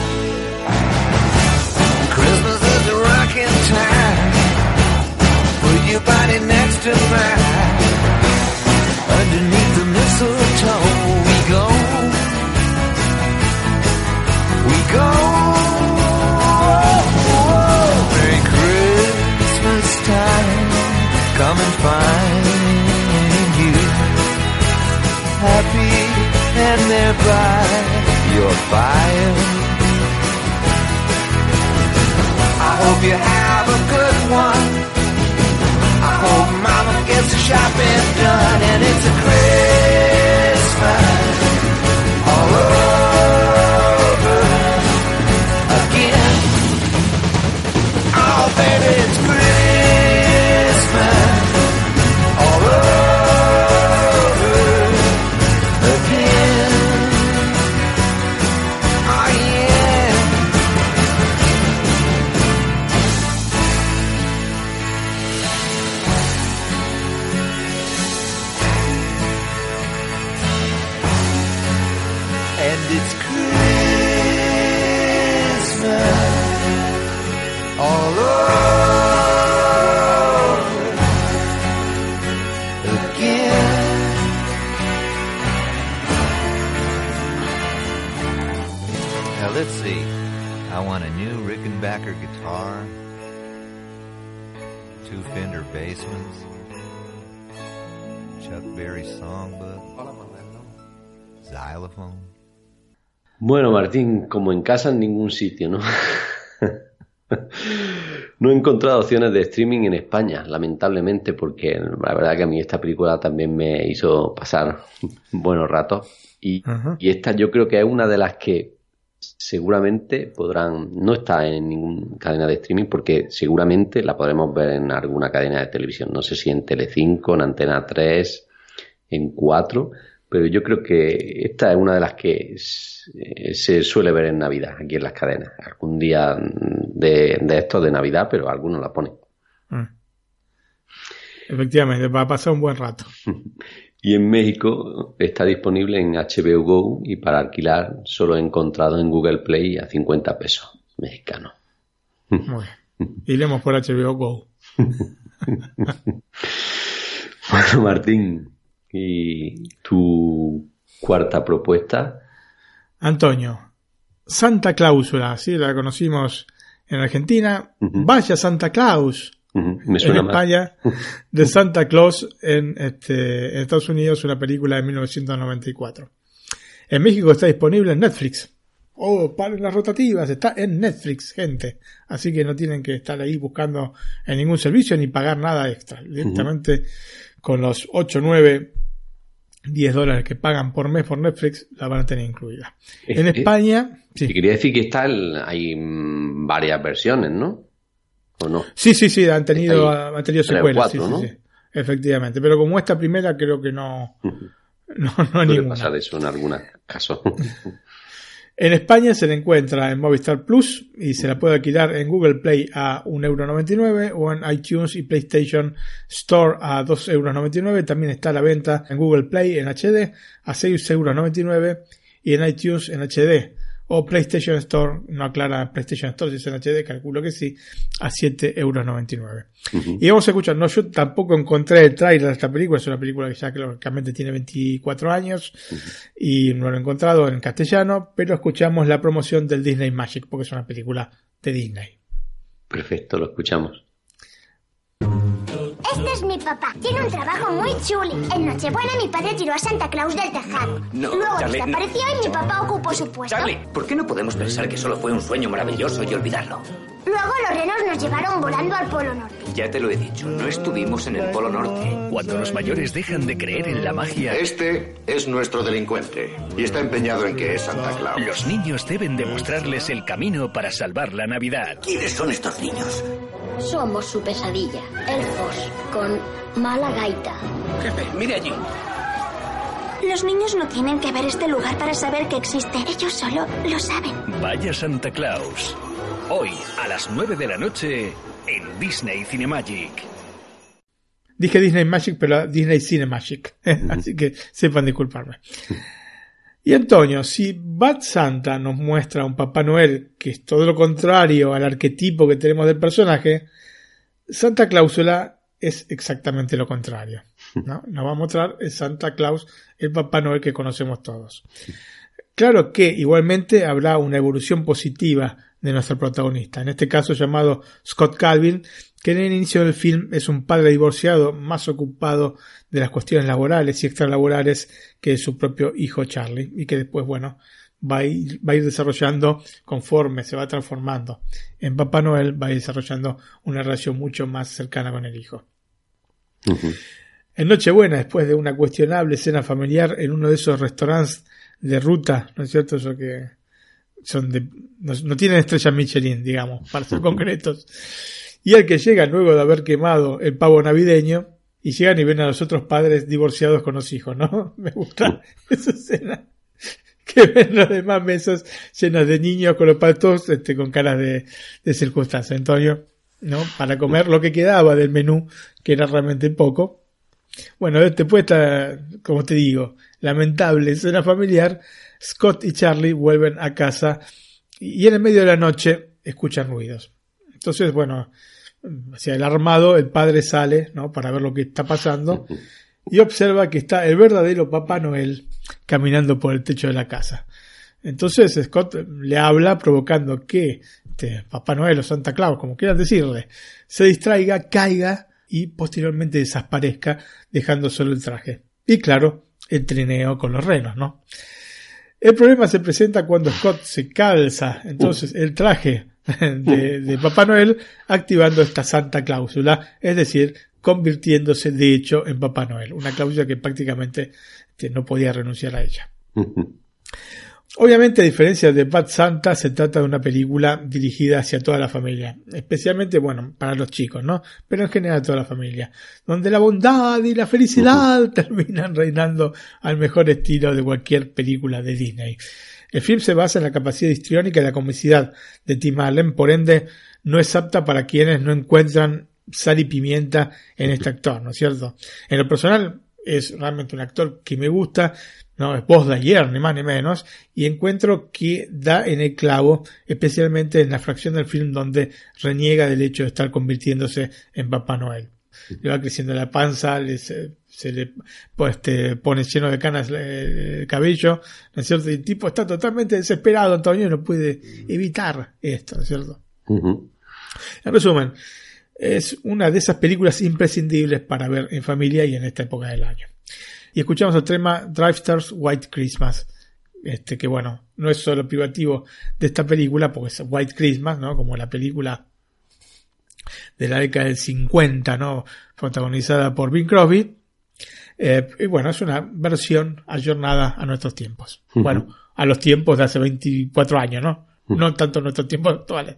[2.16, 4.32] Christmas is a rocking time.
[5.62, 7.74] Put your body next to mine.
[9.20, 10.88] Underneath the mistletoe
[11.28, 11.66] we go.
[14.70, 15.10] We go.
[18.16, 20.52] Merry Christmas time.
[21.40, 22.46] Come and find
[23.62, 23.76] you.
[25.44, 25.92] Happy
[26.68, 29.34] and thereby your fire.
[32.68, 34.68] I hope you have a good one.
[36.10, 41.06] I hope mama gets the shopping done and it's a Christmas
[42.32, 44.40] all over
[45.82, 46.36] again.
[48.24, 51.25] Oh, baby, it's Christmas
[103.48, 105.78] Bueno, Martín, como en casa en ningún sitio, ¿no?
[108.40, 112.60] no he encontrado opciones de streaming en España, lamentablemente, porque la verdad que a mí
[112.60, 114.80] esta película también me hizo pasar
[115.32, 116.08] buenos ratos.
[116.42, 116.64] Y,
[117.00, 118.78] esta yo creo que es una de las que
[119.20, 124.92] seguramente podrán, no está en ninguna cadena de streaming porque seguramente la podremos ver en
[124.92, 126.10] alguna cadena de televisión.
[126.12, 128.48] No sé si en Telecinco, en Antena 3,
[129.12, 129.92] en 4,
[130.36, 134.76] pero yo creo que esta es una de las que se suele ver en Navidad,
[134.84, 135.54] aquí en las cadenas.
[135.66, 139.14] Algún día de, de estos de Navidad, pero algunos la ponen.
[139.70, 139.84] Mm.
[141.48, 143.06] Efectivamente, va a pasar un buen rato.
[144.02, 149.10] Y en México está disponible en HBO Go y para alquilar solo he encontrado en
[149.10, 151.54] Google Play a 50 pesos mexicanos.
[152.30, 152.66] Muy
[153.00, 153.24] bien.
[153.26, 154.48] Iremos por HBO Go.
[157.52, 158.55] Bueno, Martín,
[158.96, 160.70] ¿y tu
[161.00, 162.22] cuarta propuesta?
[163.00, 163.74] Antonio,
[164.26, 166.48] Santa Cláusula, sí, la conocimos
[166.88, 167.76] en Argentina.
[167.80, 169.32] Vaya Santa Claus.
[169.54, 170.26] Me suena en.
[170.26, 170.76] España,
[171.32, 176.12] de Santa Claus en, este, en Estados Unidos, una película de 1994.
[176.90, 178.52] En México está disponible en Netflix.
[178.98, 181.80] Oh, paren las rotativas, está en Netflix, gente.
[182.08, 183.94] Así que no tienen que estar ahí buscando
[184.26, 186.02] en ningún servicio ni pagar nada extra.
[186.02, 186.84] Directamente
[187.42, 188.74] con los 8, 9,
[189.68, 192.76] 10 dólares que pagan por mes por Netflix, la van a tener incluida.
[193.08, 197.64] En España, Te quería decir que está el- hay mm, varias versiones, ¿no?
[198.40, 198.66] ¿O no?
[198.76, 200.92] Sí, sí, sí, han tenido, han tenido secuelas.
[200.92, 201.20] sí, ¿no?
[201.20, 201.38] sí, sí.
[201.74, 202.40] Efectivamente.
[202.42, 204.18] Pero como esta primera, creo que no.
[204.24, 205.70] No, no Puede ninguna.
[205.70, 207.20] pasar eso en algunos casos.
[208.58, 212.36] En España se la encuentra en Movistar Plus y se la puede alquilar en Google
[212.36, 215.76] Play a 1,99€ o en iTunes y PlayStation
[216.10, 217.86] Store a 2,99€.
[217.86, 220.14] También está a la venta en Google Play en HD
[220.44, 221.80] a 6,99€
[222.24, 226.56] y en iTunes en HD o PlayStation Store, no aclara PlayStation Store si es en
[226.56, 227.56] HD, calculo que sí,
[228.00, 229.46] a 7,99€.
[230.02, 233.00] Y vamos a escuchar, no, yo tampoco encontré el trailer de esta película, es una
[233.00, 235.54] película que ya lógicamente tiene 24 años
[236.16, 240.44] y no lo he encontrado en castellano, pero escuchamos la promoción del Disney Magic porque
[240.44, 242.00] es una película de Disney.
[242.68, 243.86] Perfecto, lo escuchamos.
[245.94, 246.74] Este es mi papá.
[246.82, 248.12] Tiene un trabajo muy chuli.
[248.34, 250.80] En Nochebuena mi padre tiró a Santa Claus del tejado.
[250.94, 251.66] No, Luego Charlie, no.
[251.68, 253.36] desapareció y mi papá ocupó su puesto.
[253.36, 256.62] Charlie, ¿por qué no podemos pensar que solo fue un sueño maravilloso y olvidarlo?
[257.06, 259.36] Luego los renos nos llevaron volando al Polo Norte.
[259.54, 261.96] Ya te lo he dicho, no estuvimos en el Polo Norte.
[262.10, 266.80] Cuando los mayores dejan de creer en la magia, Este es nuestro delincuente y está
[266.80, 268.20] empeñado en que es Santa Claus.
[268.22, 271.78] los niños deben demostrarles el camino para salvar la Navidad.
[271.84, 273.04] ¿Quiénes son estos niños?
[273.60, 274.82] Somos su pesadilla.
[275.08, 276.20] Elfos con
[276.62, 277.34] mala gaita.
[277.82, 278.52] Jefe, mire allí.
[280.10, 282.78] Los niños no tienen que ver este lugar para saber que existe.
[282.88, 284.14] Ellos solo lo saben.
[284.42, 285.76] Vaya Santa Claus.
[286.30, 288.14] Hoy, a las 9 de la noche,
[288.48, 290.04] en Disney Cinemagic.
[291.38, 293.56] Dije Disney Magic, pero Disney Cinemagic.
[293.90, 295.40] Así que sepan disculparme.
[296.64, 300.74] Y Antonio, si Bad Santa nos muestra a un Papá Noel que es todo lo
[300.74, 303.46] contrario al arquetipo que tenemos del personaje,
[304.28, 307.24] Santa Cláusula es exactamente lo contrario.
[307.56, 307.84] ¿no?
[307.88, 309.48] Nos va a mostrar el Santa Claus,
[309.78, 311.44] el Papá Noel que conocemos todos.
[312.36, 318.18] Claro que igualmente habrá una evolución positiva de nuestro protagonista, en este caso llamado Scott
[318.18, 318.64] Calvin,
[319.02, 322.38] que en el inicio del film es un padre divorciado más ocupado
[322.70, 324.70] de las cuestiones laborales y extralaborales
[325.02, 327.40] que su propio hijo Charlie, y que después, bueno,
[327.82, 331.22] va a ir, va a ir desarrollando conforme se va transformando
[331.60, 335.46] en Papá Noel, va a ir desarrollando una relación mucho más cercana con el hijo.
[337.36, 341.26] En Nochebuena, después de una cuestionable cena familiar en uno de esos restaurantes
[341.60, 342.78] de ruta, ¿no es cierto?
[342.78, 343.30] Eso que
[344.04, 344.48] son de,
[344.80, 347.66] no, no tienen estrella Michelin, digamos, para ser concretos.
[348.44, 351.36] Y al que llega luego de haber quemado el pavo navideño,
[351.66, 354.54] y llegan y ven a los otros padres divorciados con los hijos, ¿no?
[354.58, 355.20] Me gusta
[355.50, 356.24] esa escena.
[357.04, 358.46] Que ven las demás mesas
[358.80, 361.26] llenas de niños con los patos, este, con caras de,
[361.64, 362.86] de circunstancia, Antonio,
[363.22, 363.44] ¿no?
[363.58, 365.28] Para comer lo que quedaba del menú,
[365.64, 366.84] que era realmente poco.
[367.60, 371.60] Bueno, después esta, como te digo, lamentable escena familiar,
[372.02, 374.00] Scott y Charlie vuelven a casa
[374.60, 376.92] y en el medio de la noche escuchan ruidos.
[377.34, 378.12] Entonces, bueno,
[378.94, 380.92] hacia el armado, el padre sale, ¿no?
[380.92, 382.26] Para ver lo que está pasando
[382.90, 385.28] y observa que está el verdadero Papá Noel
[385.66, 387.26] caminando por el techo de la casa.
[387.84, 390.62] Entonces Scott le habla provocando que
[390.96, 393.28] este, Papá Noel o Santa Claus, como quieran decirle,
[393.68, 397.00] se distraiga, caiga y posteriormente desaparezca
[397.30, 398.44] dejando solo el traje.
[398.66, 401.04] Y claro, el trineo con los renos, ¿no?
[402.00, 405.88] El problema se presenta cuando Scott se calza entonces el traje
[406.22, 407.58] de, de, Papá Noel
[407.88, 413.38] activando esta santa cláusula, es decir, convirtiéndose de hecho en Papá Noel, una cláusula que
[413.38, 414.12] prácticamente
[414.50, 415.90] este, no podía renunciar a ella.
[417.58, 421.70] Obviamente, a diferencia de Bad Santa, se trata de una película dirigida hacia toda la
[421.70, 424.22] familia, especialmente, bueno, para los chicos, ¿no?
[424.46, 425.72] Pero en general toda la familia,
[426.06, 431.76] donde la bondad y la felicidad terminan reinando al mejor estilo de cualquier película de
[431.76, 432.18] Disney.
[432.72, 435.14] El film se basa en la capacidad histriónica y la comicidad
[435.46, 436.68] de Tim Allen, por ende,
[437.04, 441.38] no es apta para quienes no encuentran sal y pimienta en este actor, ¿no es
[441.38, 441.78] cierto?
[442.10, 444.94] En lo personal, es realmente un actor que me gusta,
[445.38, 449.16] no es voz de ayer, ni más ni menos, y encuentro que da en el
[449.16, 451.92] clavo, especialmente en la fracción del film donde
[452.22, 455.10] reniega del hecho de estar convirtiéndose en Papá Noel.
[455.62, 457.94] Le va creciendo la panza, le, se, se, le
[458.36, 461.22] pues, te pone lleno de canas eh, el cabello,
[461.54, 461.90] ¿no es cierto?
[461.90, 466.22] Y el tipo está totalmente desesperado, Antonio, y no puede evitar esto, ¿no es cierto?
[466.48, 466.90] Uh -huh.
[467.66, 468.14] En resumen,
[468.76, 472.84] es una de esas películas imprescindibles para ver en familia y en esta época del
[472.84, 473.08] año.
[473.76, 476.26] Y escuchamos el tema Drivesters White Christmas.
[476.82, 478.86] Este, que bueno, no es solo privativo
[479.20, 481.14] de esta película, porque es White Christmas, ¿no?
[481.18, 482.06] Como la película
[483.58, 485.26] de la década del 50, ¿no?
[485.58, 487.18] Protagonizada por Bing Crosby.
[487.98, 491.44] Eh, y bueno, es una versión ayornada a nuestros tiempos.
[491.54, 491.64] Uh -huh.
[491.64, 494.26] Bueno, a los tiempos de hace 24 años, ¿no?
[494.48, 494.58] Uh -huh.
[494.58, 495.98] No tanto nuestros tiempos actuales.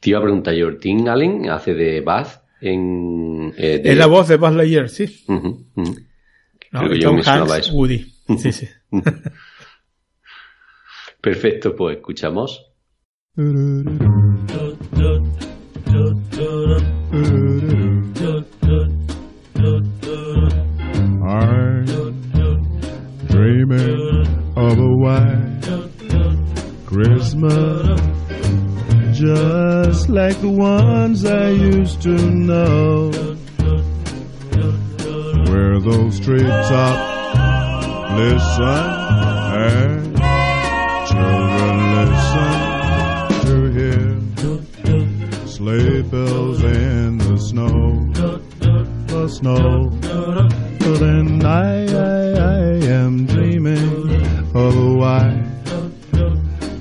[0.00, 3.52] Te iba a preguntar yo, Tim Allen hace de Buzz en...
[3.56, 3.92] Eh, de...
[3.92, 5.04] Es la voz de Buzz Lightyear, sí.
[5.28, 6.06] Uh -huh, uh -huh.
[6.72, 8.06] No, Tom Hanks, Woody.
[8.38, 8.68] Sí, sí.
[11.20, 12.64] Perfecto, pues escuchamos.
[13.36, 13.84] I'm
[23.28, 24.26] dreaming
[24.56, 25.52] of a white
[26.86, 28.11] Christmas,
[29.22, 33.12] just like the ones I used to know,
[35.48, 37.36] where those treetops
[38.18, 38.82] listen
[39.54, 40.16] and
[41.06, 42.56] children listen
[43.46, 48.10] to hear sleigh bells in the snow,
[49.06, 49.88] the snow.
[50.80, 55.46] But then I, I, I am dreaming of a white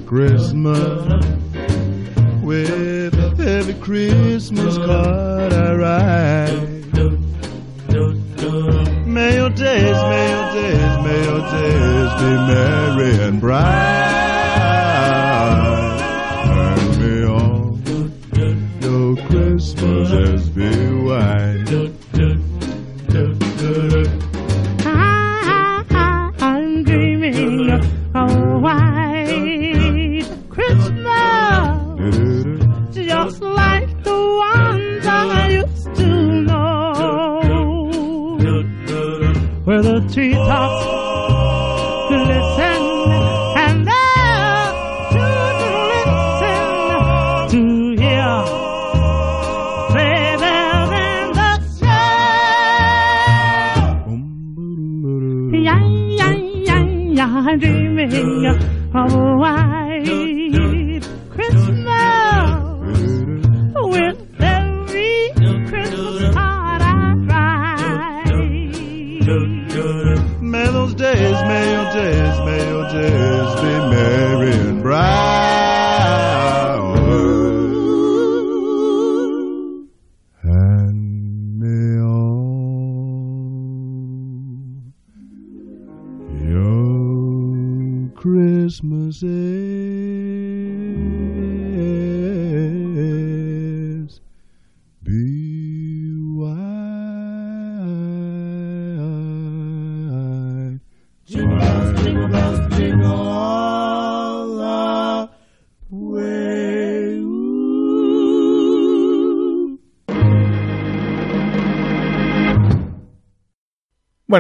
[0.08, 1.41] Christmas
[2.52, 6.52] with every Christmas card I write.
[9.08, 13.64] May your days, may your days, may your days be merry and bright.
[17.00, 17.80] May all
[18.82, 20.72] your Christmases be
[21.08, 21.41] white.
[33.12, 34.20] Just like the
[34.52, 36.08] ones I used to
[36.48, 37.42] know,
[39.66, 41.01] where the treetops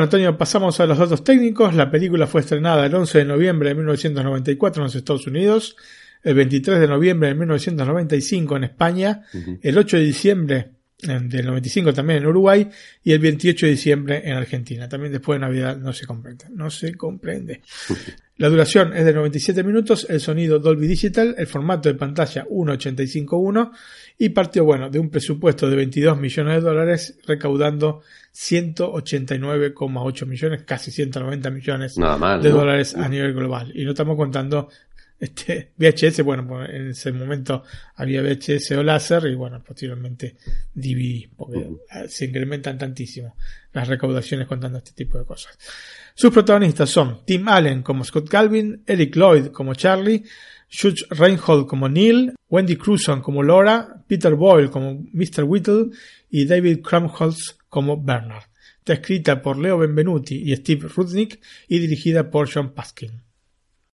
[0.02, 1.76] Bueno, Antonio, pasamos a los datos técnicos.
[1.76, 5.76] La película fue estrenada el 11 de noviembre de 1994 en los Estados Unidos,
[6.23, 9.22] el 23 de noviembre de 1995 en España,
[9.61, 10.72] el 8 de diciembre
[11.02, 12.69] del 95 también en Uruguay
[13.03, 14.88] y el 28 de diciembre en Argentina.
[14.88, 16.45] También después de Navidad no se comprende.
[16.52, 17.61] No se comprende.
[18.38, 23.72] La duración es de 97 minutos, el sonido Dolby Digital, el formato de pantalla 1.85.1
[24.18, 28.02] y partió, bueno, de un presupuesto de 22 millones de dólares recaudando
[28.34, 32.56] 189,8 millones, casi 190 millones Nada mal, de ¿no?
[32.56, 33.72] dólares a nivel global.
[33.76, 34.69] Y no estamos contando
[35.22, 37.64] este VHS, bueno, pues en ese momento
[37.95, 40.35] había VHS o láser y bueno, posteriormente
[40.73, 41.68] DVD, porque
[42.10, 43.35] se incrementan tantísimo
[43.72, 45.57] las recaudaciones contando este tipo de cosas.
[46.15, 50.23] Sus protagonistas son Tim Allen como Scott Calvin, Eric Lloyd como Charlie,
[50.69, 55.43] Judge Reinhold como Neil, Wendy Crewson como Laura, Peter Boyle como Mr.
[55.43, 55.91] Whittle
[56.30, 58.45] y David Krumholtz como Bernard.
[58.80, 63.22] Está escrita por Leo Benvenuti y Steve Rudnick y dirigida por John Paskin.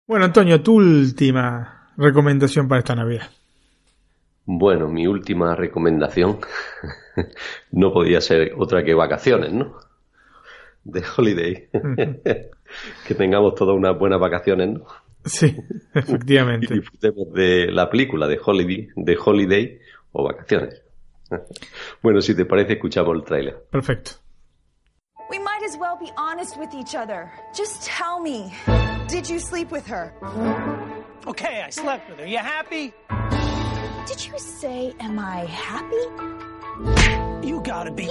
[0.08, 3.30] Bueno, Antonio, tu última recomendación para esta Navidad.
[4.46, 6.40] Bueno, mi última recomendación
[7.72, 9.76] no podía ser otra que vacaciones, ¿no?
[10.86, 11.68] De holiday.
[13.06, 14.86] que tengamos todas unas buenas vacaciones, ¿no?
[15.26, 15.54] Sí,
[15.94, 16.68] efectivamente.
[16.74, 19.80] y disfrutemos de la película de Holiday, de Holiday
[20.14, 20.82] o vacaciones.
[22.02, 23.66] bueno, si te parece, escuchamos el tráiler.
[23.70, 24.12] Perfecto.
[25.68, 27.30] We might as well be honest with each other.
[27.54, 28.54] Just tell me,
[29.10, 30.14] did you sleep with her?
[31.28, 32.26] Okay, I slept with her.
[32.26, 32.94] You happy?
[34.08, 36.08] Did you say, am I happy?
[37.46, 38.10] You gotta be.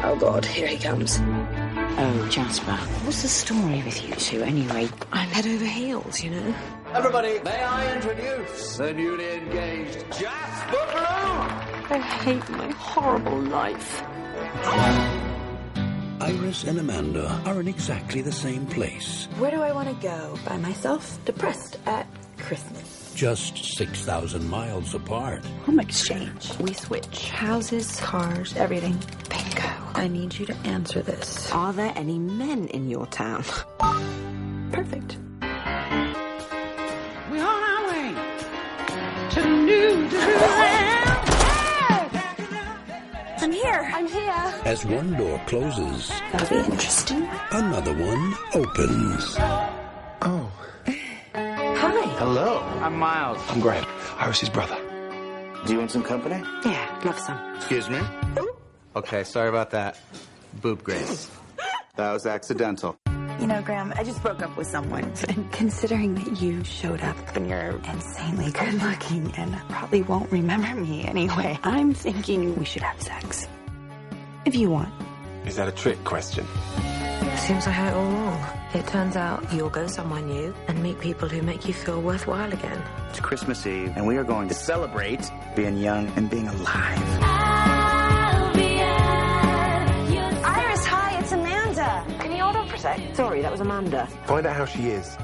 [0.00, 1.18] Oh God, here he comes.
[1.20, 4.88] Oh, Jasper, what's the story with you two anyway?
[5.12, 6.54] I'm head over heels, you know.
[6.94, 11.50] Everybody, may I introduce the newly engaged Jasper Bloom?
[11.90, 14.02] I hate my horrible life.
[16.20, 19.26] Iris and Amanda are in exactly the same place.
[19.38, 22.06] Where do I want to go by myself, depressed at
[22.38, 23.12] Christmas?
[23.14, 25.44] Just 6,000 miles apart.
[25.66, 26.52] Home exchange.
[26.60, 28.98] We switch houses, cars, everything.
[29.28, 29.68] Bingo.
[29.94, 31.50] I need you to answer this.
[31.52, 33.42] Are there any men in your town?
[34.72, 35.18] Perfect.
[37.30, 38.14] We're on our way
[39.30, 40.97] to New Jerusalem.
[43.48, 43.90] I'm here.
[43.94, 44.54] I'm here.
[44.66, 47.26] As one door closes, That'll be interesting.
[47.50, 49.36] another one opens.
[50.20, 50.52] Oh.
[51.34, 52.06] Hi.
[52.18, 52.58] Hello.
[52.82, 53.40] I'm Miles.
[53.48, 53.86] I'm Graham,
[54.18, 54.76] Iris's brother.
[55.64, 56.42] Do you want some company?
[56.66, 57.54] Yeah, love some.
[57.56, 58.00] Excuse me?
[58.94, 59.96] Okay, sorry about that.
[60.60, 61.30] Boob Grace.
[61.96, 62.96] That was accidental.
[63.38, 65.12] You know, Graham, I just broke up with someone.
[65.28, 70.74] And considering that you showed up and you're insanely good looking and probably won't remember
[70.74, 73.46] me anyway, I'm thinking we should have sex.
[74.44, 74.92] If you want.
[75.46, 76.46] Is that a trick question?
[77.36, 78.44] Seems I had it all wrong.
[78.74, 82.52] It turns out you'll go somewhere new and meet people who make you feel worthwhile
[82.52, 82.82] again.
[83.10, 87.77] It's Christmas Eve, and we are going to celebrate being young and being alive.
[93.14, 94.06] Sorry, that was Amanda.
[94.26, 95.16] Find out how she is.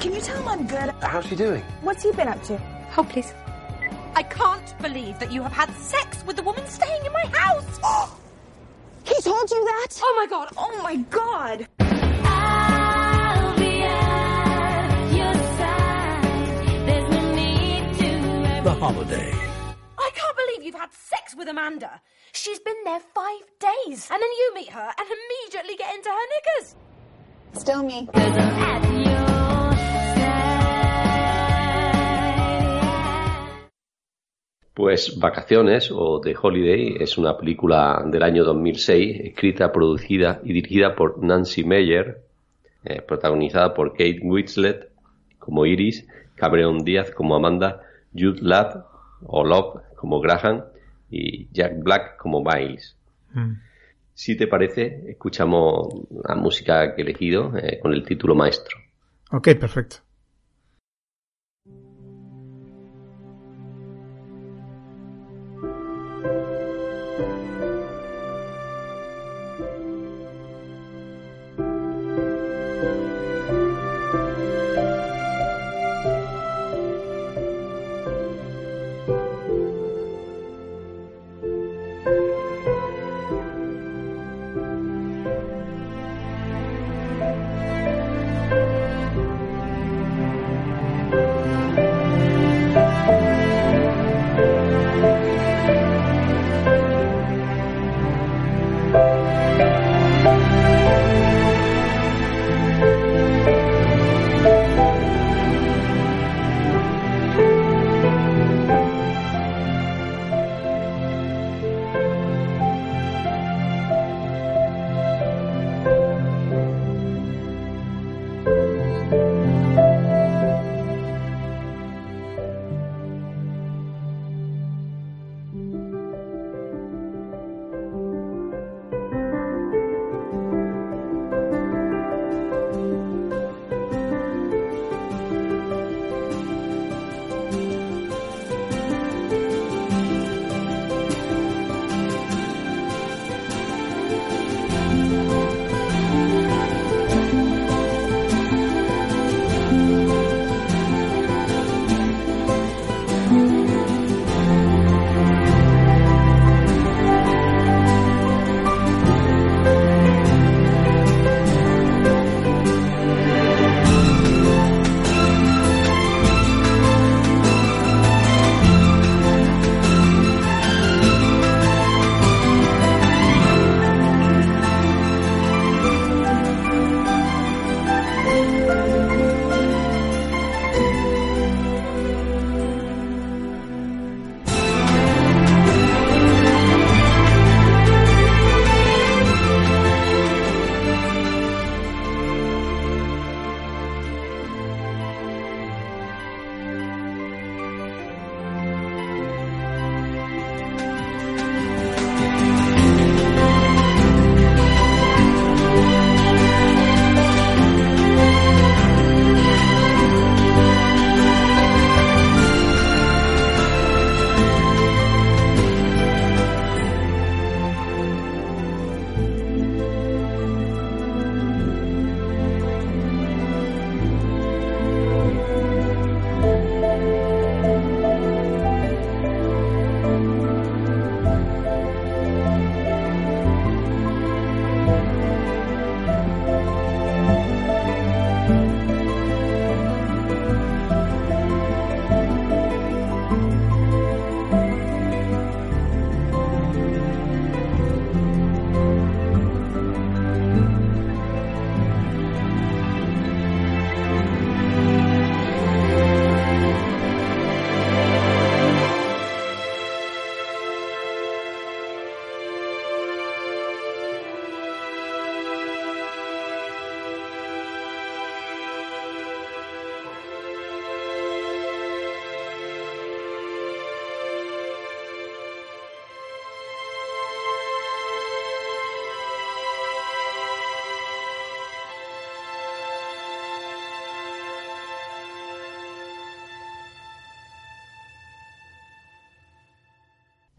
[0.00, 0.90] Can you tell him I'm good?
[1.00, 1.62] How's she doing?
[1.82, 2.56] What's he been up to?
[2.92, 3.34] Hold, please.
[4.14, 7.80] I can't believe that you have had sex with the woman staying in my house.
[9.04, 9.88] He told you that?
[10.00, 10.48] Oh my god.
[10.56, 11.66] Oh my god.
[18.62, 19.34] The holiday.
[19.98, 22.00] I can't believe you've had sex with Amanda.
[22.34, 24.08] She's been there five days.
[24.10, 26.76] And then you meet her and immediately get into her knickers.
[27.52, 28.08] Still me.
[34.72, 40.96] Pues Vacaciones o The Holiday es una película del año 2006, escrita, producida y dirigida
[40.96, 42.22] por Nancy Meyer,
[42.84, 44.90] eh, protagonizada por Kate Winslet
[45.38, 46.06] como Iris,
[46.36, 47.82] Cameron Díaz como Amanda,
[48.14, 48.86] Jude Law
[49.26, 50.64] o Love como Graham
[51.12, 52.96] y Jack Black como Miles.
[53.34, 53.52] Mm.
[54.14, 55.88] Si te parece, escuchamos
[56.28, 58.78] la música que he elegido eh, con el título Maestro.
[59.30, 59.96] Ok, perfecto.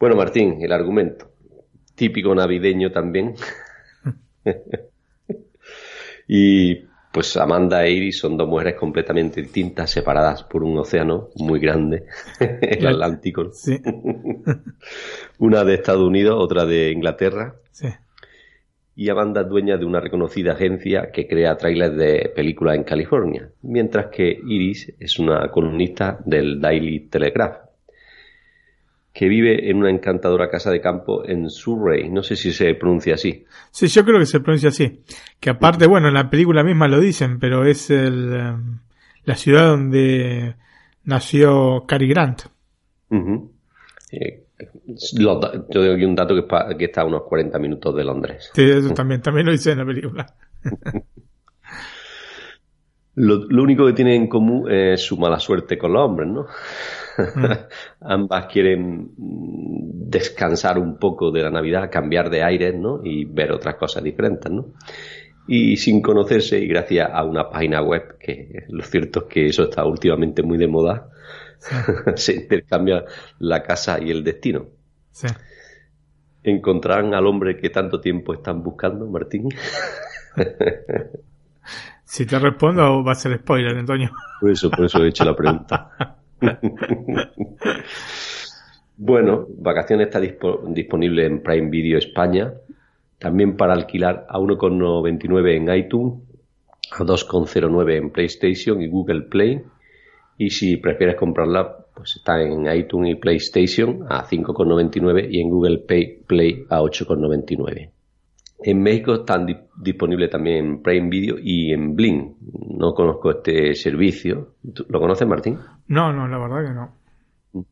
[0.04, 1.32] Bueno, Martín, el argumento.
[1.96, 3.36] Típico navideño también.
[6.28, 6.76] y
[7.14, 12.04] pues Amanda e Iris son dos mujeres completamente distintas, separadas por un océano muy grande,
[12.42, 13.50] el Atlántico.
[13.54, 13.82] Sí.
[15.40, 17.56] una de Estados Unidos, otra de Inglaterra.
[17.72, 17.88] Sí.
[18.98, 23.52] Y Amanda es dueña de una reconocida agencia que crea trailers de películas en California,
[23.62, 27.73] mientras que Iris es una columnista del Daily Telegraph,
[29.14, 32.10] que vive en una encantadora casa de campo en Surrey.
[32.10, 33.46] No sé si se pronuncia así.
[33.70, 35.02] Sí, yo creo que se pronuncia así.
[35.40, 38.54] Que aparte, bueno, en la película misma lo dicen, pero es el, eh,
[39.26, 40.56] la ciudad donde
[41.04, 42.42] nació Cary Grant.
[43.12, 43.52] Ujú.
[44.12, 44.46] Eh,
[45.18, 46.34] los da- yo doy aquí un dato
[46.76, 48.50] que, está a unos 40 minutos de Londres.
[48.56, 50.26] Sí, eso también, también lo dice en la película.
[53.16, 56.48] Lo, lo único que tienen en común es su mala suerte con los hombres, ¿no?
[58.02, 63.02] Ambas quieren mm, descansar un poco de la Navidad, cambiar de aires, ¿no?
[63.04, 64.74] Y ver otras cosas diferentes, ¿no?
[65.48, 69.64] Y sin conocerse, y gracias a una página web, que lo cierto es que eso
[69.64, 71.10] está últimamente muy de moda,
[72.16, 73.04] se intercambia
[73.40, 74.68] la casa y el destino.
[75.12, 75.28] Sí.
[76.44, 79.50] ¿Encontrarán al hombre que tanto tiempo están buscando, Martín?
[82.14, 84.12] Si te respondo, va a ser spoiler, Antonio.
[84.40, 86.18] Por eso, por eso he hecho la pregunta.
[88.98, 92.54] bueno, Vacaciones está dispo- disponible en Prime Video España,
[93.20, 96.14] también para alquilar a 1,99 en iTunes,
[96.92, 99.62] a 2,09 en PlayStation y Google Play,
[100.38, 105.80] y si prefieres comprarla, pues está en iTunes y PlayStation a 5,99 y en Google
[106.28, 107.90] Play a 8,99.
[108.66, 112.36] En México están di- disponibles también en Prime Video y en Blim.
[112.78, 114.56] No conozco este servicio.
[114.74, 115.60] ¿Tú ¿Lo conoces, Martín?
[115.88, 117.64] No, no, la verdad que no.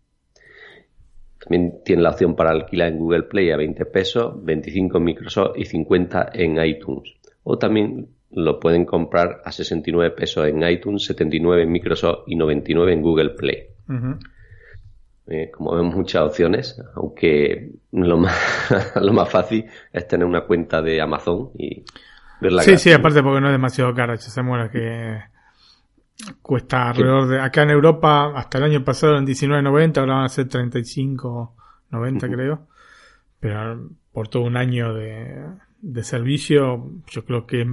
[1.40, 5.58] También tiene la opción para alquilar en Google Play a 20 pesos, 25 en Microsoft
[5.58, 7.16] y 50 en iTunes.
[7.44, 12.94] O también lo pueden comprar a 69 pesos en iTunes, 79 en Microsoft y 99
[12.94, 13.58] en Google Play.
[15.28, 18.36] Eh, como vemos muchas opciones, aunque lo más,
[19.02, 21.84] lo más fácil es tener una cuenta de Amazon y
[22.42, 22.82] verla Sí, gratis.
[22.84, 24.42] sí, aparte porque no es demasiado cara, ya se
[24.72, 25.22] que
[26.42, 27.40] cuesta alrededor de...
[27.40, 32.68] Acá en Europa, hasta el año pasado en 19.90, ahora van a ser 35.90 creo.
[33.40, 35.46] Pero por todo un año de,
[35.82, 37.68] de servicio, yo creo que es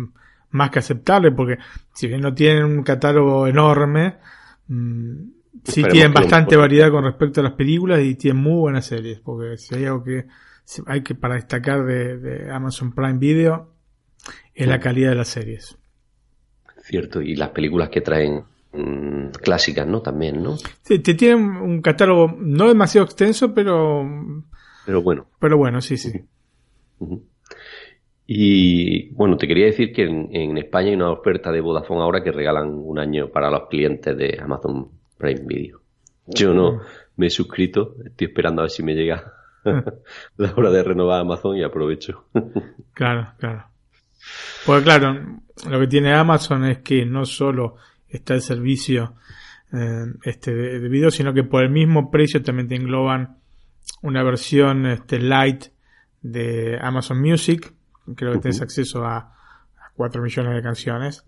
[0.50, 1.58] más que aceptable, porque
[1.92, 4.16] si bien no tienen un catálogo enorme,
[4.68, 8.86] mm, sí tienen lo bastante variedad con respecto a las películas y tienen muy buenas
[8.86, 10.26] series, porque si hay algo que
[10.86, 13.72] hay que para destacar de, de Amazon Prime Video
[14.54, 15.78] es la calidad de las series.
[16.82, 20.02] Cierto, y las películas que traen mm, clásicas, ¿no?
[20.02, 20.56] También, ¿no?
[20.82, 24.04] Sí, te tienen un catálogo no demasiado extenso, pero
[24.84, 25.26] Pero bueno.
[25.38, 26.12] pero bueno, sí, sí.
[28.26, 32.22] Y bueno, te quería decir que en, en España hay una oferta de Vodafone ahora
[32.22, 35.80] que regalan un año para los clientes de Amazon Prime Video.
[36.26, 36.80] Yo no
[37.16, 39.32] me he suscrito, estoy esperando a ver si me llega
[40.36, 42.28] la hora de renovar Amazon y aprovecho.
[42.94, 43.64] Claro, claro.
[44.66, 45.40] Porque claro,
[45.70, 47.76] lo que tiene Amazon es que no solo
[48.08, 49.14] está el servicio
[49.72, 53.38] eh, este de, de video, sino que por el mismo precio también te engloban
[54.02, 55.66] una versión este light
[56.22, 57.72] de Amazon Music,
[58.16, 61.24] creo que tienes acceso a, a 4 millones de canciones.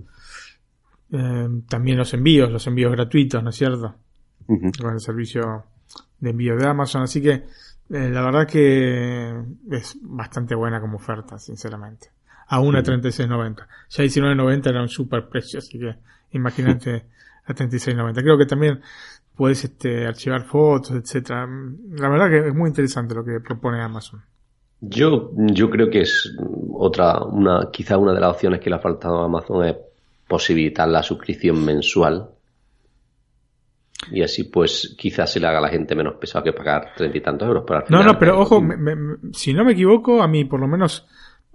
[1.12, 3.95] Eh, también los envíos, los envíos gratuitos, ¿no es cierto?
[4.47, 5.65] Con el servicio
[6.19, 9.35] de envío de Amazon, así que eh, la verdad que
[9.70, 12.11] es bastante buena como oferta, sinceramente.
[12.47, 13.66] A 36.90.
[13.91, 15.97] Ya 19.90 era un super precio, así que
[16.32, 17.07] imagínate
[17.47, 18.15] a 36.90.
[18.23, 18.81] Creo que también
[19.37, 21.49] puedes este, archivar fotos, etcétera.
[21.93, 24.23] La verdad que es muy interesante lo que propone Amazon.
[24.81, 26.37] Yo, yo creo que es
[26.73, 29.77] otra, una, quizá una de las opciones que le ha faltado a Amazon es
[30.31, 32.31] posibilitar la suscripción mensual.
[34.11, 37.19] Y así pues quizás se le haga a la gente menos pesado que pagar treinta
[37.19, 37.65] y tantos euros.
[37.66, 40.28] Pero al No, final, no, pero ojo, me- me- me- si no me equivoco, a
[40.28, 41.07] mí por lo menos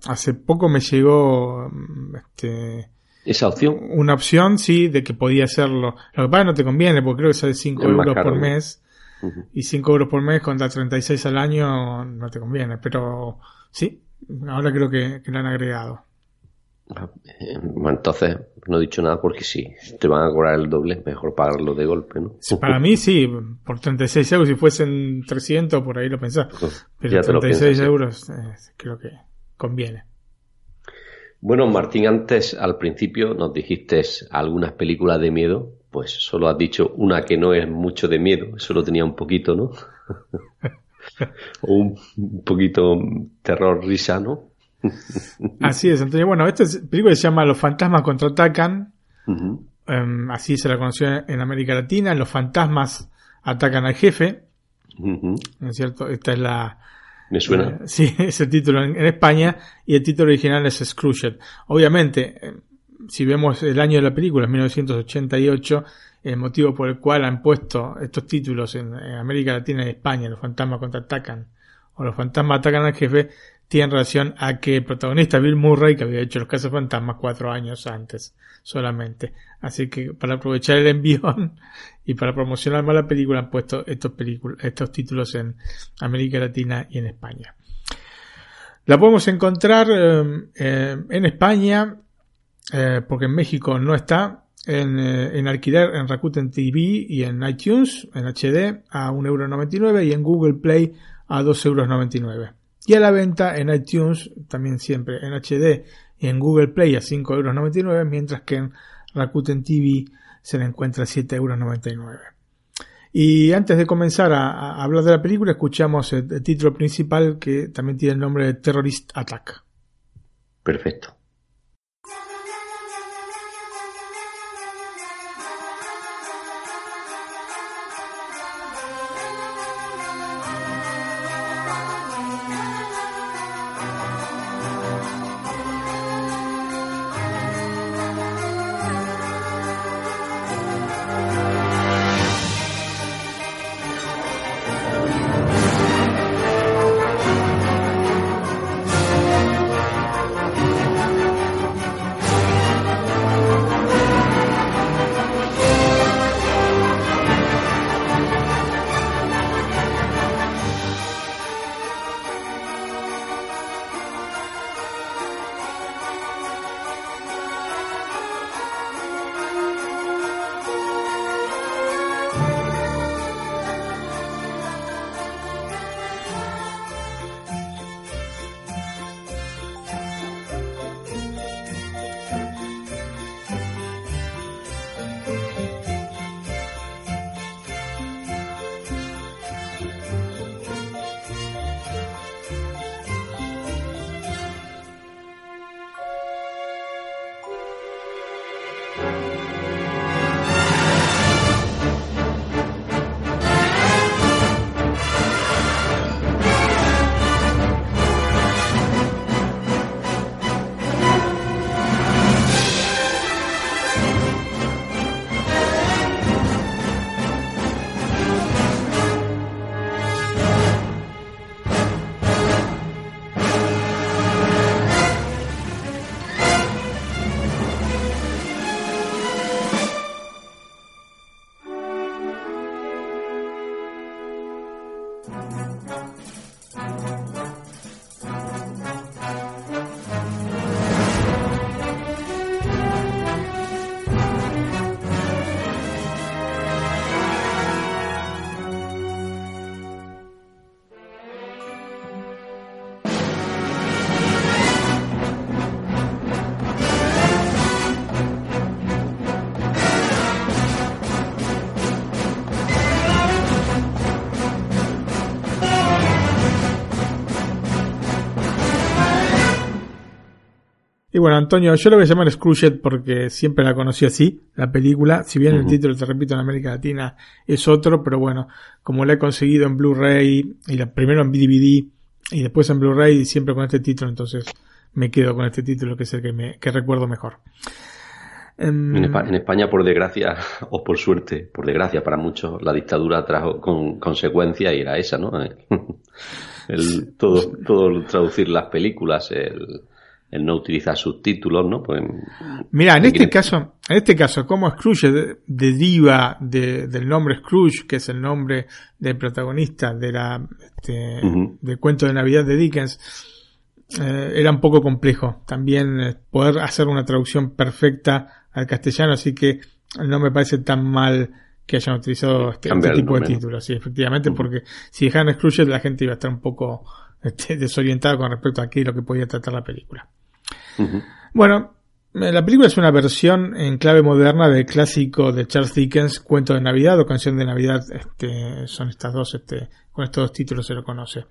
[0.06, 2.90] hace poco me llegó mm, este,
[3.26, 3.78] esa opción.
[3.92, 5.96] una opción, sí, de que podía hacerlo.
[6.14, 8.30] Lo que pasa no te conviene, porque creo que sale 5 Es más euros caro,
[8.32, 8.82] por mes.
[9.54, 12.78] Y 5 euros por mes contra 36 al año no te conviene.
[12.78, 13.40] Pero
[13.72, 14.04] sí,
[14.48, 16.05] ahora creo que, que lo han agregado.
[16.88, 18.38] Bueno, entonces
[18.68, 21.86] no he dicho nada porque si te van a cobrar el doble, mejor pagarlo de
[21.86, 22.36] golpe, ¿no?
[22.60, 23.28] Para mí sí,
[23.66, 26.48] por 36 euros, si fuesen 300 por ahí lo pensás.
[27.00, 29.10] Pero Ya te lo 36 piensas, euros eh, creo que
[29.58, 30.04] conviene.
[31.42, 34.02] Bueno, Martín, antes al principio nos dijiste
[34.32, 38.58] algunas películas de miedo, pues solo has dicho una que no es mucho de miedo,
[38.58, 39.72] solo tenía un poquito, ¿no?
[41.62, 42.96] o un poquito
[43.42, 44.55] terror risa, ¿no?
[45.62, 46.28] Así es, Antonio.
[46.28, 48.94] Bueno, esta película se llama Los fantasmas contraatacan.
[49.88, 52.14] Em, así se la conoció en América Latina.
[52.14, 53.10] Los fantasmas
[53.44, 54.44] atacan al jefe.
[54.98, 56.08] ¿No es cierto?
[56.08, 56.80] Esta es la.
[57.32, 57.70] Me suena.
[57.70, 59.58] eh, sí, es el título en, en España.
[59.86, 61.38] Y el título original es Scrooged.
[61.68, 62.54] Obviamente, eh,
[63.08, 65.84] si vemos el año de la película, 1988,
[66.24, 70.30] el motivo por el cual han puesto estos títulos en, en América Latina y España,
[70.30, 71.48] Los fantasmas contraatacan,
[71.96, 73.30] o Los fantasmas atacan al jefe,
[73.68, 77.52] tiene relación a que el protagonista Bill Murray, que había hecho Los Casos Fantasmas cuatro
[77.52, 79.34] años antes solamente.
[79.62, 81.60] Así que para aprovechar el envión
[82.06, 84.14] y para promocionar más la película han puesto estos,
[84.62, 85.56] estos títulos en
[86.02, 87.56] América Latina y en España.
[88.86, 91.96] La podemos encontrar eh, eh, en España,
[92.72, 97.44] eh, porque en México no está, en, eh, en alquiler en Rakuten TV y en
[97.44, 100.94] iTunes, en HD, a 1,99€ y en Google Play
[101.28, 102.54] a 2,99€.
[102.86, 105.86] Y a la venta en iTunes, también siempre en HD
[106.20, 108.74] y en Google Play a 5,99€, mientras que en
[109.14, 110.06] Rakuten TV
[110.42, 112.20] se le encuentra a 7,99€.
[113.12, 117.98] Y antes de comenzar a, hablar de la película, escuchamos el título principal que también
[117.98, 119.64] tiene el nombre de Terrorist Attack.
[120.62, 121.16] Perfecto.
[271.16, 274.70] Y bueno, Antonio, yo lo voy a llamar Scrooged porque siempre la conocí así, la
[274.70, 275.24] película.
[275.24, 277.16] Si bien el título, te repito, en América Latina
[277.48, 278.50] es otro, pero bueno,
[278.84, 281.86] como la he conseguido en Blu-ray, y la, primero en DVD
[282.32, 284.44] y después en Blu-ray, y siempre con este título, entonces
[284.96, 287.38] me quedo con este título que es el que, me, que recuerdo mejor.
[288.58, 290.36] Em, en España, por desgracia,
[290.70, 295.18] o por suerte, por desgracia para muchos, la dictadura trajo con consecuencia y era esa,
[295.18, 295.32] ¿no?
[296.68, 299.84] El, todo, todo traducir las películas, el,
[300.32, 301.82] el no utilizar subtítulos, ¿no?
[301.84, 302.02] Pues,
[302.72, 303.30] Mira, en ¿qué este quieren?
[303.32, 308.20] caso, en este caso, como Scrooge de- deriva de- del nombre Scrooge, que es el
[308.22, 308.66] nombre
[309.00, 310.46] del protagonista de la
[310.78, 311.22] este,
[311.62, 313.00] del cuento de Navidad de Dickens,
[314.02, 319.34] eh, era un poco complejo también eh, poder hacer una traducción perfecta al castellano, así
[319.36, 319.60] que
[320.06, 321.30] no me parece tan mal
[321.66, 325.80] que hayan utilizado este, este tipo de títulos, sí, efectivamente, porque si dejaban Scrooge la
[325.80, 326.84] gente iba a estar un poco
[327.26, 330.08] este, desorientada con respecto a qué es lo que podía tratar la película.
[331.34, 331.72] Bueno,
[332.16, 336.54] Eh, La película es una versión en clave moderna del clásico de Charles Dickens, Cuento
[336.54, 337.84] de Navidad o Canción de Navidad.
[337.92, 341.26] Este, son estas dos, este, con estos dos títulos se lo conoce.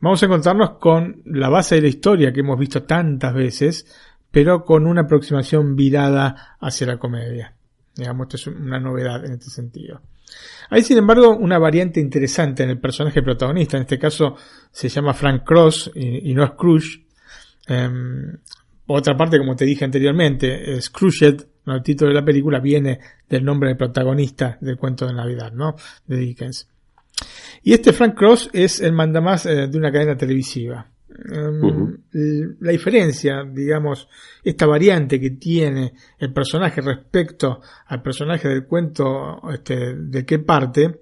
[0.00, 3.86] Vamos a encontrarnos con la base de la historia que hemos visto tantas veces,
[4.30, 7.54] pero con una aproximación virada hacia la comedia.
[7.94, 10.00] Digamos, esto es una novedad en este sentido.
[10.70, 13.76] Hay, sin embargo, una variante interesante en el personaje protagonista.
[13.76, 14.36] En este caso
[14.70, 17.04] se llama Frank Cross y, no Scrooge.
[17.66, 18.36] Em,
[18.86, 21.76] otra parte, como te dije anteriormente, Scrooged, ¿no?
[21.76, 25.74] el título de la película, viene del nombre del protagonista del cuento de Navidad, ¿no?
[26.06, 26.68] De Dickens.
[27.62, 30.86] Y este Frank Cross es el mandamás eh, de una cadena televisiva.
[31.18, 34.08] Um, La diferencia, digamos,
[34.44, 41.00] esta variante que tiene el personaje respecto al personaje del cuento este, de qué parte,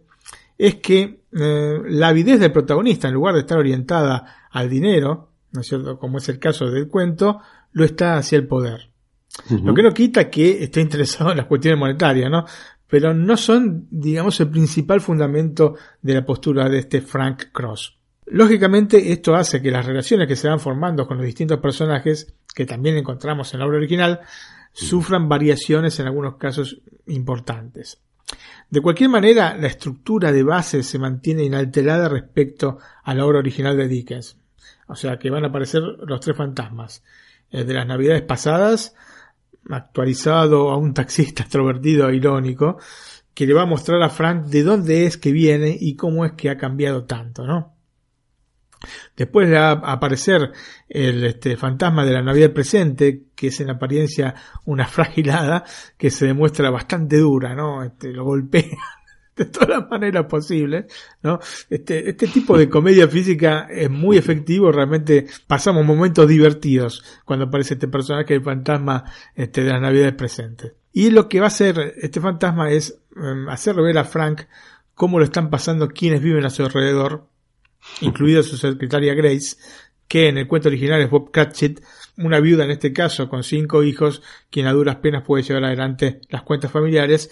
[0.57, 5.61] es que eh, la avidez del protagonista, en lugar de estar orientada al dinero, ¿no
[5.61, 5.99] es cierto?
[5.99, 7.41] Como es el caso del cuento,
[7.73, 8.91] lo está hacia el poder.
[9.51, 12.47] Lo que no quita que esté interesado en las cuestiones monetarias, ¿no?
[12.89, 17.96] Pero no son, digamos, el principal fundamento de la postura de este Frank Cross.
[18.27, 22.67] Lógicamente, esto hace que las relaciones que se van formando con los distintos personajes, que
[22.67, 24.21] también encontramos en la obra original,
[24.73, 28.01] sufran variaciones en algunos casos importantes.
[28.69, 33.77] De cualquier manera, la estructura de base se mantiene inalterada respecto a la obra original
[33.77, 34.37] de Dickens.
[34.89, 37.05] O sea que van a aparecer los tres fantasmas.
[37.51, 38.97] El de las navidades pasadas,
[39.71, 42.79] actualizado a un taxista extrovertido e irónico,
[43.35, 46.33] que le va a mostrar a Frank de dónde es que viene y cómo es
[46.33, 47.76] que ha cambiado tanto, ¿no?
[49.17, 50.53] Después va a aparecer
[50.89, 54.35] el este, fantasma de la Navidad presente, que es en apariencia
[54.65, 55.65] una fragilada,
[55.97, 57.83] que se demuestra bastante dura, ¿no?
[57.83, 58.79] Este, lo golpea
[59.37, 60.87] de todas las maneras posibles,
[61.23, 61.39] ¿no?
[61.69, 67.75] Este, este tipo de comedia física es muy efectivo, realmente pasamos momentos divertidos cuando aparece
[67.75, 69.05] este personaje, el fantasma
[69.35, 70.73] este, de las navidades presentes.
[70.93, 74.45] Y lo que va a hacer este fantasma es um, hacerle ver a Frank
[74.95, 77.29] cómo lo están pasando quienes viven a su alrededor,
[78.01, 79.57] incluida su secretaria Grace,
[80.09, 81.81] que en el cuento original es Bob Cratchit,
[82.19, 86.21] una viuda en este caso con cinco hijos, quien a duras penas puede llevar adelante
[86.29, 87.31] las cuentas familiares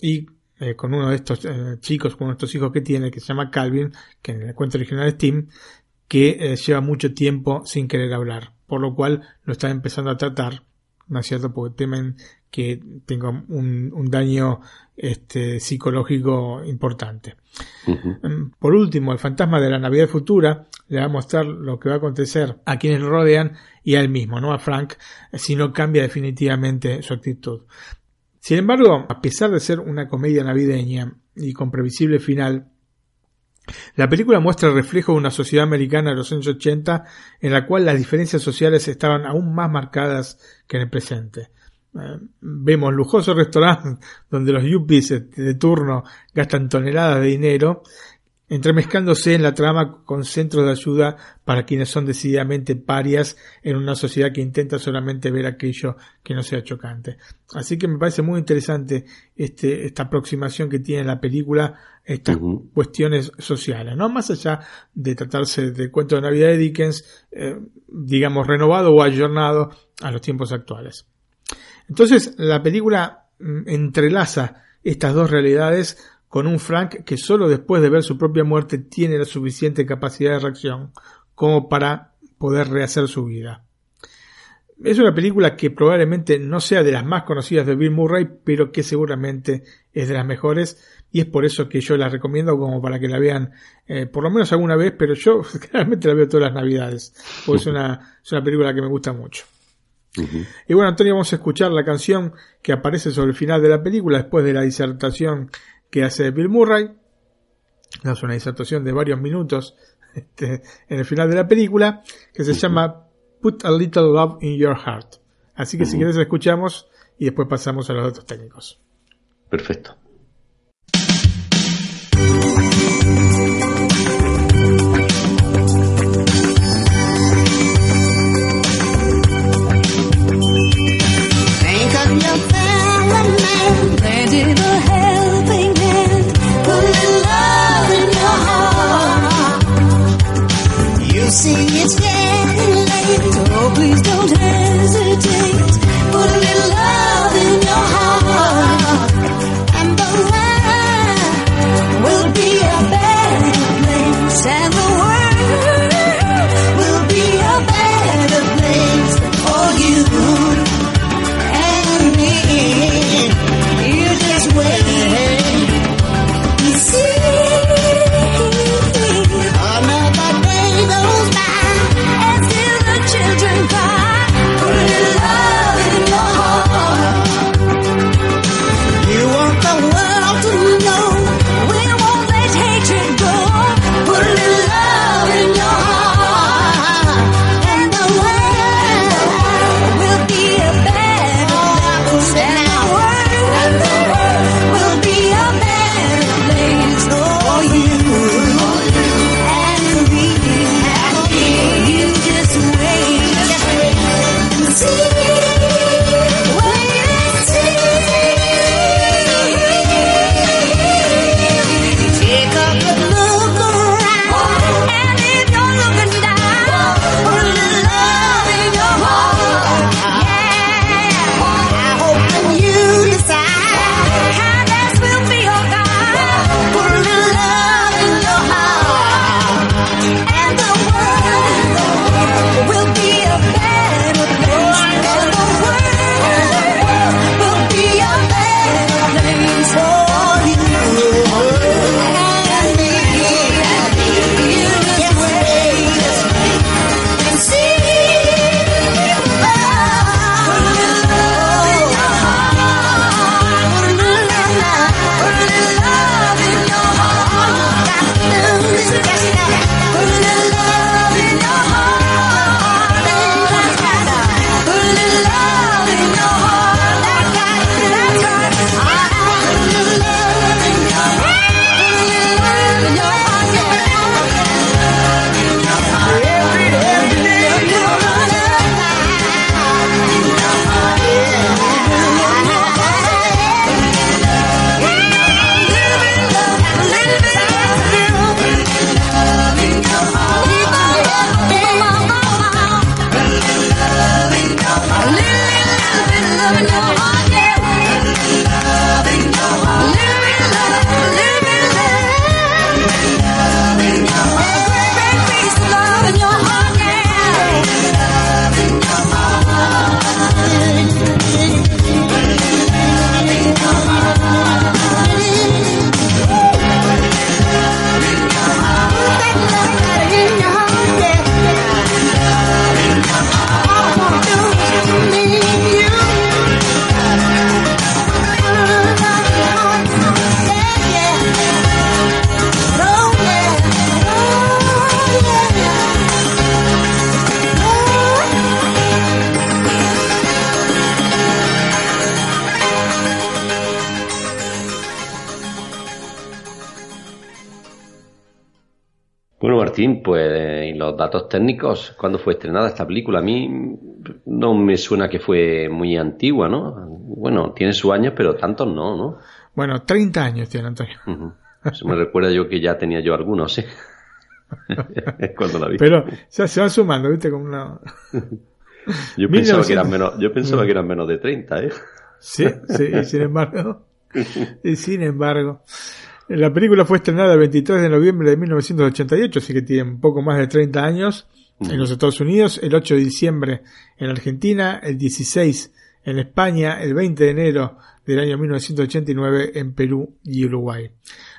[0.00, 0.26] y
[0.58, 3.50] eh, con uno de estos eh, chicos, con estos hijos que tiene, que se llama
[3.50, 3.92] Calvin,
[4.22, 5.48] que en el cuento original es Tim,
[6.08, 10.16] que eh, lleva mucho tiempo sin querer hablar, por lo cual lo están empezando a
[10.16, 10.62] tratar,
[11.08, 11.52] ¿no es cierto?
[11.52, 12.16] Porque temen
[12.50, 14.60] que tenga un, un daño
[14.96, 17.36] este, psicológico importante.
[17.86, 21.88] Mm, Por último, el fantasma de la Navidad futura le va a mostrar lo que
[21.88, 23.52] va a acontecer a quienes lo rodean
[23.82, 24.94] y a él mismo, no a Frank,
[25.34, 27.62] si no cambia definitivamente su actitud.
[28.40, 32.68] Sin embargo, a pesar de ser una comedia navideña y con previsible final,
[33.96, 37.04] la película muestra el reflejo de una sociedad americana de los años 80
[37.40, 41.50] en la cual las diferencias sociales estaban aún más marcadas que en el presente.
[41.94, 47.82] Eh, vemos lujosos restaurantes donde los yuppies de turno gastan toneladas de dinero,
[48.48, 53.94] entremezclándose en la trama con centros de ayuda para quienes son decididamente parias en una
[53.94, 57.16] sociedad que intenta solamente ver aquello que no sea chocante.
[57.54, 59.04] Así que me parece muy interesante
[59.34, 61.74] este, esta aproximación que tiene la película
[62.04, 62.38] estas
[62.72, 64.08] cuestiones sociales, ¿no?
[64.08, 64.60] Más allá
[64.94, 67.58] de tratarse de cuento de Navidad de Dickens, eh,
[67.88, 69.70] digamos, renovado o ayornado
[70.00, 71.06] a los tiempos actuales.
[71.88, 77.90] Entonces, la película mm, entrelaza estas dos realidades con un Frank que solo después de
[77.90, 80.92] ver su propia muerte tiene la suficiente capacidad de reacción
[81.34, 83.62] como para poder rehacer su vida.
[84.84, 88.70] Es una película que probablemente no sea de las más conocidas de Bill Murray, pero
[88.70, 89.62] que seguramente
[89.92, 90.78] es de las mejores
[91.10, 93.52] y es por eso que yo la recomiendo como para que la vean
[93.86, 95.40] eh, por lo menos alguna vez, pero yo
[95.72, 97.14] realmente la veo todas las navidades,
[97.46, 99.44] porque es una, es una película que me gusta mucho.
[100.66, 102.32] Y bueno, Antonio, vamos a escuchar la canción
[102.62, 105.50] que aparece sobre el final de la película después de la disertación
[105.90, 106.90] que hace Bill Murray.
[108.02, 109.76] Es una disertación de varios minutos
[110.14, 112.02] este, en el final de la película
[112.32, 113.06] que se llama
[113.40, 115.16] Put a Little Love in Your Heart.
[115.54, 116.88] Así que si quieres escuchamos
[117.18, 118.80] y después pasamos a los datos técnicos.
[119.48, 119.96] Perfecto.
[131.60, 132.22] Think of
[134.32, 134.85] your
[141.36, 144.45] See it's getting late, oh please don't
[351.16, 353.20] datos técnicos, ¿cuándo fue estrenada esta película?
[353.20, 353.78] A mí
[354.26, 356.86] no me suena que fue muy antigua, ¿no?
[356.88, 359.18] Bueno, tiene sus años, pero tantos no, ¿no?
[359.54, 360.98] Bueno, 30 años tiene Antonio.
[361.84, 363.66] Me recuerda yo que ya tenía yo algunos, ¿eh?
[365.36, 365.78] Cuando la vi.
[365.78, 367.30] Pero ya se van sumando, ¿viste?
[367.30, 367.80] Como una...
[369.16, 371.70] Yo pensaba, que eran menos, yo pensaba que eran menos de 30, ¿eh?
[372.20, 373.84] Sí, sí, y sin embargo.
[374.62, 375.62] Y sin embargo.
[376.28, 380.22] La película fue estrenada el 23 de noviembre de 1988, así que tiene un poco
[380.22, 381.28] más de 30 años
[381.60, 383.62] en los Estados Unidos, el 8 de diciembre
[383.96, 385.72] en Argentina, el 16
[386.04, 390.90] en España, el 20 de enero del año 1989 en Perú y Uruguay.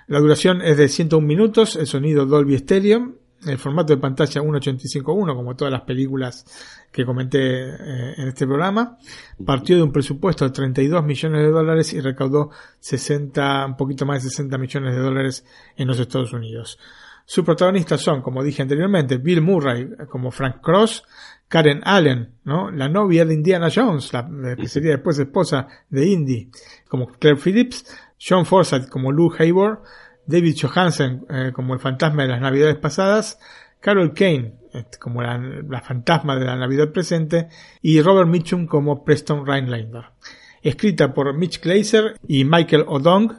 [0.08, 5.36] La duración es de 101 minutos, el sonido Dolby Stereo, el formato de pantalla 1.85.1,
[5.36, 6.46] como todas las películas
[6.92, 8.98] que comenté eh, en este programa.
[9.46, 12.50] Partió de un presupuesto de 32 millones de dólares y recaudó
[12.80, 15.46] 60, un poquito más de 60 millones de dólares
[15.76, 16.80] en los Estados Unidos.
[17.26, 21.04] Sus protagonistas son, como dije anteriormente, Bill Murray como Frank Cross,
[21.50, 22.72] Karen Allen, ¿no?
[22.72, 26.50] la novia de Indiana Jones, la, que sería después esposa de Indy,
[26.88, 27.86] como Claire Phillips,
[28.20, 29.80] John Forsythe como Lou Hayward,
[30.28, 33.40] David Johansen eh, como el fantasma de las navidades pasadas,
[33.80, 37.48] Carol Kane este, como la, la, fantasma de la navidad presente
[37.82, 40.06] y Robert Mitchum como Preston Rhinelander.
[40.62, 43.32] Escrita por Mitch Glazer y Michael O'Dong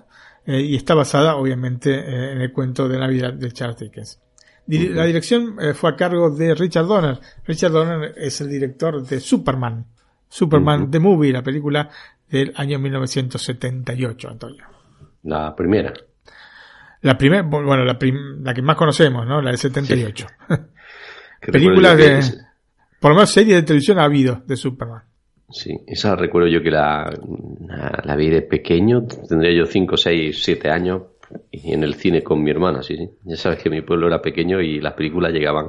[0.47, 4.21] eh, y está basada obviamente eh, en el cuento de Navidad de Charles Dickens.
[4.67, 7.19] La dirección fue a cargo de Richard Donner.
[7.47, 9.87] Richard Donner es el director de Superman.
[10.29, 11.89] Superman The Movie, la película
[12.31, 14.65] del año 1978, Antonio.
[15.23, 15.95] La primera.
[17.03, 17.97] La primera, bueno, la,
[18.43, 19.41] la, que más conocemos, ¿no?
[19.41, 20.27] La del 78.
[20.49, 20.55] Sí.
[21.53, 22.21] Películas de...
[23.01, 25.03] Por lo menos serie de televisión ha habido de Superman.
[25.51, 27.11] Sí, esa recuerdo yo que la,
[27.67, 31.03] la, la vi de pequeño, tendría yo 5, 6, 7 años,
[31.51, 33.09] y en el cine con mi hermana, sí, sí.
[33.25, 35.69] Ya sabes que mi pueblo era pequeño y las películas llegaban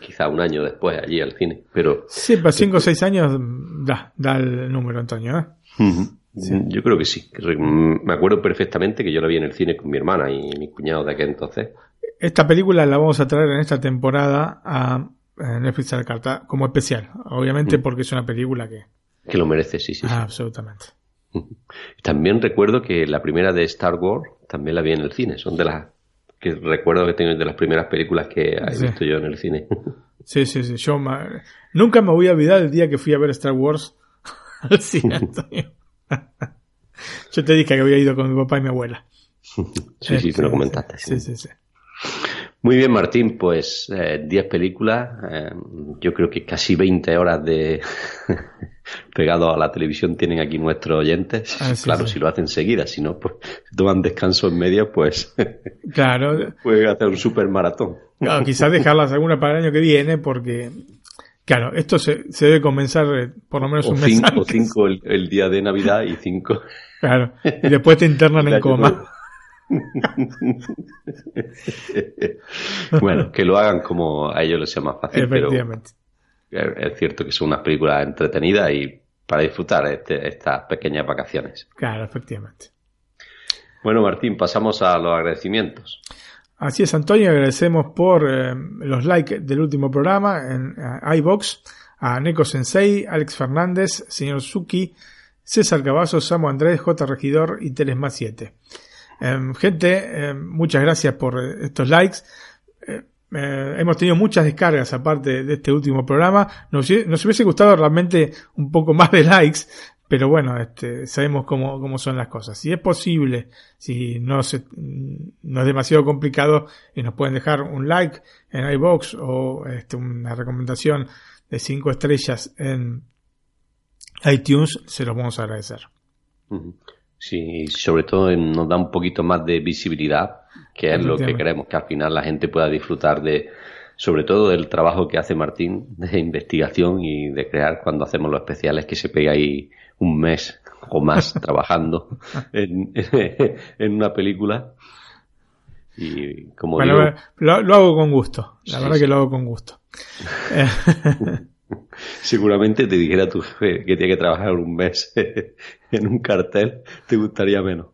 [0.00, 2.04] quizá un año después allí al cine, pero...
[2.08, 3.36] Sí, para 5 o 6 años
[3.84, 5.46] da, da el número, Antonio, ¿eh?
[5.78, 6.17] Uh -huh.
[6.38, 6.54] Sí.
[6.68, 7.30] Yo creo que sí.
[7.56, 10.70] Me acuerdo perfectamente que yo la vi en el cine con mi hermana y mi
[10.70, 11.70] cuñado de aquel entonces.
[12.20, 15.08] Esta película la vamos a traer en esta temporada a
[15.60, 17.10] Netflix la carta como especial.
[17.26, 17.82] Obviamente mm.
[17.82, 18.84] porque es una película que...
[19.28, 20.06] Que lo merece, sí, sí.
[20.06, 20.22] Ah, sí.
[20.22, 20.86] absolutamente.
[22.02, 25.38] También recuerdo que la primera de Star Wars también la vi en el cine.
[25.38, 25.88] Son de las
[26.40, 28.84] que recuerdo que tengo de las primeras películas que he Sí.
[28.86, 29.66] visto yo en el cine.
[30.24, 30.76] Sí, sí, sí.
[30.76, 31.26] Yo ma-
[31.72, 33.96] nunca me voy a olvidar el día que fui a ver Star Wars
[34.60, 35.70] al cine, Antonio.
[37.32, 39.04] Yo te dije que había ido con mi papá y mi abuela.
[40.00, 40.98] Sí, sí, te lo comentaste.
[40.98, 41.48] Sí, sí, sí.
[42.62, 45.50] Muy bien, Martín, pues eh, 10 películas, eh,
[46.00, 47.80] yo creo que casi 20 horas de
[49.14, 51.56] pegado a la televisión tienen aquí nuestros oyentes.
[51.60, 52.14] Ah, sí, claro, sí.
[52.14, 53.34] si lo hacen seguidas, si no, pues
[53.70, 55.34] si toman descanso en medio, pues
[55.92, 57.96] Claro, pueden hacer un super maratón.
[58.18, 60.70] claro, quizás dejarlas alguna para el año que viene porque,
[61.48, 64.40] claro, esto se, se debe comenzar eh, por lo menos O un mes cinco, o
[64.40, 64.46] antes.
[64.52, 66.62] cinco el, el día de Navidad y cinco.
[67.00, 69.04] Claro, y después te internan en coma.
[73.00, 75.90] bueno, que lo hagan como a ellos les sea más fácil, pero Efectivamente.
[76.50, 81.68] es cierto que son unas películas entretenidas y para disfrutar este- estas pequeñas vacaciones.
[81.76, 82.66] Claro, efectivamente.
[83.84, 86.02] Bueno, Martín, pasamos a los agradecimientos.
[86.58, 91.62] Así es, Antonio, agradecemos por eh, los likes del último programa en eh, iBox
[92.00, 94.92] a Neko Sensei, Alex Fernández, señor Suki,
[95.44, 97.06] César Cavazos, Samu Andrés, J.
[97.06, 98.54] Regidor y Telesma 7.
[99.20, 102.18] Em, gente, em, muchas gracias por eh, estos likes.
[102.86, 106.48] Eh, hemos tenido muchas descargas aparte de este último programa.
[106.70, 109.60] Nos hubiese gustado realmente un poco más de likes,
[110.08, 112.56] pero bueno, este, sabemos cómo, cómo son las cosas.
[112.56, 117.86] Si es posible, si no, se, no es demasiado complicado, y nos pueden dejar un
[117.86, 121.06] like en iBox o este, una recomendación
[121.50, 123.02] de 5 estrellas en
[124.24, 125.80] iTunes, se los vamos a agradecer.
[127.18, 130.40] Sí, y sobre todo nos da un poquito más de visibilidad,
[130.74, 133.50] que es lo que queremos, que al final la gente pueda disfrutar de,
[133.96, 138.40] sobre todo del trabajo que hace Martín de investigación y de crear cuando hacemos los
[138.40, 140.60] especiales, que se pega ahí un mes
[140.90, 142.18] o más trabajando
[142.52, 142.92] en,
[143.78, 144.72] en una película.
[145.96, 149.00] Y como Bueno, digo, lo, lo hago con gusto, la Sí, verdad sí.
[149.00, 149.80] que lo hago con gusto.
[152.22, 155.12] Seguramente te dijera tu jefe que tiene que trabajar un mes
[155.90, 157.88] en un cartel, te gustaría menos.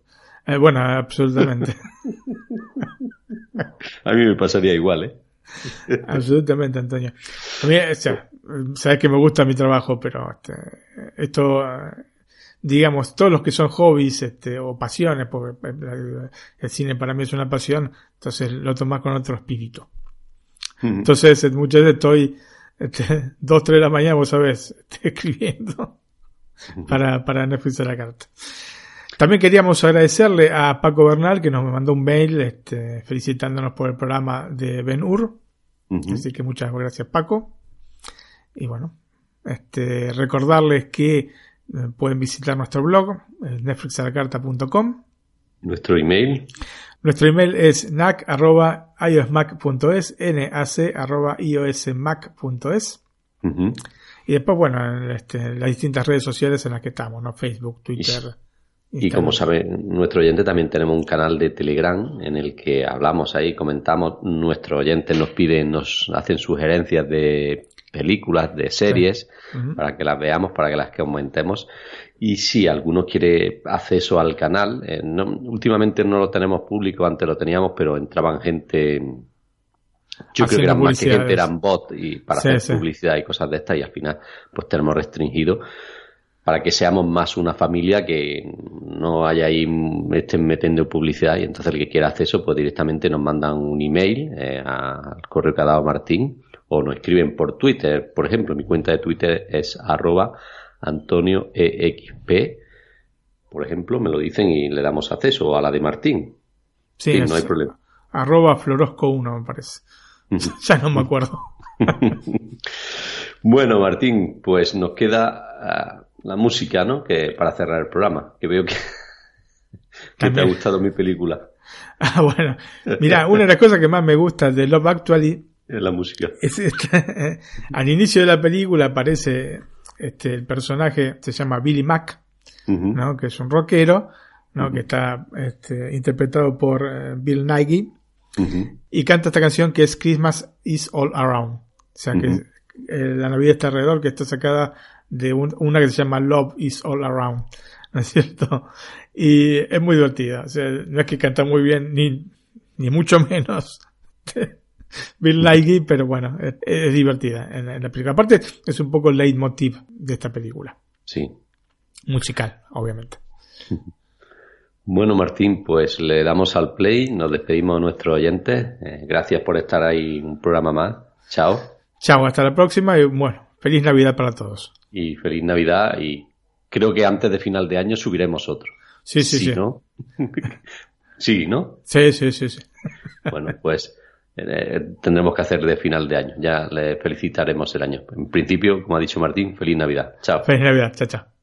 [0.46, 1.74] eh, bueno, absolutamente.
[4.04, 5.16] A mí me pasaría igual, ¿eh?
[6.08, 7.12] Absolutamente, Antonio.
[7.62, 8.28] A mí, o sea,
[8.74, 10.54] sabes que me gusta mi trabajo, pero este,
[11.16, 11.90] esto, eh,
[12.62, 17.22] digamos, todos los que son hobbies este, o pasiones, porque el, el cine para mí
[17.22, 19.86] es una pasión, entonces lo tomas con otro espíritu.
[20.82, 22.36] Entonces, eh, muchas veces estoy
[22.78, 26.00] este, dos, tres de la mañana, vos sabés, escribiendo
[26.88, 28.26] para, para Netflix a la carta.
[29.18, 33.96] También queríamos agradecerle a Paco Bernal que nos mandó un mail este, felicitándonos por el
[33.96, 35.38] programa de Ben Hur.
[36.12, 37.56] Así que muchas gracias Paco.
[38.54, 38.96] Y bueno,
[39.44, 41.30] este, recordarles que eh,
[41.96, 45.04] pueden visitar nuestro blog, eh, netflixalacarta.com.
[45.62, 46.48] Nuestro email.
[47.02, 53.00] Nuestro email es nac.iosmac.es, nac.iosmac.es.
[54.26, 57.34] Y después, bueno, este, las distintas redes sociales en las que estamos, ¿no?
[57.34, 58.38] Facebook, Twitter.
[58.96, 63.34] Y como sabe nuestro oyente, también tenemos un canal de Telegram en el que hablamos
[63.34, 69.28] ahí, comentamos, nuestros oyentes nos piden, nos hacen sugerencias de películas, de series,
[69.74, 71.66] para que las veamos, para que las comentemos.
[72.20, 77.36] Y si alguno quiere acceso al canal, eh, últimamente no lo tenemos público, antes lo
[77.36, 79.00] teníamos, pero entraban gente,
[80.34, 83.50] yo creo que eran más que gente, eran bot y para hacer publicidad y cosas
[83.50, 84.20] de estas, y al final
[84.52, 85.58] pues tenemos restringido
[86.44, 88.44] para que seamos más una familia que
[88.82, 89.66] no haya ahí
[90.12, 91.38] estén metiendo publicidad.
[91.38, 95.54] Y entonces el que quiera acceso pues directamente nos mandan un email eh, al correo
[95.54, 98.12] que ha dado Martín o nos escriben por Twitter.
[98.14, 100.32] Por ejemplo mi cuenta de Twitter es arroba
[100.80, 102.30] antonioexp
[103.54, 106.34] por ejemplo me lo dicen y le damos acceso a la de Martín.
[106.96, 107.78] Sí, no hay problema.
[108.10, 109.80] arroba florosco 1 me parece.
[110.68, 111.40] Ya no me acuerdo.
[113.46, 117.04] Bueno Martín pues nos queda ah, la música, ¿no?
[117.04, 118.74] Que para cerrar el programa, que veo que,
[120.18, 121.40] que te ha gustado mi película.
[121.98, 122.56] Ah, bueno.
[123.00, 126.28] Mira, una de las cosas que más me gusta de Love Actually es la música.
[126.42, 127.40] Es este,
[127.72, 129.62] al inicio de la película aparece
[129.98, 132.20] este el personaje se llama Billy Mack,
[132.66, 133.16] ¿no?
[133.16, 134.10] Que es un rockero,
[134.54, 134.72] ¿no?
[134.72, 137.92] Que está este, interpretado por eh, Bill Nighy
[138.90, 141.62] y canta esta canción que es Christmas is all around, o
[141.94, 144.74] sea que eh, la Navidad está alrededor, que está sacada
[145.08, 147.44] de una que se llama Love is All Around,
[147.92, 148.68] ¿no es cierto?
[149.14, 152.26] Y es muy divertida, o sea, no es que canta muy bien, ni,
[152.76, 153.80] ni mucho menos
[155.18, 158.12] Bill Nighy, pero bueno, es, divertida en, la película.
[158.12, 160.76] Aparte, es un poco el leitmotiv de esta película.
[161.04, 161.28] Sí.
[162.06, 163.18] Musical, obviamente.
[164.84, 168.66] Bueno, Martín, pues le damos al play, nos despedimos a nuestros oyentes.
[168.82, 170.96] Eh, gracias por estar ahí un programa más.
[171.30, 171.58] Chao.
[171.98, 176.28] Chao, hasta la próxima y bueno, feliz Navidad para todos y feliz Navidad y
[176.68, 178.70] creo que antes de final de año subiremos otro.
[179.02, 179.54] Sí, sí, sí.
[179.54, 179.82] ¿no?
[181.18, 181.78] sí, ¿no?
[181.82, 182.60] Sí, sí, sí, sí.
[183.30, 183.98] bueno, pues
[184.36, 186.34] eh, tendremos que hacer de final de año.
[186.38, 188.02] Ya le felicitaremos el año.
[188.14, 190.16] En principio, como ha dicho Martín, feliz Navidad.
[190.20, 190.44] Chao.
[190.44, 190.92] Feliz Navidad.
[190.94, 191.33] Chao, chao.